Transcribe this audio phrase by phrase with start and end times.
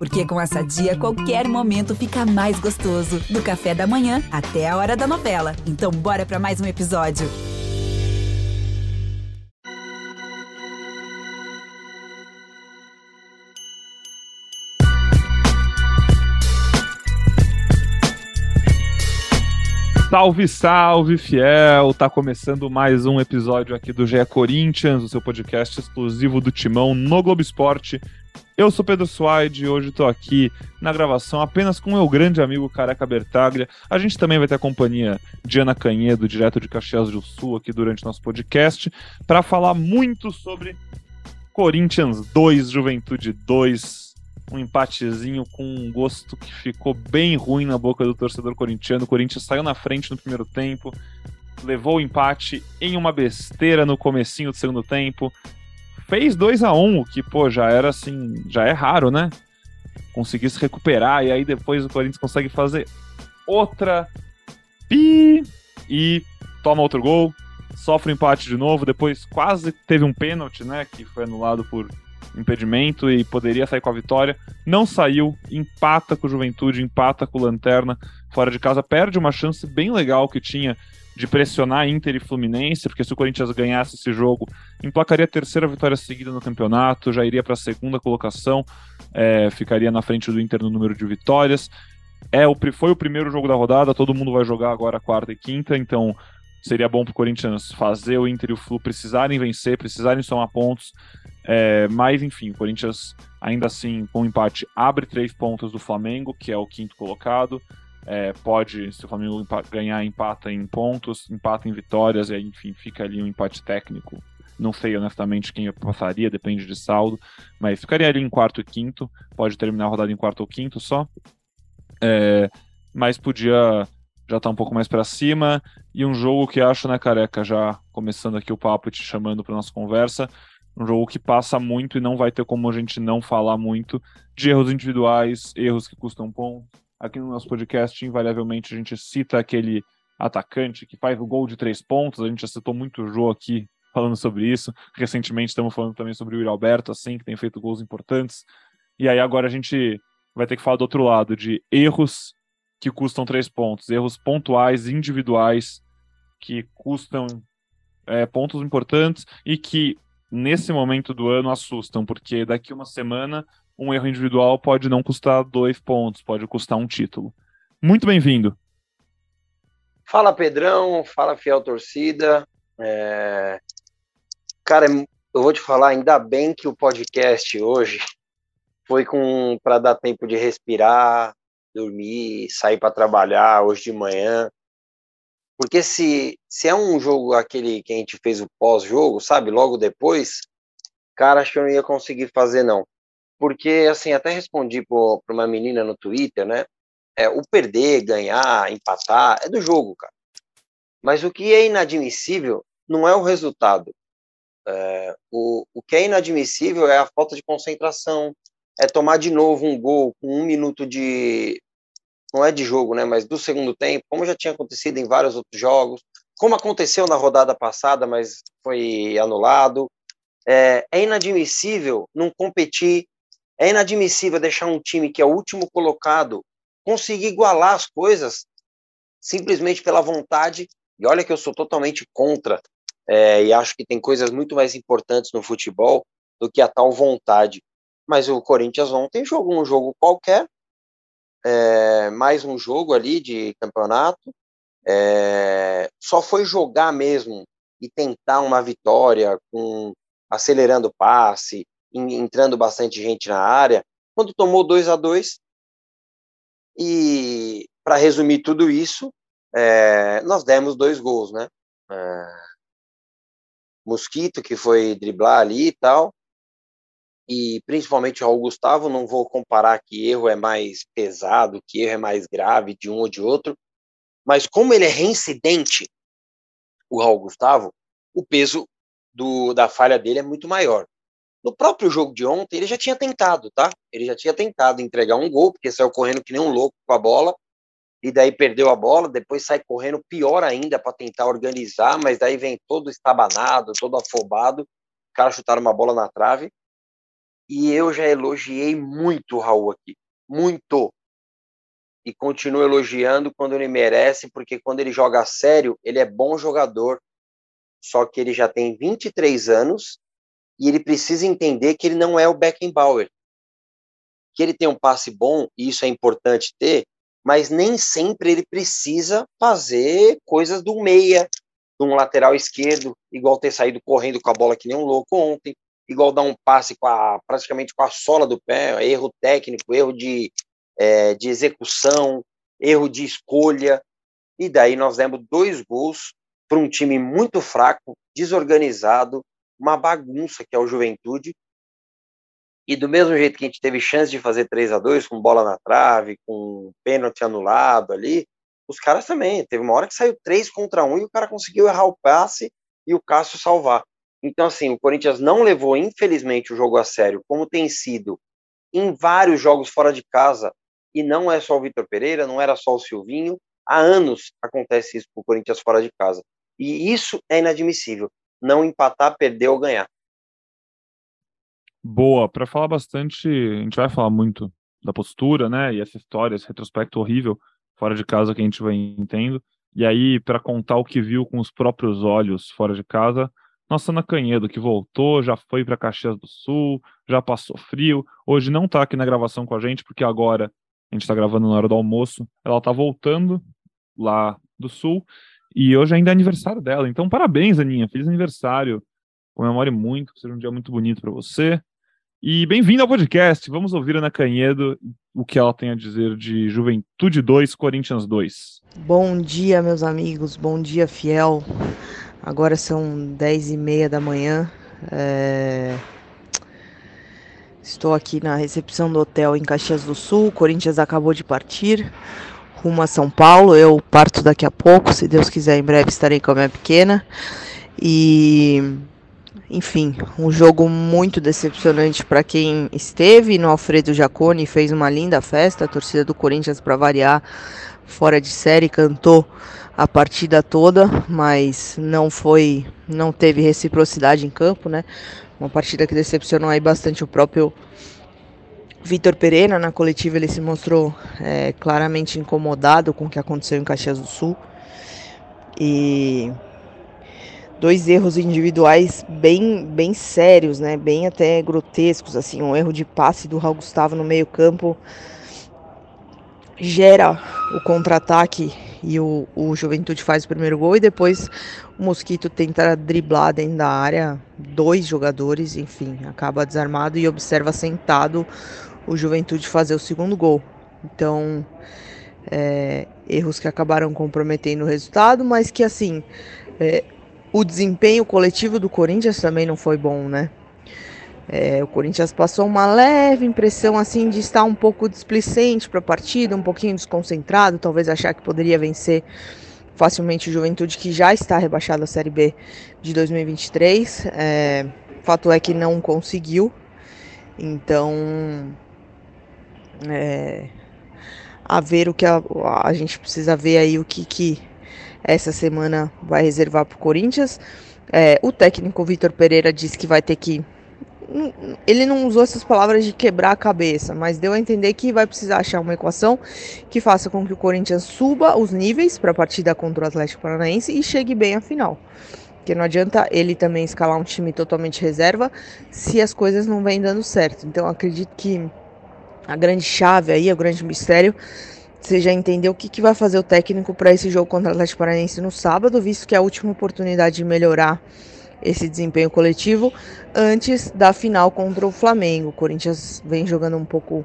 [0.00, 3.20] Porque com essa dia, qualquer momento fica mais gostoso.
[3.28, 5.54] Do café da manhã até a hora da novela.
[5.66, 7.28] Então, bora para mais um episódio.
[20.08, 21.92] Salve, salve, fiel!
[21.92, 26.94] Tá começando mais um episódio aqui do GE Corinthians, o seu podcast exclusivo do Timão
[26.94, 28.00] no Globo Esporte.
[28.56, 30.52] Eu sou Pedro Suaide e hoje estou aqui
[30.82, 33.66] na gravação apenas com meu grande amigo Careca Bertaglia.
[33.88, 37.56] A gente também vai ter a companhia de Ana Canhedo, direto de Caxias do Sul,
[37.56, 38.92] aqui durante nosso podcast,
[39.26, 40.76] para falar muito sobre
[41.54, 44.14] Corinthians 2, Juventude 2,
[44.52, 49.04] um empatezinho com um gosto que ficou bem ruim na boca do torcedor corintiano.
[49.04, 50.92] O Corinthians saiu na frente no primeiro tempo,
[51.64, 55.32] levou o empate em uma besteira no comecinho do segundo tempo,
[56.10, 59.30] fez 2 a 1 um, que pô, já era assim, já é raro, né?
[60.12, 62.88] Conseguir se recuperar e aí depois o Corinthians consegue fazer
[63.46, 64.08] outra
[64.88, 65.44] pi
[65.88, 66.22] e
[66.64, 67.32] toma outro gol,
[67.76, 71.88] sofre um empate de novo, depois quase teve um pênalti, né, que foi anulado por
[72.36, 74.36] impedimento e poderia sair com a vitória.
[74.66, 77.96] Não saiu, empata com o Juventude, empata com o Lanterna
[78.30, 80.76] fora de casa, perde uma chance bem legal que tinha
[81.20, 84.46] de pressionar Inter e Fluminense, porque se o Corinthians ganhasse esse jogo,
[84.82, 88.64] emplacaria a terceira vitória seguida no campeonato, já iria para a segunda colocação,
[89.12, 91.68] é, ficaria na frente do Inter no número de vitórias.
[92.32, 95.36] É, o, foi o primeiro jogo da rodada, todo mundo vai jogar agora quarta e
[95.36, 96.16] quinta, então
[96.62, 100.48] seria bom para o Corinthians fazer o Inter e o Flu precisarem vencer, precisarem somar
[100.48, 100.92] pontos
[101.44, 106.52] é, mas, enfim, o Corinthians, ainda assim, com empate, abre três pontos do Flamengo, que
[106.52, 107.60] é o quinto colocado.
[108.06, 112.72] É, pode, se o Flamengo ganhar, empata em pontos, empata em vitórias, e aí, enfim,
[112.72, 114.22] fica ali um empate técnico.
[114.58, 117.18] Não sei honestamente quem passaria, depende de saldo,
[117.58, 119.10] mas ficaria ali em quarto e quinto.
[119.34, 121.08] Pode terminar a rodada em quarto ou quinto só.
[122.00, 122.50] É,
[122.94, 123.86] mas podia
[124.28, 125.62] já estar tá um pouco mais para cima.
[125.94, 129.42] E um jogo que acho, né, careca, já começando aqui o papo e te chamando
[129.42, 130.28] para nossa conversa,
[130.76, 134.00] um jogo que passa muito e não vai ter como a gente não falar muito
[134.36, 136.68] de erros individuais, erros que custam pontos.
[137.00, 139.82] Aqui no nosso podcast, invariavelmente, a gente cita aquele
[140.18, 142.20] atacante que faz o gol de três pontos.
[142.20, 144.70] A gente já citou muito o Jô aqui falando sobre isso.
[144.94, 148.44] Recentemente estamos falando também sobre o Alberto, assim, que tem feito gols importantes.
[148.98, 149.98] E aí agora a gente
[150.34, 152.34] vai ter que falar do outro lado, de erros
[152.78, 155.82] que custam três pontos, erros pontuais, individuais,
[156.38, 157.26] que custam
[158.06, 159.96] é, pontos importantes e que
[160.30, 163.46] nesse momento do ano assustam, porque daqui uma semana
[163.80, 167.32] um erro individual pode não custar dois pontos, pode custar um título.
[167.80, 168.54] Muito bem-vindo.
[170.04, 172.46] Fala Pedrão, fala fiel torcida.
[172.78, 173.58] É...
[174.62, 177.98] Cara, eu vou te falar, ainda bem que o podcast hoje
[178.86, 181.34] foi com para dar tempo de respirar,
[181.74, 184.50] dormir, sair para trabalhar hoje de manhã.
[185.56, 189.78] Porque se, se é um jogo aquele que a gente fez o pós-jogo, sabe, logo
[189.78, 190.40] depois,
[191.14, 192.86] cara, acho que eu não ia conseguir fazer, não.
[193.40, 196.66] Porque, assim, até respondi para uma menina no Twitter, né?
[197.16, 200.12] É, o perder, ganhar, empatar, é do jogo, cara.
[201.02, 203.90] Mas o que é inadmissível não é o resultado.
[204.68, 208.36] É, o, o que é inadmissível é a falta de concentração,
[208.78, 211.58] é tomar de novo um gol com um minuto de,
[212.34, 215.34] não é de jogo, né, mas do segundo tempo, como já tinha acontecido em vários
[215.34, 216.02] outros jogos,
[216.38, 219.90] como aconteceu na rodada passada, mas foi anulado.
[220.46, 223.06] É, é inadmissível não competir,
[223.60, 226.42] é inadmissível deixar um time que é o último colocado
[226.82, 228.46] conseguir igualar as coisas
[229.20, 230.66] simplesmente pela vontade.
[230.98, 232.58] E olha que eu sou totalmente contra
[233.06, 236.06] é, e acho que tem coisas muito mais importantes no futebol
[236.40, 237.62] do que a tal vontade.
[238.08, 240.48] Mas o Corinthians ontem jogou um jogo qualquer,
[241.44, 244.34] é, mais um jogo ali de campeonato.
[244.86, 247.44] É, só foi jogar mesmo
[247.78, 249.92] e tentar uma vitória com
[250.30, 253.84] acelerando o passe, entrando bastante gente na área,
[254.14, 255.40] quando tomou 2 a 2
[256.76, 259.12] E para resumir tudo isso,
[259.54, 261.48] é, nós demos dois gols, né?
[261.90, 262.26] É,
[263.84, 266.14] Mosquito, que foi driblar ali e tal,
[267.32, 271.96] e principalmente ao Gustavo, não vou comparar que erro é mais pesado, que erro é
[271.96, 273.56] mais grave de um ou de outro,
[274.24, 275.88] mas como ele é reincidente,
[276.88, 277.72] o Raul Gustavo,
[278.12, 278.68] o peso
[279.14, 280.88] do, da falha dele é muito maior.
[281.42, 283.70] No próprio jogo de ontem, ele já tinha tentado, tá?
[283.90, 286.92] Ele já tinha tentado entregar um gol, porque saiu correndo que nem um louco com
[286.92, 287.34] a bola,
[288.02, 292.36] e daí perdeu a bola, depois sai correndo pior ainda para tentar organizar, mas daí
[292.36, 294.66] vem todo estabanado, todo afobado, o
[295.14, 296.50] cara chutaram uma bola na trave.
[297.48, 299.96] E eu já elogiei muito o Raul aqui,
[300.28, 300.92] muito.
[302.04, 307.02] E continuo elogiando quando ele merece, porque quando ele joga sério, ele é bom jogador.
[307.82, 309.98] Só que ele já tem 23 anos
[310.60, 313.08] e ele precisa entender que ele não é o Beckenbauer.
[314.34, 316.84] Que ele tem um passe bom, e isso é importante ter,
[317.24, 321.26] mas nem sempre ele precisa fazer coisas do meia,
[321.80, 325.16] de um lateral esquerdo, igual ter saído correndo com a bola que nem um louco
[325.16, 325.54] ontem,
[325.88, 329.92] igual dar um passe com a, praticamente com a sola do pé, erro técnico, erro
[329.92, 330.30] de,
[330.78, 332.22] é, de execução,
[332.60, 333.82] erro de escolha.
[334.38, 336.12] E daí nós demos dois gols
[336.48, 339.22] para um time muito fraco, desorganizado,
[339.60, 341.34] uma bagunça que é o Juventude,
[342.66, 345.20] e do mesmo jeito que a gente teve chance de fazer 3 a 2 com
[345.20, 348.26] bola na trave, com pênalti anulado ali,
[348.68, 349.44] os caras também.
[349.44, 352.52] Teve uma hora que saiu 3 contra 1 e o cara conseguiu errar o passe
[352.86, 353.82] e o Cássio salvar.
[354.22, 358.18] Então, assim, o Corinthians não levou, infelizmente, o jogo a sério, como tem sido
[358.72, 360.52] em vários jogos fora de casa,
[360.94, 363.38] e não é só o Vitor Pereira, não era só o Silvinho.
[363.66, 366.22] Há anos acontece isso com o Corinthians fora de casa.
[366.58, 368.10] E isso é inadmissível.
[368.40, 369.88] Não empatar, perder ou ganhar
[371.82, 373.28] boa para falar bastante.
[373.28, 374.52] A gente vai falar muito
[374.82, 375.74] da postura, né?
[375.74, 377.38] E essa história, esse retrospecto horrível
[377.76, 379.42] fora de casa que a gente vem tendo.
[379.74, 383.32] E aí, para contar o que viu com os próprios olhos fora de casa,
[383.68, 388.04] nossa Ana Canhedo, que voltou, já foi para Caxias do Sul, já passou frio.
[388.26, 390.52] Hoje não está aqui na gravação com a gente, porque agora
[390.90, 392.26] a gente está gravando na hora do almoço.
[392.44, 393.40] Ela está voltando
[393.96, 395.06] lá do Sul.
[395.54, 396.88] E hoje ainda é aniversário dela.
[396.88, 397.88] Então, parabéns, Aninha.
[397.88, 398.82] Feliz aniversário.
[399.34, 401.60] Comemore muito, que seja um dia muito bonito para você.
[402.22, 403.50] E bem-vindo ao podcast.
[403.50, 404.78] Vamos ouvir Ana Canhedo
[405.14, 408.60] o que ela tem a dizer de Juventude 2, Corinthians 2.
[408.76, 410.36] Bom dia, meus amigos.
[410.36, 411.42] Bom dia, fiel.
[412.22, 414.50] Agora são 10 e meia da manhã.
[414.92, 415.76] É...
[417.62, 420.30] Estou aqui na recepção do hotel em Caxias do Sul.
[420.30, 421.90] Corinthians acabou de partir
[422.62, 423.56] rumo a São Paulo.
[423.56, 424.92] Eu parto daqui a pouco.
[424.92, 427.04] Se Deus quiser, em breve estarei com a minha pequena.
[427.80, 428.78] E
[429.50, 435.64] enfim, um jogo muito decepcionante para quem esteve no Alfredo Jaconi, fez uma linda festa,
[435.64, 437.20] a torcida do Corinthians para variar,
[437.84, 439.26] fora de série, cantou
[439.76, 444.84] a partida toda, mas não foi, não teve reciprocidade em campo, né?
[445.40, 447.52] Uma partida que decepcionou aí bastante o próprio
[448.82, 453.64] Vitor Pereira, na coletiva ele se mostrou é, claramente incomodado com o que aconteceu em
[453.64, 454.36] Caxias do Sul.
[455.60, 456.32] E
[457.60, 460.76] dois erros individuais bem, bem sérios, né?
[460.76, 464.76] Bem até grotescos, assim, um erro de passe do Raul Gustavo no meio-campo
[466.60, 467.18] gera
[467.54, 468.52] o contra-ataque
[468.82, 471.28] e o, o Juventude faz o primeiro gol e depois
[471.78, 478.26] o Mosquito tenta driblar dentro da área dois jogadores, enfim, acaba desarmado e observa sentado
[478.90, 480.42] o Juventude fazer o segundo gol.
[480.84, 481.46] Então,
[482.28, 486.02] é, erros que acabaram comprometendo o resultado, mas que assim,
[486.58, 486.82] é,
[487.32, 490.28] o desempenho coletivo do Corinthians também não foi bom, né?
[491.28, 495.82] É, o Corinthians passou uma leve impressão assim de estar um pouco displicente para a
[495.82, 499.04] partida, um pouquinho desconcentrado, talvez achar que poderia vencer
[499.76, 502.34] facilmente o Juventude, que já está rebaixado à Série B
[502.82, 504.06] de 2023.
[504.06, 504.66] É,
[505.04, 506.52] fato é que não conseguiu,
[507.38, 507.94] então
[509.88, 510.46] é,
[511.44, 512.22] a ver o que a,
[512.62, 514.40] a gente precisa ver aí o que, que
[515.02, 517.40] essa semana vai reservar para o Corinthians.
[517.92, 520.44] É, o técnico Vitor Pereira disse que vai ter que.
[521.66, 525.08] Ele não usou essas palavras de quebrar a cabeça, mas deu a entender que vai
[525.08, 526.16] precisar achar uma equação
[526.70, 530.22] que faça com que o Corinthians suba os níveis para a partida contra o Atlético
[530.22, 531.76] Paranaense e chegue bem à final.
[532.36, 535.32] Porque não adianta ele também escalar um time totalmente reserva
[535.68, 537.44] se as coisas não vêm dando certo.
[537.44, 538.48] Então acredito que
[539.26, 541.14] a grande chave aí, o grande mistério,
[541.80, 544.52] você já entendeu o que, que vai fazer o técnico para esse jogo contra o
[544.52, 547.80] Atlético Paranaense no sábado, visto que é a última oportunidade de melhorar
[548.42, 549.72] esse desempenho coletivo
[550.14, 552.28] antes da final contra o Flamengo.
[552.28, 554.04] O Corinthians vem jogando um pouco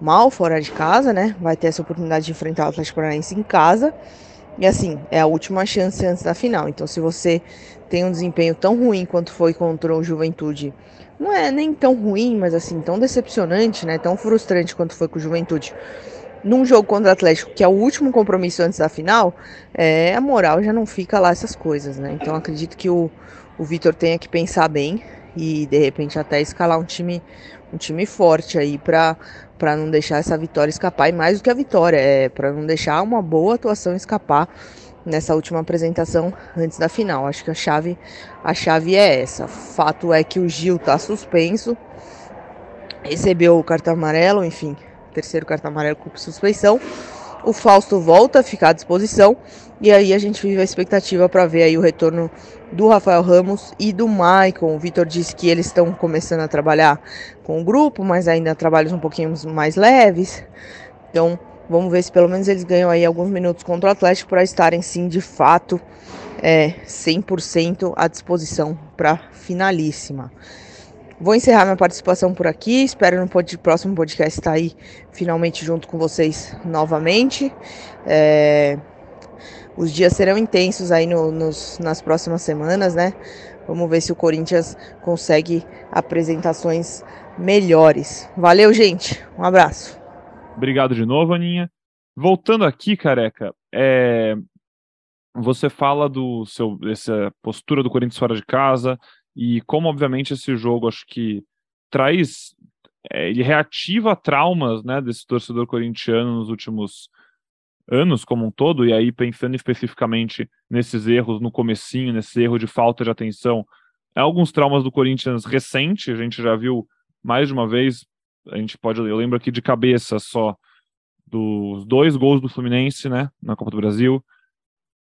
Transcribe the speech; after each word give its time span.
mal 0.00 0.30
fora 0.30 0.60
de 0.60 0.70
casa, 0.70 1.12
né? 1.12 1.34
Vai 1.40 1.56
ter 1.56 1.68
essa 1.68 1.82
oportunidade 1.82 2.26
de 2.26 2.32
enfrentar 2.32 2.66
o 2.66 2.68
Atlético 2.68 2.96
Paranaense 2.96 3.34
em 3.34 3.42
casa. 3.42 3.94
E 4.58 4.66
assim, 4.66 4.98
é 5.10 5.20
a 5.20 5.26
última 5.26 5.66
chance 5.66 6.04
antes 6.04 6.22
da 6.22 6.34
final. 6.34 6.68
Então, 6.68 6.86
se 6.86 7.00
você 7.00 7.42
tem 7.88 8.04
um 8.04 8.10
desempenho 8.10 8.54
tão 8.54 8.76
ruim 8.76 9.04
quanto 9.04 9.32
foi 9.32 9.52
contra 9.52 9.94
o 9.94 10.02
Juventude, 10.02 10.72
não 11.18 11.32
é 11.32 11.50
nem 11.50 11.72
tão 11.72 11.94
ruim, 11.94 12.36
mas 12.36 12.54
assim, 12.54 12.80
tão 12.80 12.98
decepcionante, 12.98 13.86
né? 13.86 13.98
Tão 13.98 14.16
frustrante 14.16 14.74
quanto 14.74 14.94
foi 14.94 15.08
com 15.08 15.18
o 15.18 15.20
Juventude 15.20 15.74
num 16.46 16.64
jogo 16.64 16.86
contra 16.86 17.10
o 17.10 17.12
Atlético, 17.12 17.50
que 17.52 17.64
é 17.64 17.68
o 17.68 17.72
último 17.72 18.12
compromisso 18.12 18.62
antes 18.62 18.78
da 18.78 18.88
final, 18.88 19.34
é, 19.74 20.14
a 20.14 20.20
moral 20.20 20.62
já 20.62 20.72
não 20.72 20.86
fica 20.86 21.18
lá 21.18 21.30
essas 21.30 21.56
coisas, 21.56 21.98
né? 21.98 22.16
Então 22.20 22.36
acredito 22.36 22.76
que 22.76 22.88
o, 22.88 23.10
o 23.58 23.64
Vitor 23.64 23.92
tenha 23.92 24.16
que 24.16 24.28
pensar 24.28 24.68
bem 24.68 25.02
e 25.36 25.66
de 25.66 25.78
repente 25.78 26.18
até 26.18 26.40
escalar 26.40 26.78
um 26.78 26.84
time 26.84 27.20
um 27.72 27.76
time 27.76 28.06
forte 28.06 28.58
aí 28.58 28.78
para 28.78 29.16
para 29.58 29.74
não 29.74 29.90
deixar 29.90 30.18
essa 30.18 30.36
vitória 30.38 30.70
escapar 30.70 31.08
e 31.08 31.12
mais 31.12 31.40
do 31.40 31.42
que 31.42 31.50
a 31.50 31.54
vitória 31.54 31.96
é 31.96 32.28
para 32.28 32.52
não 32.52 32.64
deixar 32.64 33.02
uma 33.02 33.20
boa 33.20 33.56
atuação 33.56 33.96
escapar 33.96 34.48
nessa 35.06 35.34
última 35.34 35.60
apresentação 35.60 36.34
antes 36.56 36.76
da 36.76 36.88
final. 36.88 37.26
Acho 37.26 37.44
que 37.44 37.50
a 37.50 37.54
chave 37.54 37.96
a 38.44 38.52
chave 38.52 38.94
é 38.94 39.22
essa. 39.22 39.48
Fato 39.48 40.12
é 40.12 40.22
que 40.22 40.38
o 40.38 40.48
Gil 40.48 40.78
tá 40.78 40.98
suspenso 40.98 41.76
recebeu 43.06 43.58
o 43.58 43.64
cartão 43.64 43.94
amarelo, 43.94 44.44
enfim, 44.44 44.76
terceiro 45.14 45.46
cartão 45.46 45.70
amarelo 45.70 45.96
com 45.96 46.10
suspeição. 46.16 46.80
O 47.44 47.52
Fausto 47.52 48.00
volta 48.00 48.40
a 48.40 48.42
ficar 48.42 48.70
à 48.70 48.72
disposição 48.72 49.36
e 49.80 49.92
aí 49.92 50.12
a 50.12 50.18
gente 50.18 50.42
vive 50.42 50.60
a 50.60 50.64
expectativa 50.64 51.28
para 51.28 51.46
ver 51.46 51.62
aí 51.62 51.78
o 51.78 51.80
retorno 51.80 52.28
do 52.72 52.88
Rafael 52.88 53.22
Ramos 53.22 53.72
e 53.78 53.92
do 53.92 54.08
Maicon. 54.08 54.74
O 54.74 54.78
Vitor 54.78 55.06
disse 55.06 55.36
que 55.36 55.48
eles 55.48 55.66
estão 55.66 55.92
começando 55.92 56.40
a 56.40 56.48
trabalhar 56.48 57.00
com 57.44 57.60
o 57.60 57.64
grupo, 57.64 58.02
mas 58.02 58.26
ainda 58.26 58.54
trabalhos 58.54 58.92
um 58.92 58.98
pouquinho 58.98 59.32
mais 59.46 59.76
leves. 59.76 60.44
Então, 61.10 61.38
vamos 61.68 61.90
ver 61.90 62.02
se 62.02 62.12
pelo 62.12 62.28
menos 62.28 62.48
eles 62.48 62.64
ganham 62.64 62.90
aí 62.90 63.04
alguns 63.04 63.30
minutos 63.30 63.62
contra 63.62 63.88
o 63.88 63.92
Atlético 63.92 64.30
para 64.30 64.42
estarem 64.42 64.82
sim 64.82 65.08
de 65.08 65.20
fato 65.20 65.80
é, 66.42 66.74
100% 66.86 67.92
à 67.96 68.08
disposição 68.08 68.78
para 68.96 69.18
finalíssima. 69.32 70.30
Vou 71.18 71.34
encerrar 71.34 71.64
minha 71.64 71.76
participação 71.76 72.34
por 72.34 72.46
aqui. 72.46 72.84
Espero 72.84 73.18
no 73.18 73.26
pod 73.26 73.56
próximo 73.58 73.94
podcast 73.94 74.38
estar 74.38 74.52
aí 74.52 74.74
finalmente 75.12 75.64
junto 75.64 75.88
com 75.88 75.96
vocês 75.96 76.54
novamente. 76.64 77.52
É... 78.06 78.78
Os 79.76 79.92
dias 79.92 80.12
serão 80.14 80.36
intensos 80.36 80.92
aí 80.92 81.06
no, 81.06 81.30
nos, 81.30 81.78
nas 81.78 82.00
próximas 82.02 82.42
semanas, 82.42 82.94
né? 82.94 83.14
Vamos 83.66 83.90
ver 83.90 84.00
se 84.00 84.12
o 84.12 84.14
Corinthians 84.14 84.76
consegue 85.02 85.64
apresentações 85.90 87.02
melhores. 87.38 88.28
Valeu, 88.36 88.72
gente. 88.72 89.22
Um 89.38 89.44
abraço. 89.44 90.05
Obrigado 90.56 90.94
de 90.94 91.04
novo, 91.04 91.34
Aninha. 91.34 91.70
Voltando 92.16 92.64
aqui, 92.64 92.96
careca, 92.96 93.54
é... 93.72 94.34
você 95.34 95.68
fala 95.68 96.08
do 96.08 96.46
seu 96.46 96.78
dessa 96.78 97.30
postura 97.42 97.82
do 97.82 97.90
Corinthians 97.90 98.18
fora 98.18 98.34
de 98.34 98.44
casa 98.44 98.98
e 99.36 99.60
como 99.62 99.88
obviamente 99.88 100.32
esse 100.32 100.56
jogo 100.56 100.88
acho 100.88 101.04
que 101.06 101.44
traz 101.90 102.54
é, 103.12 103.28
ele 103.30 103.42
reativa 103.42 104.16
traumas, 104.16 104.82
né, 104.82 105.00
desse 105.00 105.26
torcedor 105.26 105.66
corintiano 105.66 106.36
nos 106.36 106.48
últimos 106.48 107.08
anos 107.88 108.24
como 108.24 108.46
um 108.46 108.50
todo, 108.50 108.84
e 108.84 108.92
aí 108.92 109.12
pensando 109.12 109.54
especificamente 109.54 110.50
nesses 110.68 111.06
erros 111.06 111.40
no 111.40 111.52
comecinho, 111.52 112.12
nesse 112.12 112.42
erro 112.42 112.58
de 112.58 112.66
falta 112.66 113.04
de 113.04 113.10
atenção, 113.10 113.64
alguns 114.14 114.50
traumas 114.50 114.82
do 114.82 114.90
Corinthians 114.90 115.44
recente, 115.44 116.10
a 116.10 116.16
gente 116.16 116.42
já 116.42 116.56
viu 116.56 116.88
mais 117.22 117.48
de 117.48 117.54
uma 117.54 117.68
vez, 117.68 118.06
a 118.50 118.56
gente 118.56 118.78
pode, 118.78 119.00
eu 119.00 119.16
lembro 119.16 119.36
aqui 119.36 119.50
de 119.50 119.62
cabeça 119.62 120.18
só 120.18 120.56
dos 121.26 121.84
dois 121.84 122.16
gols 122.16 122.40
do 122.40 122.48
Fluminense, 122.48 123.08
né, 123.08 123.30
na 123.42 123.56
Copa 123.56 123.70
do 123.70 123.76
Brasil, 123.76 124.24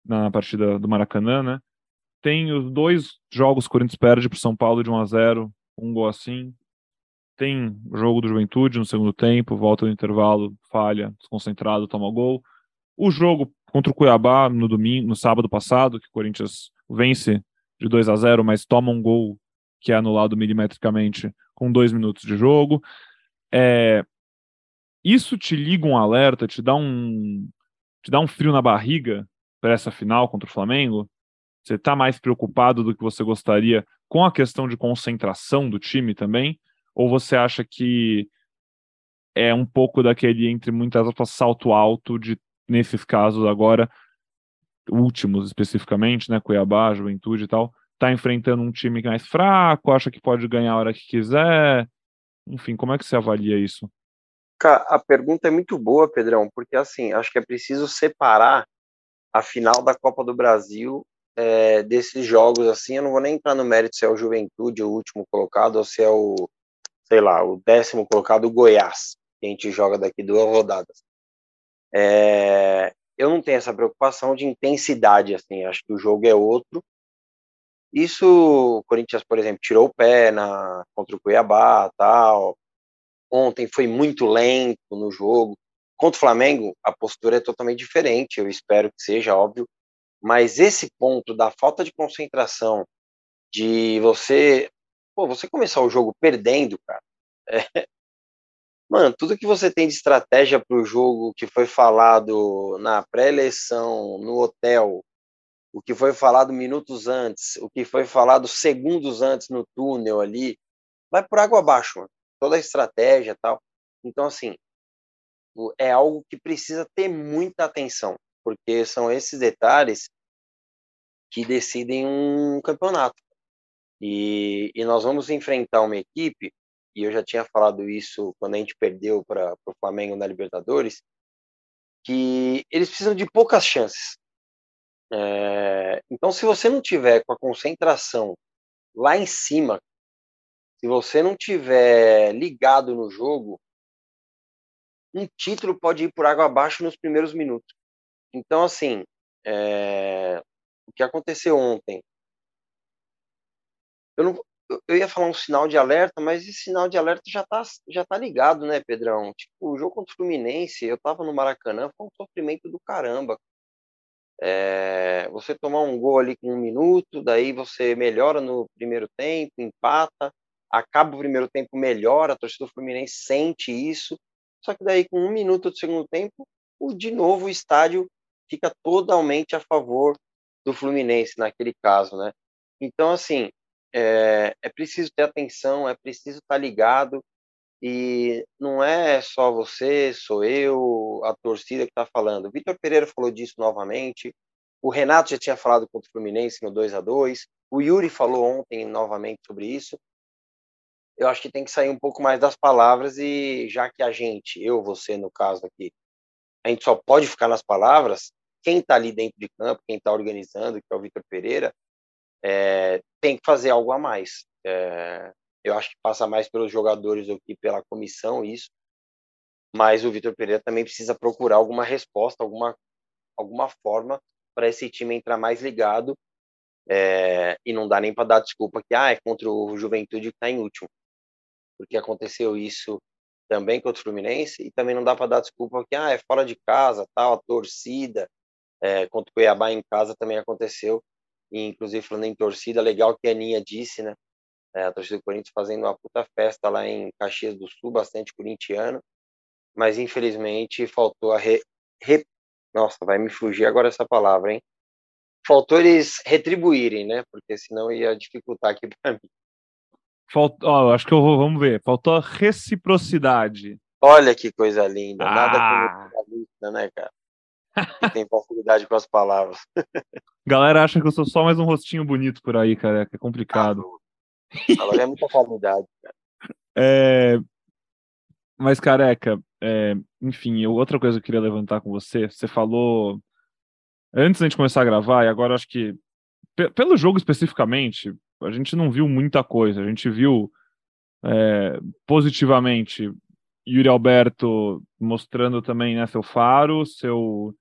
na 0.04 0.32
partida 0.32 0.80
do 0.80 0.88
Maracanã, 0.88 1.44
né? 1.44 1.60
Tem 2.22 2.52
os 2.52 2.72
dois 2.72 3.20
jogos 3.32 3.66
que 3.66 3.70
o 3.70 3.72
Corinthians 3.72 3.98
perde 3.98 4.28
para 4.28 4.40
São 4.40 4.56
Paulo 4.56 4.84
de 4.84 4.90
1 4.90 4.98
a 4.98 5.06
0, 5.06 5.54
um 5.78 5.94
gol 5.94 6.08
assim. 6.08 6.54
Tem 7.38 7.80
o 7.92 7.98
jogo 7.98 8.22
do 8.22 8.28
Juventude 8.28 8.80
no 8.80 8.86
segundo 8.86 9.14
tempo, 9.14 9.56
volta 9.56 9.86
no 9.86 9.92
intervalo, 9.92 10.56
falha, 10.72 11.14
desconcentrado, 11.20 11.88
toma 11.88 12.10
gol. 12.12 12.42
O 12.98 13.12
jogo 13.12 13.54
contra 13.72 13.92
o 13.92 13.96
Cuiabá 13.96 14.50
no 14.50 14.68
domingo, 14.68 15.08
no 15.08 15.16
sábado 15.16 15.50
passado, 15.50 16.00
que 16.00 16.08
o 16.08 16.12
Corinthians 16.12 16.72
vence 16.90 17.44
de 17.80 17.88
2 17.88 18.10
a 18.10 18.16
0, 18.16 18.44
mas 18.44 18.66
toma 18.66 18.92
um 18.92 19.02
gol 19.02 19.38
que 19.82 19.92
é 19.92 19.96
anulado 19.96 20.36
milimetricamente 20.36 21.32
com 21.54 21.72
dois 21.72 21.92
minutos 21.92 22.24
de 22.24 22.38
jogo. 22.38 22.82
É, 23.58 24.04
isso 25.02 25.38
te 25.38 25.56
liga 25.56 25.88
um 25.88 25.98
alerta, 25.98 26.46
te 26.46 26.62
dá 26.62 26.76
um, 26.76 27.48
te 28.04 28.12
dá 28.12 28.20
um 28.20 28.28
frio 28.28 28.52
na 28.52 28.62
barriga 28.62 29.28
para 29.62 29.74
essa 29.74 29.92
final 29.92 30.28
contra 30.28 30.50
o 30.50 30.52
Flamengo? 30.52 31.10
Você 31.64 31.76
está 31.76 31.96
mais 31.96 32.20
preocupado 32.20 32.84
do 32.84 32.96
que 32.96 33.04
você 33.04 33.24
gostaria 33.24 33.86
com 34.10 34.26
a 34.26 34.32
questão 34.32 34.68
de 34.68 34.78
concentração 34.78 35.70
do 35.70 35.80
time 35.80 36.14
também? 36.14 36.60
Ou 36.94 37.10
você 37.10 37.36
acha 37.38 37.64
que 37.64 38.28
é 39.34 39.54
um 39.54 39.66
pouco 39.66 40.04
daquele, 40.04 40.48
entre 40.50 40.72
muitas 40.72 41.08
aspas, 41.08 41.30
salto 41.30 41.72
alto 41.74 42.18
de 42.20 42.38
nesses 42.68 43.04
casos 43.06 43.46
agora, 43.46 43.90
últimos 44.90 45.48
especificamente, 45.48 46.30
né, 46.30 46.40
Cuiabá, 46.40 46.94
Juventude 46.94 47.44
e 47.44 47.48
tal, 47.48 47.74
tá 48.00 48.12
enfrentando 48.12 48.62
um 48.64 48.72
time 48.72 49.02
mais 49.02 49.26
fraco, 49.26 49.92
acha 49.92 50.12
que 50.12 50.22
pode 50.22 50.48
ganhar 50.48 50.74
a 50.74 50.78
hora 50.78 50.94
que 50.94 51.08
quiser. 51.08 51.88
Enfim, 52.48 52.76
como 52.76 52.94
é 52.94 52.98
que 52.98 53.06
você 53.06 53.16
avalia 53.16 53.58
isso? 53.58 53.90
Cara, 54.60 54.86
a 54.88 55.00
pergunta 55.00 55.48
é 55.48 55.52
muito 55.52 55.78
boa, 55.78 56.12
Pedrão, 56.12 56.50
porque 56.54 56.76
assim, 56.76 57.12
acho 57.14 57.32
que 57.32 57.40
é 57.40 57.46
preciso 57.46 57.88
separar 57.88 58.66
a 59.34 59.42
final 59.42 59.82
da 59.82 59.94
Copa 59.94 60.24
do 60.24 60.34
Brasil 60.34 61.06
é, 61.36 61.84
desses 61.84 62.26
jogos 62.26 62.68
assim. 62.68 62.96
Eu 62.96 63.04
não 63.04 63.12
vou 63.12 63.20
nem 63.20 63.36
entrar 63.36 63.54
no 63.54 63.66
mérito 63.66 63.96
se 63.96 64.06
é 64.06 64.10
o 64.10 64.16
Juventude 64.16 64.82
o 64.82 64.90
último 64.90 65.26
colocado 65.30 65.76
ou 65.76 65.84
se 65.84 66.02
é 66.02 66.10
o, 66.10 66.36
sei 67.04 67.20
lá, 67.20 67.44
o 67.44 67.62
décimo 67.66 68.08
colocado, 68.10 68.46
o 68.46 68.52
Goiás, 68.52 69.18
que 69.40 69.48
a 69.48 69.50
gente 69.50 69.72
joga 69.72 69.98
daqui 69.98 70.24
duas 70.24 70.46
rodadas. 70.46 71.04
É, 71.94 72.94
eu 73.18 73.30
não 73.30 73.42
tenho 73.42 73.58
essa 73.58 73.74
preocupação 73.74 74.36
de 74.36 74.46
intensidade, 74.46 75.34
assim, 75.34 75.64
acho 75.66 75.82
que 75.86 75.94
o 75.94 75.98
jogo 75.98 76.28
é 76.28 76.36
outro. 76.36 76.84
Isso, 77.96 78.26
o 78.80 78.84
Corinthians, 78.84 79.24
por 79.24 79.40
exemplo, 79.40 79.60
tirou 79.62 79.88
o 79.88 79.94
pé 79.94 80.30
na, 80.30 80.84
contra 80.94 81.16
o 81.16 81.20
Cuiabá, 81.20 81.90
tal. 81.98 82.58
Ontem 83.32 83.68
foi 83.74 83.88
muito 83.88 84.26
lento 84.28 84.80
no 84.92 85.12
jogo. 85.12 85.58
Contra 85.98 86.18
o 86.18 86.20
Flamengo, 86.20 86.76
a 86.84 86.92
postura 86.92 87.38
é 87.38 87.40
totalmente 87.42 87.80
diferente, 87.80 88.40
eu 88.40 88.50
espero 88.50 88.90
que 88.90 89.02
seja, 89.02 89.36
óbvio. 89.36 89.66
Mas 90.22 90.60
esse 90.60 90.90
ponto 91.00 91.34
da 91.36 91.52
falta 91.52 91.84
de 91.86 91.94
concentração, 91.94 92.86
de 93.54 94.00
você, 94.02 94.70
pô, 95.16 95.28
você 95.28 95.48
começar 95.50 95.82
o 95.82 95.90
jogo 95.90 96.14
perdendo, 96.20 96.78
cara, 96.86 97.02
é, 97.76 97.88
Mano, 98.90 99.16
tudo 99.18 99.38
que 99.38 99.48
você 99.48 99.72
tem 99.72 99.88
de 99.88 99.94
estratégia 99.96 100.64
para 100.64 100.78
o 100.78 100.86
jogo 100.86 101.34
que 101.36 101.48
foi 101.48 101.66
falado 101.66 102.78
na 102.80 103.04
pré-eleição, 103.12 104.20
no 104.20 104.40
hotel, 104.40 105.04
o 105.76 105.82
que 105.82 105.94
foi 105.94 106.14
falado 106.14 106.54
minutos 106.54 107.06
antes, 107.06 107.58
o 107.58 107.70
que 107.70 107.84
foi 107.84 108.06
falado 108.06 108.48
segundos 108.48 109.22
antes 109.22 109.50
no 109.50 109.68
túnel 109.76 110.22
ali, 110.22 110.58
vai 111.12 111.22
por 111.28 111.38
água 111.38 111.60
abaixo, 111.60 112.00
mano. 112.00 112.10
toda 112.40 112.56
a 112.56 112.60
estratégia 112.60 113.36
tal. 113.42 113.62
Então, 114.02 114.26
assim, 114.26 114.56
é 115.78 115.92
algo 115.92 116.24
que 116.30 116.40
precisa 116.40 116.88
ter 116.96 117.10
muita 117.10 117.66
atenção, 117.66 118.16
porque 118.42 118.86
são 118.86 119.12
esses 119.12 119.38
detalhes 119.38 120.10
que 121.30 121.46
decidem 121.46 122.08
um 122.08 122.62
campeonato. 122.62 123.22
E, 124.00 124.72
e 124.74 124.86
nós 124.86 125.04
vamos 125.04 125.30
enfrentar 125.30 125.82
uma 125.82 125.98
equipe 125.98 126.54
e 126.96 127.04
eu 127.04 127.12
já 127.12 127.22
tinha 127.22 127.44
falado 127.44 127.90
isso 127.90 128.34
quando 128.40 128.56
a 128.56 128.58
gente 128.58 128.76
perdeu 128.80 129.26
para 129.26 129.54
o 129.66 129.74
Flamengo 129.82 130.16
na 130.16 130.26
Libertadores, 130.26 131.02
que 132.06 132.64
eles 132.72 132.88
precisam 132.88 133.14
de 133.14 133.26
poucas 133.26 133.66
chances. 133.66 134.18
É, 135.12 136.02
então, 136.10 136.32
se 136.32 136.46
você 136.46 136.70
não 136.70 136.82
tiver 136.82 137.24
com 137.24 137.34
a 137.34 137.38
concentração 137.38 138.36
lá 138.96 139.18
em 139.18 139.26
cima, 139.26 139.80
se 140.80 140.88
você 140.88 141.22
não 141.24 141.36
tiver 141.36 142.34
ligado 142.34 142.96
no 142.96 143.10
jogo, 143.10 143.60
um 145.14 145.28
título 145.38 145.80
pode 145.80 146.06
ir 146.06 146.14
por 146.14 146.26
água 146.26 146.46
abaixo 146.46 146.84
nos 146.84 146.98
primeiros 146.98 147.34
minutos. 147.34 147.74
Então, 148.34 148.64
assim, 148.64 149.04
é, 149.46 150.42
o 150.88 150.94
que 150.94 151.04
aconteceu 151.04 151.58
ontem, 151.58 152.02
eu 154.18 154.24
não, 154.24 154.46
eu 154.88 154.98
ia 154.98 155.08
falar 155.08 155.28
um 155.28 155.34
sinal 155.34 155.68
de 155.68 155.78
alerta, 155.78 156.22
mas 156.22 156.44
esse 156.44 156.64
sinal 156.64 156.90
de 156.90 156.98
alerta 156.98 157.24
já 157.28 157.46
tá, 157.46 157.62
já 157.90 158.06
tá 158.06 158.18
ligado, 158.18 158.66
né, 158.66 158.82
Pedrão? 158.86 159.34
Tipo, 159.34 159.74
o 159.74 159.78
jogo 159.78 159.96
contra 159.96 160.14
o 160.14 160.16
Fluminense, 160.16 160.86
eu 160.86 160.98
tava 161.00 161.24
no 161.24 161.34
Maracanã, 161.34 161.90
foi 161.98 162.08
um 162.08 162.12
sofrimento 162.16 162.70
do 162.70 162.80
caramba. 162.86 163.38
É, 164.42 165.30
você 165.30 165.56
tomar 165.56 165.82
um 165.82 165.98
gol 165.98 166.20
ali 166.20 166.36
com 166.38 166.54
um 166.54 166.58
minuto, 166.58 167.22
daí 167.22 167.52
você 167.52 167.96
melhora 167.96 168.42
no 168.42 168.68
primeiro 168.76 169.08
tempo, 169.18 169.54
empata, 169.58 170.32
acaba 170.70 171.16
o 171.16 171.20
primeiro 171.20 171.50
tempo, 171.50 171.78
melhora, 171.78 172.34
a 172.34 172.38
torcida 172.38 172.66
do 172.66 172.72
Fluminense 172.72 173.16
sente 173.16 173.72
isso, 173.72 174.18
só 174.62 174.74
que 174.74 174.84
daí 174.84 175.08
com 175.08 175.20
um 175.20 175.32
minuto 175.32 175.70
do 175.70 175.78
segundo 175.78 176.08
tempo, 176.08 176.46
o, 176.80 176.94
de 176.94 177.12
novo 177.12 177.46
o 177.46 177.50
estádio 177.50 178.08
fica 178.50 178.72
totalmente 178.84 179.56
a 179.56 179.60
favor 179.60 180.18
do 180.66 180.74
Fluminense 180.74 181.34
naquele 181.38 181.74
caso, 181.82 182.18
né? 182.18 182.32
Então, 182.82 183.12
assim, 183.12 183.50
é, 183.94 184.54
é 184.62 184.70
preciso 184.70 185.10
ter 185.16 185.24
atenção, 185.24 185.88
é 185.88 185.96
preciso 185.96 186.40
estar 186.40 186.58
ligado, 186.58 187.24
e 187.82 188.46
não 188.60 188.84
é 188.84 189.22
só 189.22 189.52
você, 189.52 190.14
sou 190.14 190.44
eu, 190.44 191.22
a 191.24 191.36
torcida 191.36 191.86
que 191.86 191.92
está 191.92 192.06
falando. 192.06 192.52
Vitor 192.52 192.78
Pereira 192.82 193.08
falou 193.08 193.32
disso 193.32 193.56
novamente, 193.58 194.34
o 194.82 194.90
Renato 194.90 195.32
já 195.32 195.38
tinha 195.38 195.58
falado 195.58 195.88
contra 195.92 196.08
o 196.08 196.12
Fluminense 196.12 196.64
no 196.64 196.72
2 196.72 196.94
a 196.94 197.02
2 197.02 197.46
o 197.72 197.82
Yuri 197.82 198.10
falou 198.10 198.60
ontem 198.60 198.86
novamente 198.86 199.42
sobre 199.46 199.66
isso. 199.66 200.00
Eu 201.18 201.28
acho 201.28 201.42
que 201.42 201.52
tem 201.52 201.64
que 201.64 201.72
sair 201.72 201.90
um 201.90 202.00
pouco 202.00 202.22
mais 202.22 202.40
das 202.40 202.56
palavras 202.56 203.18
e 203.18 203.68
já 203.70 203.90
que 203.90 204.04
a 204.04 204.12
gente, 204.12 204.62
eu, 204.64 204.84
você 204.84 205.18
no 205.18 205.32
caso 205.32 205.66
aqui, 205.66 205.92
a 206.64 206.70
gente 206.70 206.84
só 206.84 206.96
pode 206.96 207.28
ficar 207.28 207.48
nas 207.48 207.62
palavras, 207.62 208.32
quem 208.64 208.80
está 208.80 208.96
ali 208.96 209.12
dentro 209.12 209.38
de 209.38 209.50
campo, 209.58 209.84
quem 209.88 209.98
está 209.98 210.12
organizando, 210.12 210.80
que 210.80 210.88
é 210.92 210.96
o 210.96 211.02
Vitor 211.02 211.24
Pereira, 211.30 211.74
é, 212.44 213.02
tem 213.22 213.38
que 213.38 213.44
fazer 213.46 213.70
algo 213.70 213.92
a 213.92 214.00
mais. 214.00 214.46
É, 214.66 215.32
Eu 215.66 215.74
acho 215.74 215.90
que 215.90 215.96
passa 216.04 216.28
mais 216.28 216.48
pelos 216.48 216.72
jogadores 216.72 217.26
do 217.26 217.42
que 217.42 217.58
pela 217.58 217.84
comissão 217.90 218.46
isso. 218.46 218.70
Mas 219.76 220.06
o 220.06 220.12
Vitor 220.12 220.36
Pereira 220.36 220.62
também 220.64 220.84
precisa 220.84 221.18
procurar 221.18 221.56
alguma 221.56 221.84
resposta, 221.84 222.44
alguma, 222.44 222.78
alguma 223.36 223.68
forma 223.82 224.22
para 224.56 224.70
esse 224.70 224.90
time 224.92 225.16
entrar 225.16 225.38
mais 225.38 225.64
ligado. 225.64 226.16
É, 226.88 227.58
e 227.66 227.74
não 227.74 227.88
dá 227.88 228.00
nem 228.00 228.14
para 228.14 228.26
dar 228.26 228.40
desculpa 228.42 228.80
que 228.88 228.94
ah, 228.94 229.10
é 229.12 229.20
contra 229.26 229.50
o 229.50 229.76
Juventude 229.76 230.30
que 230.30 230.36
está 230.38 230.52
em 230.52 230.60
último. 230.60 230.88
Porque 231.80 231.98
aconteceu 231.98 232.56
isso 232.56 233.02
também 233.50 233.82
contra 233.82 234.00
o 234.00 234.04
Fluminense 234.04 234.62
e 234.64 234.72
também 234.72 234.94
não 234.94 235.04
dá 235.04 235.16
para 235.16 235.26
dar 235.26 235.42
desculpa 235.42 235.84
que 235.90 235.96
ah, 235.96 236.12
é 236.12 236.20
fora 236.28 236.46
de 236.46 236.56
casa, 236.68 237.08
tal, 237.16 237.34
a 237.34 237.42
torcida. 237.48 238.30
É, 238.82 239.08
contra 239.08 239.32
o 239.32 239.34
Cuiabá 239.34 239.72
em 239.72 239.82
casa 239.92 240.16
também 240.16 240.38
aconteceu. 240.38 241.04
E, 241.52 241.60
inclusive, 241.68 242.06
falando 242.06 242.26
em 242.26 242.36
torcida, 242.36 242.82
legal 242.82 243.18
que 243.18 243.28
a 243.28 243.32
Aninha 243.32 243.64
disse, 243.64 244.04
né? 244.04 244.14
É, 244.76 244.84
a 244.84 244.92
torcida 244.92 245.18
do 245.18 245.24
Corinthians 245.24 245.54
fazendo 245.56 245.84
uma 245.86 245.98
puta 245.98 246.28
festa 246.36 246.68
lá 246.68 246.86
em 246.86 247.10
Caxias 247.18 247.56
do 247.56 247.66
Sul, 247.70 247.92
bastante 247.92 248.34
corintiano. 248.34 249.02
Mas, 249.74 249.98
infelizmente, 249.98 250.86
faltou 250.86 251.32
a 251.32 251.38
re, 251.38 251.62
re, 252.02 252.26
Nossa, 252.74 252.98
vai 253.06 253.18
me 253.18 253.30
fugir 253.30 253.66
agora 253.66 253.88
essa 253.88 254.06
palavra, 254.06 254.54
hein? 254.54 254.62
Faltou 255.48 255.80
eles 255.80 256.22
retribuírem, 256.26 257.08
né? 257.08 257.24
Porque 257.32 257.58
senão 257.58 257.92
ia 257.92 258.16
dificultar 258.16 258.72
aqui 258.72 258.90
para 259.02 259.14
mim. 259.14 259.30
Faltou, 260.30 260.92
acho 260.92 261.06
que 261.06 261.14
eu 261.14 261.22
vou, 261.22 261.38
vamos 261.38 261.60
ver. 261.60 261.82
Faltou 261.84 262.16
a 262.16 262.20
reciprocidade. 262.20 263.78
Olha 264.02 264.36
que 264.36 264.52
coisa 264.52 264.88
linda. 264.88 265.24
Ah. 265.24 265.34
Nada 265.34 265.58
como 266.26 266.72
né, 266.72 266.90
cara? 266.94 267.12
Que 268.00 268.10
tem 268.12 268.26
facilidade 268.30 268.88
com 268.88 268.96
as 268.96 269.08
palavras. 269.08 269.60
Galera 270.46 270.84
acha 270.84 271.00
que 271.00 271.08
eu 271.08 271.12
sou 271.12 271.26
só 271.26 271.44
mais 271.44 271.60
um 271.60 271.64
rostinho 271.64 272.04
bonito 272.04 272.42
por 272.42 272.58
aí, 272.58 272.76
cara. 272.76 273.08
É 273.12 273.18
complicado. 273.18 273.84
Agora 274.80 275.04
é 275.04 275.06
muita 275.06 275.28
qualidade. 275.28 275.88
É... 276.78 277.40
Mas, 278.58 278.80
careca, 278.80 279.40
é... 279.62 279.96
enfim, 280.22 280.66
outra 280.66 281.00
coisa 281.00 281.20
que 281.20 281.24
eu 281.24 281.26
queria 281.26 281.42
levantar 281.42 281.82
com 281.82 281.90
você, 281.90 282.30
você 282.30 282.48
falou 282.48 283.20
antes 284.14 284.40
da 284.40 284.46
gente 284.46 284.58
começar 284.58 284.82
a 284.82 284.86
gravar, 284.86 285.26
e 285.26 285.28
agora 285.28 285.56
acho 285.56 285.68
que 285.68 285.94
pelo 286.74 286.96
jogo 286.96 287.18
especificamente, 287.18 288.16
a 288.42 288.52
gente 288.52 288.76
não 288.76 288.90
viu 288.90 289.10
muita 289.10 289.44
coisa. 289.44 289.82
A 289.82 289.88
gente 289.88 290.10
viu 290.10 290.50
é, 291.24 291.80
positivamente 292.06 293.12
Yuri 293.68 293.90
Alberto 293.90 294.82
mostrando 295.00 295.62
também 295.62 295.96
né, 295.96 296.08
seu 296.08 296.24
faro, 296.24 296.86
seu 296.86 297.54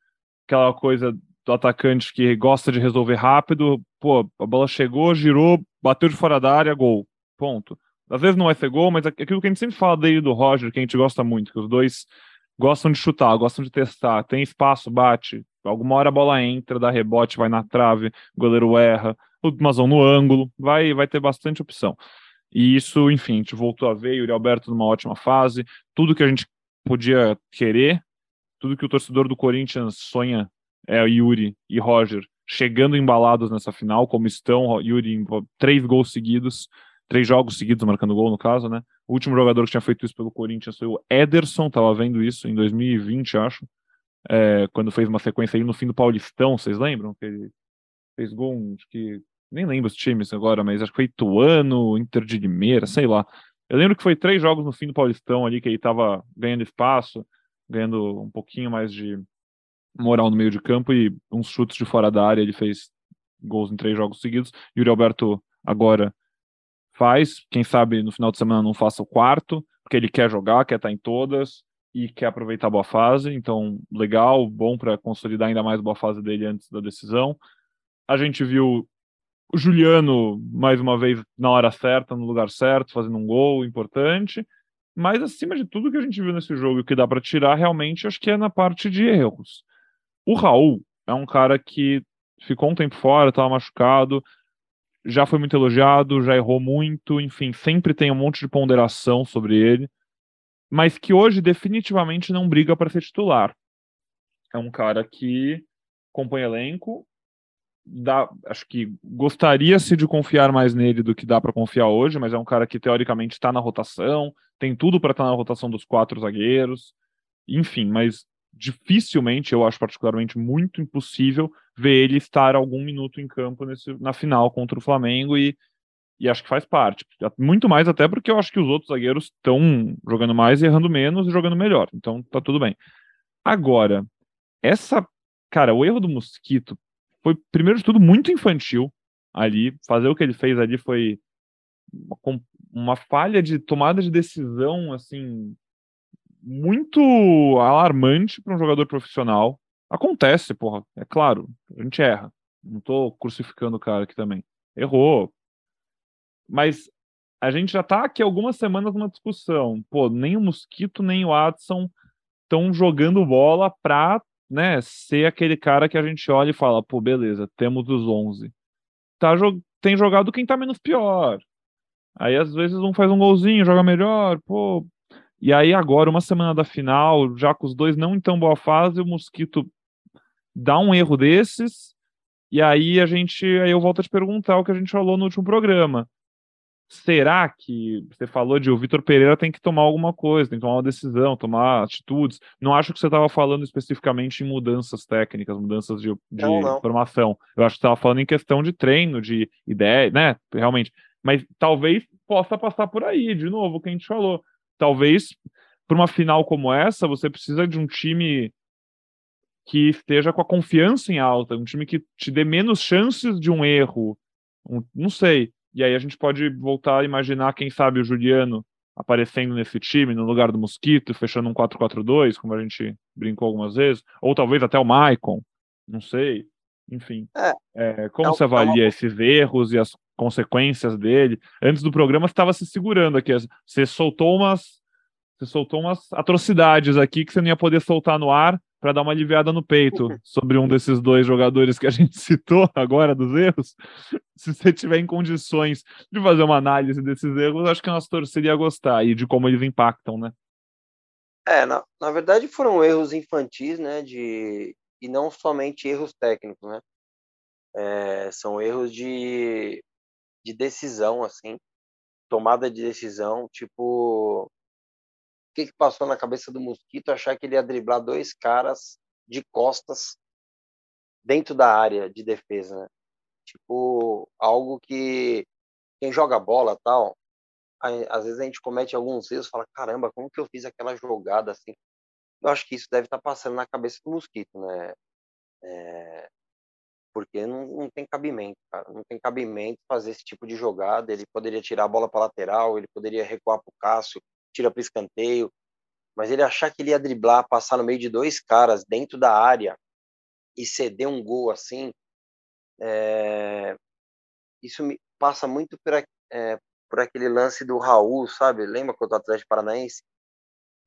aquela 0.47 0.73
coisa 0.75 1.17
do 1.45 1.53
atacante 1.53 2.13
que 2.13 2.35
gosta 2.37 2.73
de 2.73 2.79
resolver 2.79 3.15
rápido. 3.17 3.81
Pô, 4.01 4.29
a 4.39 4.47
bola 4.47 4.67
chegou, 4.67 5.15
girou, 5.15 5.61
bateu 5.83 6.09
de 6.09 6.17
fora 6.17 6.41
da 6.41 6.53
área, 6.55 6.75
gol. 6.75 7.07
Ponto. 7.37 7.79
Às 8.11 8.21
vezes 8.21 8.37
não 8.37 8.47
vai 8.47 8.55
ser 8.55 8.69
gol, 8.69 8.91
mas 8.91 9.07
aquilo 9.07 9.41
que 9.41 9.47
a 9.47 9.51
gente 9.51 9.59
sempre 9.59 9.77
fala 9.77 9.97
dele 9.97 10.21
do 10.21 10.33
Roger, 10.33 10.71
que 10.71 10.79
a 10.79 10.83
gente 10.83 10.97
gosta 10.97 11.25
muito, 11.25 11.53
que 11.53 11.59
os 11.59 11.69
dois 11.69 12.07
gostam 12.59 12.93
de 12.93 12.99
chutar, 12.99 13.37
gostam 13.37 13.65
de 13.65 13.71
testar, 13.71 14.23
tem 14.25 14.43
espaço, 14.43 14.91
bate. 14.91 15.45
Alguma 15.65 15.97
hora 15.97 16.11
a 16.11 16.13
bola 16.13 16.43
entra, 16.43 16.79
dá 16.79 16.91
rebote, 16.91 17.39
vai 17.39 17.49
na 17.49 17.63
trave, 17.63 18.09
o 18.37 18.41
goleiro 18.41 18.77
erra, 18.77 19.17
Mazão 19.61 19.87
no 19.87 20.03
ângulo, 20.03 20.51
vai, 20.59 20.95
vai 20.95 21.07
ter 21.07 21.21
bastante 21.21 21.61
opção. 21.61 21.97
E 22.53 22.77
isso, 22.77 23.11
enfim, 23.11 23.35
a 23.35 23.37
gente 23.37 23.55
voltou 23.55 23.91
a 23.91 23.95
ver, 23.95 24.15
Yuri 24.15 24.31
Alberto 24.31 24.71
numa 24.71 24.85
ótima 24.85 25.17
fase, 25.17 25.65
tudo 25.95 26.15
que 26.15 26.23
a 26.23 26.29
gente 26.29 26.47
podia 26.85 27.37
querer, 27.51 28.03
tudo 28.61 28.77
que 28.77 28.85
o 28.85 28.89
torcedor 28.89 29.27
do 29.27 29.37
Corinthians 29.37 29.97
sonha 29.99 30.49
é 30.87 31.03
Yuri 31.07 31.57
e 31.69 31.79
Roger 31.79 32.25
chegando 32.47 32.97
embalados 32.97 33.51
nessa 33.51 33.73
final, 33.73 34.07
como 34.07 34.27
estão, 34.27 34.81
Yuri, 34.81 35.25
três 35.59 35.85
gols 35.85 36.13
seguidos, 36.13 36.69
três 37.09 37.27
jogos 37.27 37.57
seguidos 37.59 37.85
marcando 37.85 38.15
gol, 38.15 38.31
no 38.31 38.39
caso, 38.39 38.69
né? 38.69 38.83
O 39.07 39.15
último 39.15 39.35
jogador 39.35 39.65
que 39.65 39.71
tinha 39.71 39.81
feito 39.81 40.05
isso 40.05 40.15
pelo 40.15 40.31
Corinthians 40.31 40.77
foi 40.77 40.89
o 40.89 41.01
Ederson, 41.09 41.71
tava 41.71 41.95
vendo 41.95 42.23
isso 42.23 42.49
em 42.49 42.55
2020, 42.55 43.39
acho, 43.39 43.67
é, 44.29 44.67
quando 44.73 44.91
fez 44.91 45.09
uma 45.09 45.19
sequência 45.19 45.57
aí 45.57 45.65
no 45.65 45.73
fim 45.73 45.87
do 45.87 45.95
Paulistão, 45.95 46.57
vocês 46.57 46.79
lembram? 46.79 47.15
Que 47.15 47.27
ele 47.27 47.51
fez 48.17 48.33
gol, 48.33 48.75
acho 48.77 48.87
que, 48.91 49.21
nem 49.51 49.67
lembro 49.67 49.87
os 49.87 49.95
times 49.95 50.33
agora, 50.33 50.65
mas 50.65 50.83
acho 50.83 50.93
que 50.93 50.97
foi 50.97 51.05
Ituano, 51.05 51.99
Inter 51.99 52.25
de 52.25 52.39
Limeira, 52.39 52.87
sei 52.87 53.07
lá. 53.07 53.27
Eu 53.69 53.79
lembro 53.79 53.97
que 53.97 54.03
foi 54.03 54.17
três 54.17 54.41
jogos 54.41 54.65
no 54.65 54.73
fim 54.73 54.87
do 54.87 54.95
Paulistão 54.95 55.47
ali, 55.47 55.61
que 55.61 55.69
ele 55.69 55.79
tava 55.79 56.25
ganhando 56.37 56.63
espaço, 56.63 57.27
ganhando 57.69 58.23
um 58.23 58.31
pouquinho 58.31 58.71
mais 58.71 58.93
de 58.93 59.19
moral 59.99 60.31
no 60.31 60.37
meio 60.37 60.51
de 60.51 60.61
campo 60.61 60.93
e 60.93 61.15
uns 61.31 61.49
chutes 61.49 61.77
de 61.77 61.85
fora 61.85 62.11
da 62.11 62.27
área. 62.27 62.43
Ele 62.43 62.53
fez 62.53 62.91
gols 63.43 63.71
em 63.71 63.77
três 63.77 63.97
jogos 63.97 64.21
seguidos. 64.21 64.53
Yuri 64.77 64.91
Alberto 64.91 65.43
agora 65.65 66.15
faz. 66.95 67.45
Quem 67.51 67.65
sabe 67.65 68.03
no 68.03 68.13
final 68.13 68.31
de 68.31 68.39
semana 68.39 68.63
não 68.63 68.75
faça 68.75 69.03
o 69.03 69.07
quarto, 69.07 69.65
porque 69.83 69.97
ele 69.97 70.09
quer 70.09 70.31
jogar, 70.31 70.65
quer 70.65 70.77
estar 70.77 70.91
em 70.91 70.99
todas 70.99 71.63
e 71.95 72.09
quer 72.09 72.27
aproveitar 72.27 72.67
a 72.67 72.71
boa 72.71 72.85
fase. 72.85 73.33
Então, 73.33 73.79
legal, 73.93 74.49
bom 74.49 74.77
para 74.77 74.99
consolidar 74.99 75.49
ainda 75.49 75.63
mais 75.63 75.79
a 75.79 75.83
boa 75.83 75.97
fase 75.97 76.23
dele 76.23 76.47
antes 76.47 76.69
da 76.71 76.81
decisão. 76.81 77.37
A 78.09 78.17
gente 78.17 78.45
viu 78.45 78.89
o 79.53 79.57
Juliano, 79.57 80.41
mais 80.53 80.81
uma 80.81 80.99
vez, 80.99 81.23
na 81.39 81.51
hora 81.51 81.71
certa, 81.71 82.17
no 82.17 82.27
lugar 82.27 82.51
certo, 82.51 82.93
fazendo 82.93 83.17
um 83.17 83.27
gol 83.27 83.65
importante. 83.65 84.47
Mas, 84.97 85.23
acima 85.23 85.55
de 85.55 85.65
tudo 85.65 85.91
que 85.91 85.97
a 85.97 86.01
gente 86.01 86.21
viu 86.21 86.33
nesse 86.33 86.57
jogo 86.57 86.79
e 86.79 86.81
o 86.81 86.85
que 86.85 86.97
dá 86.97 87.07
para 87.07 87.21
tirar, 87.21 87.55
realmente, 87.55 88.07
acho 88.07 88.19
que 88.19 88.31
é 88.31 88.37
na 88.37 88.51
parte 88.51 88.91
de 88.91 89.05
erros. 89.05 89.65
O 90.27 90.35
Raul 90.35 90.83
é 91.07 91.13
um 91.13 91.27
cara 91.27 91.59
que 91.59 92.03
ficou 92.41 92.71
um 92.71 92.75
tempo 92.75 92.95
fora, 92.95 93.31
estava 93.31 93.49
machucado, 93.49 94.23
já 95.05 95.27
foi 95.27 95.39
muito 95.39 95.55
elogiado, 95.55 96.23
já 96.23 96.35
errou 96.35 96.59
muito, 96.59 97.21
enfim, 97.21 97.53
sempre 97.53 97.93
tem 97.93 98.11
um 98.11 98.15
monte 98.15 98.41
de 98.41 98.49
ponderação 98.49 99.25
sobre 99.25 99.57
ele, 99.57 99.89
mas 100.71 100.97
que 100.97 101.13
hoje 101.13 101.41
definitivamente 101.41 102.33
não 102.33 102.49
briga 102.49 102.77
para 102.77 102.89
ser 102.89 103.03
titular. 103.03 103.55
É 104.55 104.59
um 104.59 104.71
cara 104.71 105.07
que 105.07 105.63
compõe 106.13 106.43
elenco, 106.43 107.07
dá, 107.85 108.29
acho 108.47 108.67
que 108.67 108.95
gostaria-se 109.05 109.97
de 109.97 110.07
confiar 110.07 110.51
mais 110.53 110.75
nele 110.75 111.03
do 111.03 111.15
que 111.15 111.27
dá 111.27 111.41
para 111.41 111.53
confiar 111.53 111.89
hoje, 111.89 112.19
mas 112.19 112.33
é 112.33 112.39
um 112.39 112.45
cara 112.45 112.67
que 112.67 112.81
teoricamente 112.81 113.35
está 113.35 113.53
na 113.53 113.61
rotação, 113.61 114.33
tem 114.59 114.75
tudo 114.75 115.01
para 115.01 115.11
estar 115.11 115.25
tá 115.25 115.31
na 115.31 115.37
rotação 115.37 115.69
dos 115.69 115.85
quatro 115.85 116.21
zagueiros, 116.21 116.95
enfim, 117.47 117.87
mas 117.87 118.25
dificilmente, 118.57 119.53
eu 119.53 119.67
acho 119.67 119.79
particularmente 119.79 120.39
muito 120.39 120.81
impossível 120.81 121.53
ver 121.77 122.05
ele 122.05 122.19
estar 122.19 122.55
algum 122.55 122.83
minuto 122.85 123.21
em 123.21 123.27
campo 123.27 123.65
nesse, 123.65 123.93
na 124.01 124.13
final 124.13 124.51
contra 124.51 124.79
o 124.79 124.83
Flamengo 124.83 125.37
e, 125.37 125.57
e 126.21 126.29
acho 126.29 126.43
que 126.43 126.49
faz 126.49 126.65
parte. 126.65 127.05
Muito 127.39 127.69
mais 127.69 127.89
até 127.89 128.07
porque 128.07 128.31
eu 128.31 128.39
acho 128.39 128.53
que 128.53 128.61
os 128.61 128.69
outros 128.69 128.89
zagueiros 128.89 129.25
estão 129.25 129.97
jogando 130.09 130.35
mais 130.35 130.63
errando 130.63 130.89
menos 130.89 131.27
e 131.27 131.31
jogando 131.31 131.57
melhor. 131.57 131.89
Então 131.93 132.23
tá 132.23 132.41
tudo 132.41 132.59
bem. 132.59 132.77
Agora, 133.45 134.07
essa. 134.63 135.07
Cara, 135.51 135.75
o 135.75 135.85
erro 135.85 136.01
do 136.01 136.09
Mosquito 136.09 136.77
foi, 137.23 137.37
primeiro 137.53 137.79
de 137.79 137.85
tudo, 137.85 138.01
muito 138.01 138.33
infantil 138.33 138.93
ali. 139.33 139.77
Fazer 139.87 140.09
o 140.09 140.15
que 140.15 140.23
ele 140.23 140.33
fez 140.33 140.59
ali 140.59 140.79
foi 140.79 141.19
uma, 141.93 142.41
uma 142.73 142.97
falha 142.97 143.43
de 143.43 143.59
tomada 143.59 144.03
de 144.03 144.11
decisão, 144.11 144.93
assim, 144.93 145.55
muito 146.45 147.01
alarmante 147.59 148.43
para 148.43 148.55
um 148.55 148.59
jogador 148.59 148.87
profissional. 148.87 149.59
Acontece, 149.89 150.55
porra, 150.55 150.85
é 150.97 151.05
claro, 151.05 151.49
a 151.77 151.83
gente 151.83 152.03
erra. 152.03 152.33
Não 152.63 152.81
tô 152.81 153.13
crucificando 153.13 153.77
o 153.77 153.81
cara 153.81 154.05
aqui 154.05 154.15
também. 154.15 154.45
Errou. 154.77 155.33
Mas 156.49 156.91
a 157.41 157.51
gente 157.51 157.73
já 157.73 157.83
tá 157.83 158.05
aqui 158.05 158.23
algumas 158.23 158.57
semanas 158.57 158.93
numa 158.95 159.09
discussão. 159.09 159.83
Pô, 159.91 160.09
nem 160.09 160.37
o 160.37 160.41
Mosquito 160.41 161.03
nem 161.03 161.25
o 161.25 161.33
Adson 161.33 161.91
estão 162.43 162.73
jogando 162.73 163.25
bola 163.25 163.73
pra 163.83 164.21
né, 164.49 164.81
ser 164.83 165.27
aquele 165.27 165.57
cara 165.57 165.89
que 165.89 165.99
a 165.99 166.03
gente 166.03 166.31
olha 166.31 166.51
e 166.51 166.55
fala, 166.55 166.83
pô, 166.83 167.01
beleza, 167.01 167.51
temos 167.57 167.89
os 167.89 168.07
11. 168.07 168.53
Tá, 169.19 169.35
tem 169.81 169.97
jogado 169.97 170.33
quem 170.33 170.47
tá 170.47 170.57
menos 170.57 170.79
pior. 170.79 171.39
Aí 172.19 172.37
às 172.37 172.55
vezes 172.55 172.77
um 172.77 172.95
faz 172.95 173.11
um 173.11 173.19
golzinho, 173.19 173.65
joga 173.65 173.83
melhor, 173.83 174.41
pô, 174.43 174.87
e 175.45 175.53
aí, 175.53 175.75
agora, 175.75 176.09
uma 176.09 176.23
semana 176.23 176.55
da 176.55 176.65
final, 176.65 177.37
já 177.37 177.55
com 177.55 177.67
os 177.67 177.75
dois 177.75 177.99
não 177.99 178.15
em 178.15 178.21
tão 178.21 178.41
boa 178.41 178.57
fase, 178.57 178.99
o 178.99 179.05
Mosquito 179.05 179.71
dá 180.57 180.79
um 180.79 180.95
erro 180.95 181.19
desses, 181.19 181.95
e 182.51 182.63
aí 182.63 182.99
a 182.99 183.05
gente. 183.05 183.45
Aí 183.45 183.71
eu 183.71 183.79
volto 183.79 184.01
a 184.01 184.03
te 184.03 184.09
perguntar 184.09 184.57
o 184.57 184.65
que 184.65 184.71
a 184.71 184.75
gente 184.75 184.91
falou 184.91 185.19
no 185.19 185.25
último 185.25 185.45
programa. 185.45 186.09
Será 186.89 187.47
que 187.47 188.07
você 188.09 188.27
falou 188.27 188.59
de 188.59 188.71
o 188.71 188.79
Vitor 188.79 189.03
Pereira 189.03 189.37
tem 189.37 189.53
que 189.53 189.61
tomar 189.61 189.83
alguma 189.83 190.15
coisa, 190.15 190.49
tem 190.49 190.59
que 190.59 190.63
tomar 190.63 190.77
uma 190.77 190.83
decisão, 190.83 191.37
tomar 191.37 191.83
atitudes? 191.83 192.41
Não 192.59 192.75
acho 192.75 192.95
que 192.95 192.99
você 192.99 193.09
estava 193.09 193.29
falando 193.29 193.65
especificamente 193.65 194.43
em 194.43 194.49
mudanças 194.49 195.05
técnicas, 195.05 195.61
mudanças 195.61 196.01
de, 196.01 196.09
de 196.09 196.43
não, 196.43 196.61
não. 196.63 196.81
formação. 196.81 197.37
Eu 197.55 197.65
acho 197.65 197.75
que 197.75 197.81
estava 197.81 197.97
falando 197.97 198.21
em 198.21 198.27
questão 198.27 198.63
de 198.63 198.73
treino, 198.73 199.21
de 199.21 199.51
ideia, 199.67 200.11
né? 200.11 200.37
Realmente. 200.55 200.91
Mas 201.23 201.45
talvez 201.59 202.03
possa 202.27 202.57
passar 202.57 202.87
por 202.87 203.05
aí, 203.05 203.35
de 203.35 203.51
novo, 203.51 203.77
o 203.77 203.81
que 203.83 203.91
a 203.91 203.93
gente 203.93 204.07
falou 204.07 204.43
talvez 204.79 205.37
para 205.87 205.97
uma 205.97 206.09
final 206.09 206.45
como 206.45 206.73
essa, 206.73 207.07
você 207.07 207.29
precisa 207.29 207.67
de 207.67 207.79
um 207.79 207.87
time 207.87 208.53
que 209.67 209.91
esteja 209.91 210.33
com 210.33 210.41
a 210.41 210.45
confiança 210.45 211.13
em 211.13 211.19
alta, 211.19 211.57
um 211.57 211.65
time 211.65 211.87
que 211.87 212.03
te 212.17 212.31
dê 212.31 212.45
menos 212.45 212.81
chances 212.81 213.41
de 213.41 213.51
um 213.51 213.65
erro. 213.65 214.17
Um, 214.69 214.83
não 214.95 215.09
sei. 215.09 215.53
E 215.75 215.83
aí 215.83 215.95
a 215.95 215.99
gente 215.99 216.17
pode 216.17 216.49
voltar 216.51 217.01
a 217.01 217.05
imaginar, 217.05 217.55
quem 217.55 217.71
sabe, 217.71 218.01
o 218.01 218.05
Juliano 218.05 218.65
aparecendo 218.97 219.55
nesse 219.55 219.81
time, 219.81 220.15
no 220.15 220.25
lugar 220.25 220.53
do 220.53 220.59
Mosquito, 220.59 221.13
fechando 221.15 221.49
um 221.49 221.55
4-4-2, 221.55 222.39
como 222.39 222.55
a 222.55 222.63
gente 222.63 222.95
brincou 223.15 223.47
algumas 223.47 223.75
vezes, 223.75 224.05
ou 224.23 224.35
talvez 224.35 224.63
até 224.63 224.79
o 224.79 224.85
Maicon, 224.85 225.43
não 225.89 226.01
sei. 226.01 226.47
Enfim, 226.91 227.27
é, 227.37 227.53
é, 227.75 228.09
como 228.11 228.29
é, 228.29 228.33
você 228.33 228.45
avalia 228.45 228.85
é 228.85 228.89
esses 228.89 229.19
erros 229.19 229.73
e 229.73 229.79
as 229.79 229.93
consequências 230.17 230.97
dele? 230.99 231.41
Antes 231.63 231.83
do 231.83 231.91
programa 231.91 232.29
você 232.29 232.33
estava 232.33 232.53
se 232.53 232.67
segurando 232.67 233.17
aqui, 233.17 233.33
você 233.67 233.87
soltou 233.87 234.37
umas 234.37 234.83
você 235.39 235.47
soltou 235.47 235.81
umas 235.81 236.13
atrocidades 236.13 236.97
aqui 236.97 237.25
que 237.25 237.33
você 237.33 237.41
não 237.41 237.49
ia 237.49 237.57
poder 237.57 237.81
soltar 237.81 238.19
no 238.19 238.31
ar 238.31 238.61
para 238.81 238.93
dar 238.93 239.03
uma 239.03 239.13
aliviada 239.13 239.53
no 239.53 239.65
peito 239.65 240.09
sobre 240.23 240.59
um 240.59 240.69
desses 240.69 241.01
dois 241.01 241.27
jogadores 241.27 241.79
que 241.79 241.87
a 241.87 241.91
gente 241.91 242.17
citou 242.21 242.69
agora 242.75 243.15
dos 243.15 243.35
erros. 243.35 243.75
Se 244.37 244.55
você 244.55 244.73
tiver 244.73 244.99
em 244.99 245.07
condições 245.07 245.83
de 246.13 246.21
fazer 246.21 246.43
uma 246.43 246.59
análise 246.59 247.03
desses 247.03 247.37
erros, 247.37 247.69
acho 247.69 247.83
que 247.83 247.89
a 247.89 247.95
nossa 247.95 248.09
torcida 248.09 248.47
ia 248.47 248.55
gostar 248.55 249.05
e 249.05 249.15
de 249.15 249.27
como 249.27 249.49
eles 249.49 249.63
impactam, 249.63 250.19
né? 250.19 250.31
É, 251.47 251.67
na, 251.67 251.83
na 252.01 252.11
verdade 252.11 252.47
foram 252.47 252.83
erros 252.83 253.13
infantis, 253.13 253.79
né, 253.79 254.01
de, 254.01 254.75
e 255.05 255.09
não 255.09 255.31
somente 255.31 255.87
erros 255.87 256.15
técnicos, 256.15 256.71
né? 256.71 256.81
É, 257.77 258.31
são 258.33 258.61
erros 258.61 258.93
de, 258.93 259.85
de 260.45 260.55
decisão, 260.55 261.23
assim, 261.23 261.59
tomada 262.29 262.71
de 262.71 262.83
decisão, 262.83 263.49
tipo 263.53 264.51
que, 265.55 265.67
que 265.67 265.73
passou 265.75 266.07
na 266.07 266.17
cabeça 266.17 266.51
do 266.51 266.61
Mosquito 266.61 267.11
achar 267.11 267.39
que 267.39 267.47
ele 267.47 267.55
ia 267.55 267.63
driblar 267.63 268.03
dois 268.03 268.33
caras 268.33 268.99
de 269.29 269.45
costas 269.53 270.17
dentro 271.23 271.55
da 271.55 271.69
área 271.79 272.11
de 272.11 272.23
defesa, 272.25 272.77
né? 272.77 272.87
Tipo, 273.47 274.29
algo 274.39 274.81
que 274.81 275.47
quem 276.01 276.13
joga 276.13 276.41
bola 276.41 276.79
tal, 276.83 277.17
às 278.09 278.25
vezes 278.25 278.41
a 278.41 278.45
gente 278.45 278.61
comete 278.61 278.97
alguns 278.97 279.31
erros, 279.31 279.49
fala, 279.49 279.67
caramba, 279.75 280.11
como 280.13 280.31
que 280.31 280.41
eu 280.41 280.47
fiz 280.51 280.65
aquela 280.65 280.97
jogada 280.97 281.53
assim? 281.53 281.75
Eu 282.45 282.51
acho 282.51 282.67
que 282.69 282.75
isso 282.75 282.89
deve 282.91 283.07
estar 283.07 283.17
tá 283.17 283.23
passando 283.23 283.55
na 283.55 283.67
cabeça 283.67 284.01
do 284.05 284.11
Mosquito, 284.11 284.61
né? 284.61 284.93
É... 285.63 286.29
Porque 287.15 287.47
não, 287.47 287.67
não 287.67 287.91
tem 287.91 288.07
cabimento, 288.07 288.59
cara. 288.71 288.93
Não 288.93 289.03
tem 289.09 289.19
cabimento 289.19 289.79
fazer 289.89 290.11
esse 290.11 290.25
tipo 290.25 290.47
de 290.47 290.55
jogada. 290.55 291.13
Ele 291.13 291.25
poderia 291.33 291.63
tirar 291.63 291.85
a 291.85 291.89
bola 291.89 292.09
para 292.09 292.21
lateral, 292.21 292.77
ele 292.77 292.87
poderia 292.95 293.25
recuar 293.25 293.59
para 293.63 293.71
o 293.71 293.75
Cássio, 293.81 294.21
tira 294.53 294.71
para 294.71 294.81
escanteio, 294.83 295.51
mas 296.17 296.31
ele 296.31 296.43
achar 296.43 296.71
que 296.73 296.83
ele 296.83 296.91
ia 296.91 296.99
driblar, 296.99 297.49
passar 297.49 297.79
no 297.79 297.85
meio 297.85 297.99
de 297.99 298.09
dois 298.11 298.41
caras 298.41 298.85
dentro 298.85 299.19
da 299.19 299.33
área 299.33 299.77
e 300.57 300.67
ceder 300.67 301.09
um 301.09 301.23
gol 301.23 301.51
assim, 301.51 301.93
é... 302.81 303.77
isso 304.63 304.83
me 304.85 304.99
passa 305.19 305.49
muito 305.49 305.79
por, 305.85 305.95
é, 306.31 306.59
por 306.91 307.01
aquele 307.01 307.29
lance 307.29 307.65
do 307.65 307.79
Raul, 307.79 308.29
sabe? 308.29 308.67
Lembra 308.67 308.95
quando 308.95 309.13
o 309.13 309.17
Atlético 309.17 309.49
Paranaense? 309.49 310.03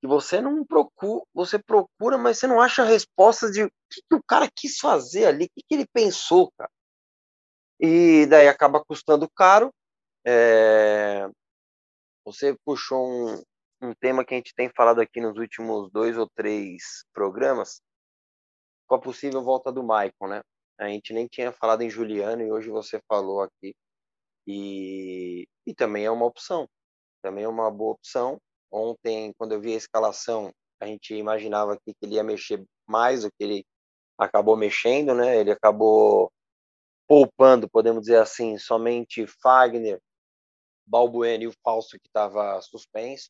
Que 0.01 0.07
você 0.07 0.39
não 0.41 0.65
procura, 0.65 1.25
você 1.33 1.57
procura, 1.57 2.17
mas 2.17 2.37
você 2.37 2.47
não 2.47 2.61
acha 2.61 2.83
respostas 2.83 3.51
de 3.51 3.63
o 3.63 3.69
que, 3.89 4.01
que 4.07 4.15
o 4.15 4.23
cara 4.23 4.49
quis 4.53 4.77
fazer 4.77 5.25
ali, 5.25 5.45
o 5.45 5.49
que, 5.49 5.63
que 5.67 5.75
ele 5.75 5.87
pensou, 5.87 6.51
cara. 6.57 6.69
E 7.79 8.25
daí 8.27 8.47
acaba 8.47 8.83
custando 8.83 9.29
caro. 9.29 9.71
É... 10.25 11.27
Você 12.25 12.55
puxou 12.65 13.07
um, 13.07 13.43
um 13.81 13.93
tema 13.93 14.25
que 14.25 14.33
a 14.33 14.37
gente 14.37 14.53
tem 14.55 14.69
falado 14.75 14.99
aqui 14.99 15.21
nos 15.21 15.37
últimos 15.37 15.89
dois 15.91 16.17
ou 16.17 16.29
três 16.35 17.05
programas, 17.13 17.81
com 18.87 18.95
a 18.95 18.99
possível 18.99 19.43
volta 19.43 19.71
do 19.71 19.83
Maicon, 19.83 20.27
né? 20.27 20.41
A 20.79 20.87
gente 20.89 21.13
nem 21.13 21.27
tinha 21.27 21.51
falado 21.51 21.81
em 21.81 21.89
Juliano 21.89 22.41
e 22.43 22.51
hoje 22.51 22.69
você 22.69 23.01
falou 23.07 23.41
aqui. 23.41 23.75
E, 24.45 25.47
e 25.65 25.73
também 25.73 26.05
é 26.05 26.11
uma 26.11 26.25
opção, 26.25 26.67
também 27.21 27.43
é 27.43 27.47
uma 27.47 27.69
boa 27.71 27.93
opção. 27.93 28.39
Ontem, 28.71 29.33
quando 29.37 29.53
eu 29.53 29.61
vi 29.61 29.73
a 29.73 29.77
escalação, 29.77 30.51
a 30.79 30.85
gente 30.85 31.13
imaginava 31.13 31.77
que 31.77 31.95
ele 32.01 32.15
ia 32.15 32.23
mexer 32.23 32.63
mais 32.85 33.23
do 33.23 33.29
que 33.29 33.43
ele 33.43 33.65
acabou 34.17 34.55
mexendo, 34.57 35.13
né? 35.15 35.37
Ele 35.39 35.51
acabou 35.51 36.31
poupando, 37.07 37.69
podemos 37.69 38.01
dizer 38.01 38.19
assim, 38.19 38.57
somente 38.57 39.25
Fagner, 39.41 39.99
Balbuena 40.85 41.43
e 41.43 41.47
o 41.47 41.53
Falso 41.63 41.97
que 41.99 42.07
estava 42.07 42.61
suspenso 42.61 43.29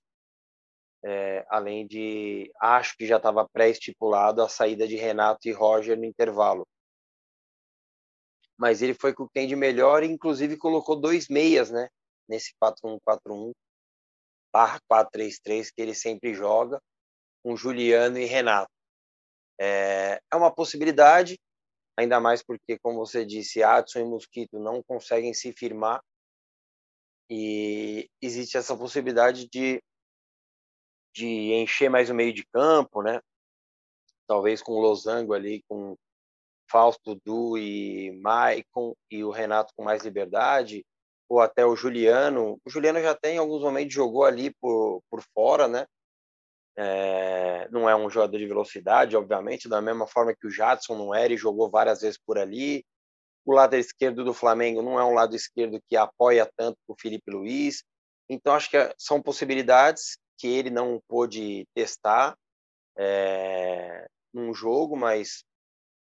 é, 1.03 1.45
além 1.49 1.87
de 1.87 2.51
acho 2.59 2.95
que 2.97 3.05
já 3.05 3.17
estava 3.17 3.47
pré-estipulado 3.47 4.41
a 4.41 4.49
saída 4.49 4.87
de 4.87 4.95
Renato 4.95 5.47
e 5.47 5.51
Roger 5.51 5.97
no 5.97 6.05
intervalo. 6.05 6.67
Mas 8.57 8.81
ele 8.81 8.93
foi 8.93 9.13
com 9.13 9.27
quem 9.29 9.47
de 9.47 9.55
melhor 9.55 10.03
e 10.03 10.07
inclusive 10.07 10.57
colocou 10.57 10.99
dois 10.99 11.27
meias, 11.29 11.69
né? 11.69 11.87
Nesse 12.27 12.53
4-1-4-1 12.61 13.53
barra 14.51 14.79
4-3-3 14.91 15.71
que 15.71 15.81
ele 15.81 15.93
sempre 15.93 16.33
joga, 16.33 16.81
com 17.43 17.55
Juliano 17.55 18.17
e 18.17 18.25
Renato. 18.25 18.71
É, 19.59 20.19
é 20.31 20.35
uma 20.35 20.53
possibilidade, 20.53 21.39
ainda 21.97 22.19
mais 22.19 22.43
porque, 22.43 22.77
como 22.79 22.99
você 22.99 23.25
disse, 23.25 23.63
Adson 23.63 23.99
e 23.99 24.05
Mosquito 24.05 24.59
não 24.59 24.83
conseguem 24.83 25.33
se 25.33 25.51
firmar 25.53 26.01
e 27.29 28.09
existe 28.21 28.57
essa 28.57 28.75
possibilidade 28.75 29.47
de 29.49 29.81
de 31.13 31.51
encher 31.53 31.89
mais 31.89 32.11
o 32.11 32.13
meio 32.13 32.31
de 32.31 32.45
campo, 32.45 33.01
né? 33.01 33.19
Talvez 34.27 34.61
com 34.61 34.73
o 34.73 34.79
Losango 34.79 35.33
ali, 35.33 35.63
com 35.67 35.97
Fausto, 36.69 37.19
Du 37.25 37.57
e 37.57 38.11
Maicon 38.21 38.93
e 39.09 39.23
o 39.23 39.31
Renato 39.31 39.73
com 39.75 39.83
mais 39.83 40.03
liberdade, 40.03 40.85
ou 41.29 41.41
até 41.41 41.65
o 41.65 41.75
Juliano. 41.75 42.59
O 42.65 42.69
Juliano 42.69 43.01
já 43.01 43.15
tem, 43.15 43.35
em 43.35 43.39
alguns 43.39 43.61
momentos, 43.61 43.93
jogou 43.93 44.25
ali 44.25 44.53
por, 44.61 45.01
por 45.09 45.21
fora, 45.33 45.67
né? 45.67 45.85
É, 46.79 47.67
não 47.71 47.89
é 47.89 47.95
um 47.95 48.09
jogador 48.09 48.37
de 48.37 48.45
velocidade, 48.45 49.17
obviamente, 49.17 49.67
da 49.67 49.81
mesma 49.81 50.05
forma 50.05 50.35
que 50.35 50.45
o 50.45 50.51
Jadson 50.51 50.95
não 50.95 51.13
era 51.13 51.33
e 51.33 51.37
jogou 51.37 51.69
várias 51.69 52.01
vezes 52.01 52.19
por 52.23 52.37
ali. 52.37 52.85
O 53.45 53.53
lado 53.53 53.75
esquerdo 53.75 54.23
do 54.23 54.33
Flamengo 54.33 54.81
não 54.81 54.99
é 54.99 55.03
um 55.03 55.13
lado 55.13 55.35
esquerdo 55.35 55.81
que 55.87 55.95
apoia 55.95 56.49
tanto 56.55 56.77
o 56.87 56.95
Felipe 56.99 57.31
Luiz. 57.31 57.83
Então, 58.29 58.53
acho 58.53 58.69
que 58.69 58.77
são 58.97 59.21
possibilidades 59.21 60.17
que 60.37 60.47
ele 60.47 60.69
não 60.69 61.01
pôde 61.07 61.65
testar 61.73 62.37
é, 62.97 64.07
num 64.33 64.53
jogo, 64.53 64.95
mas 64.95 65.43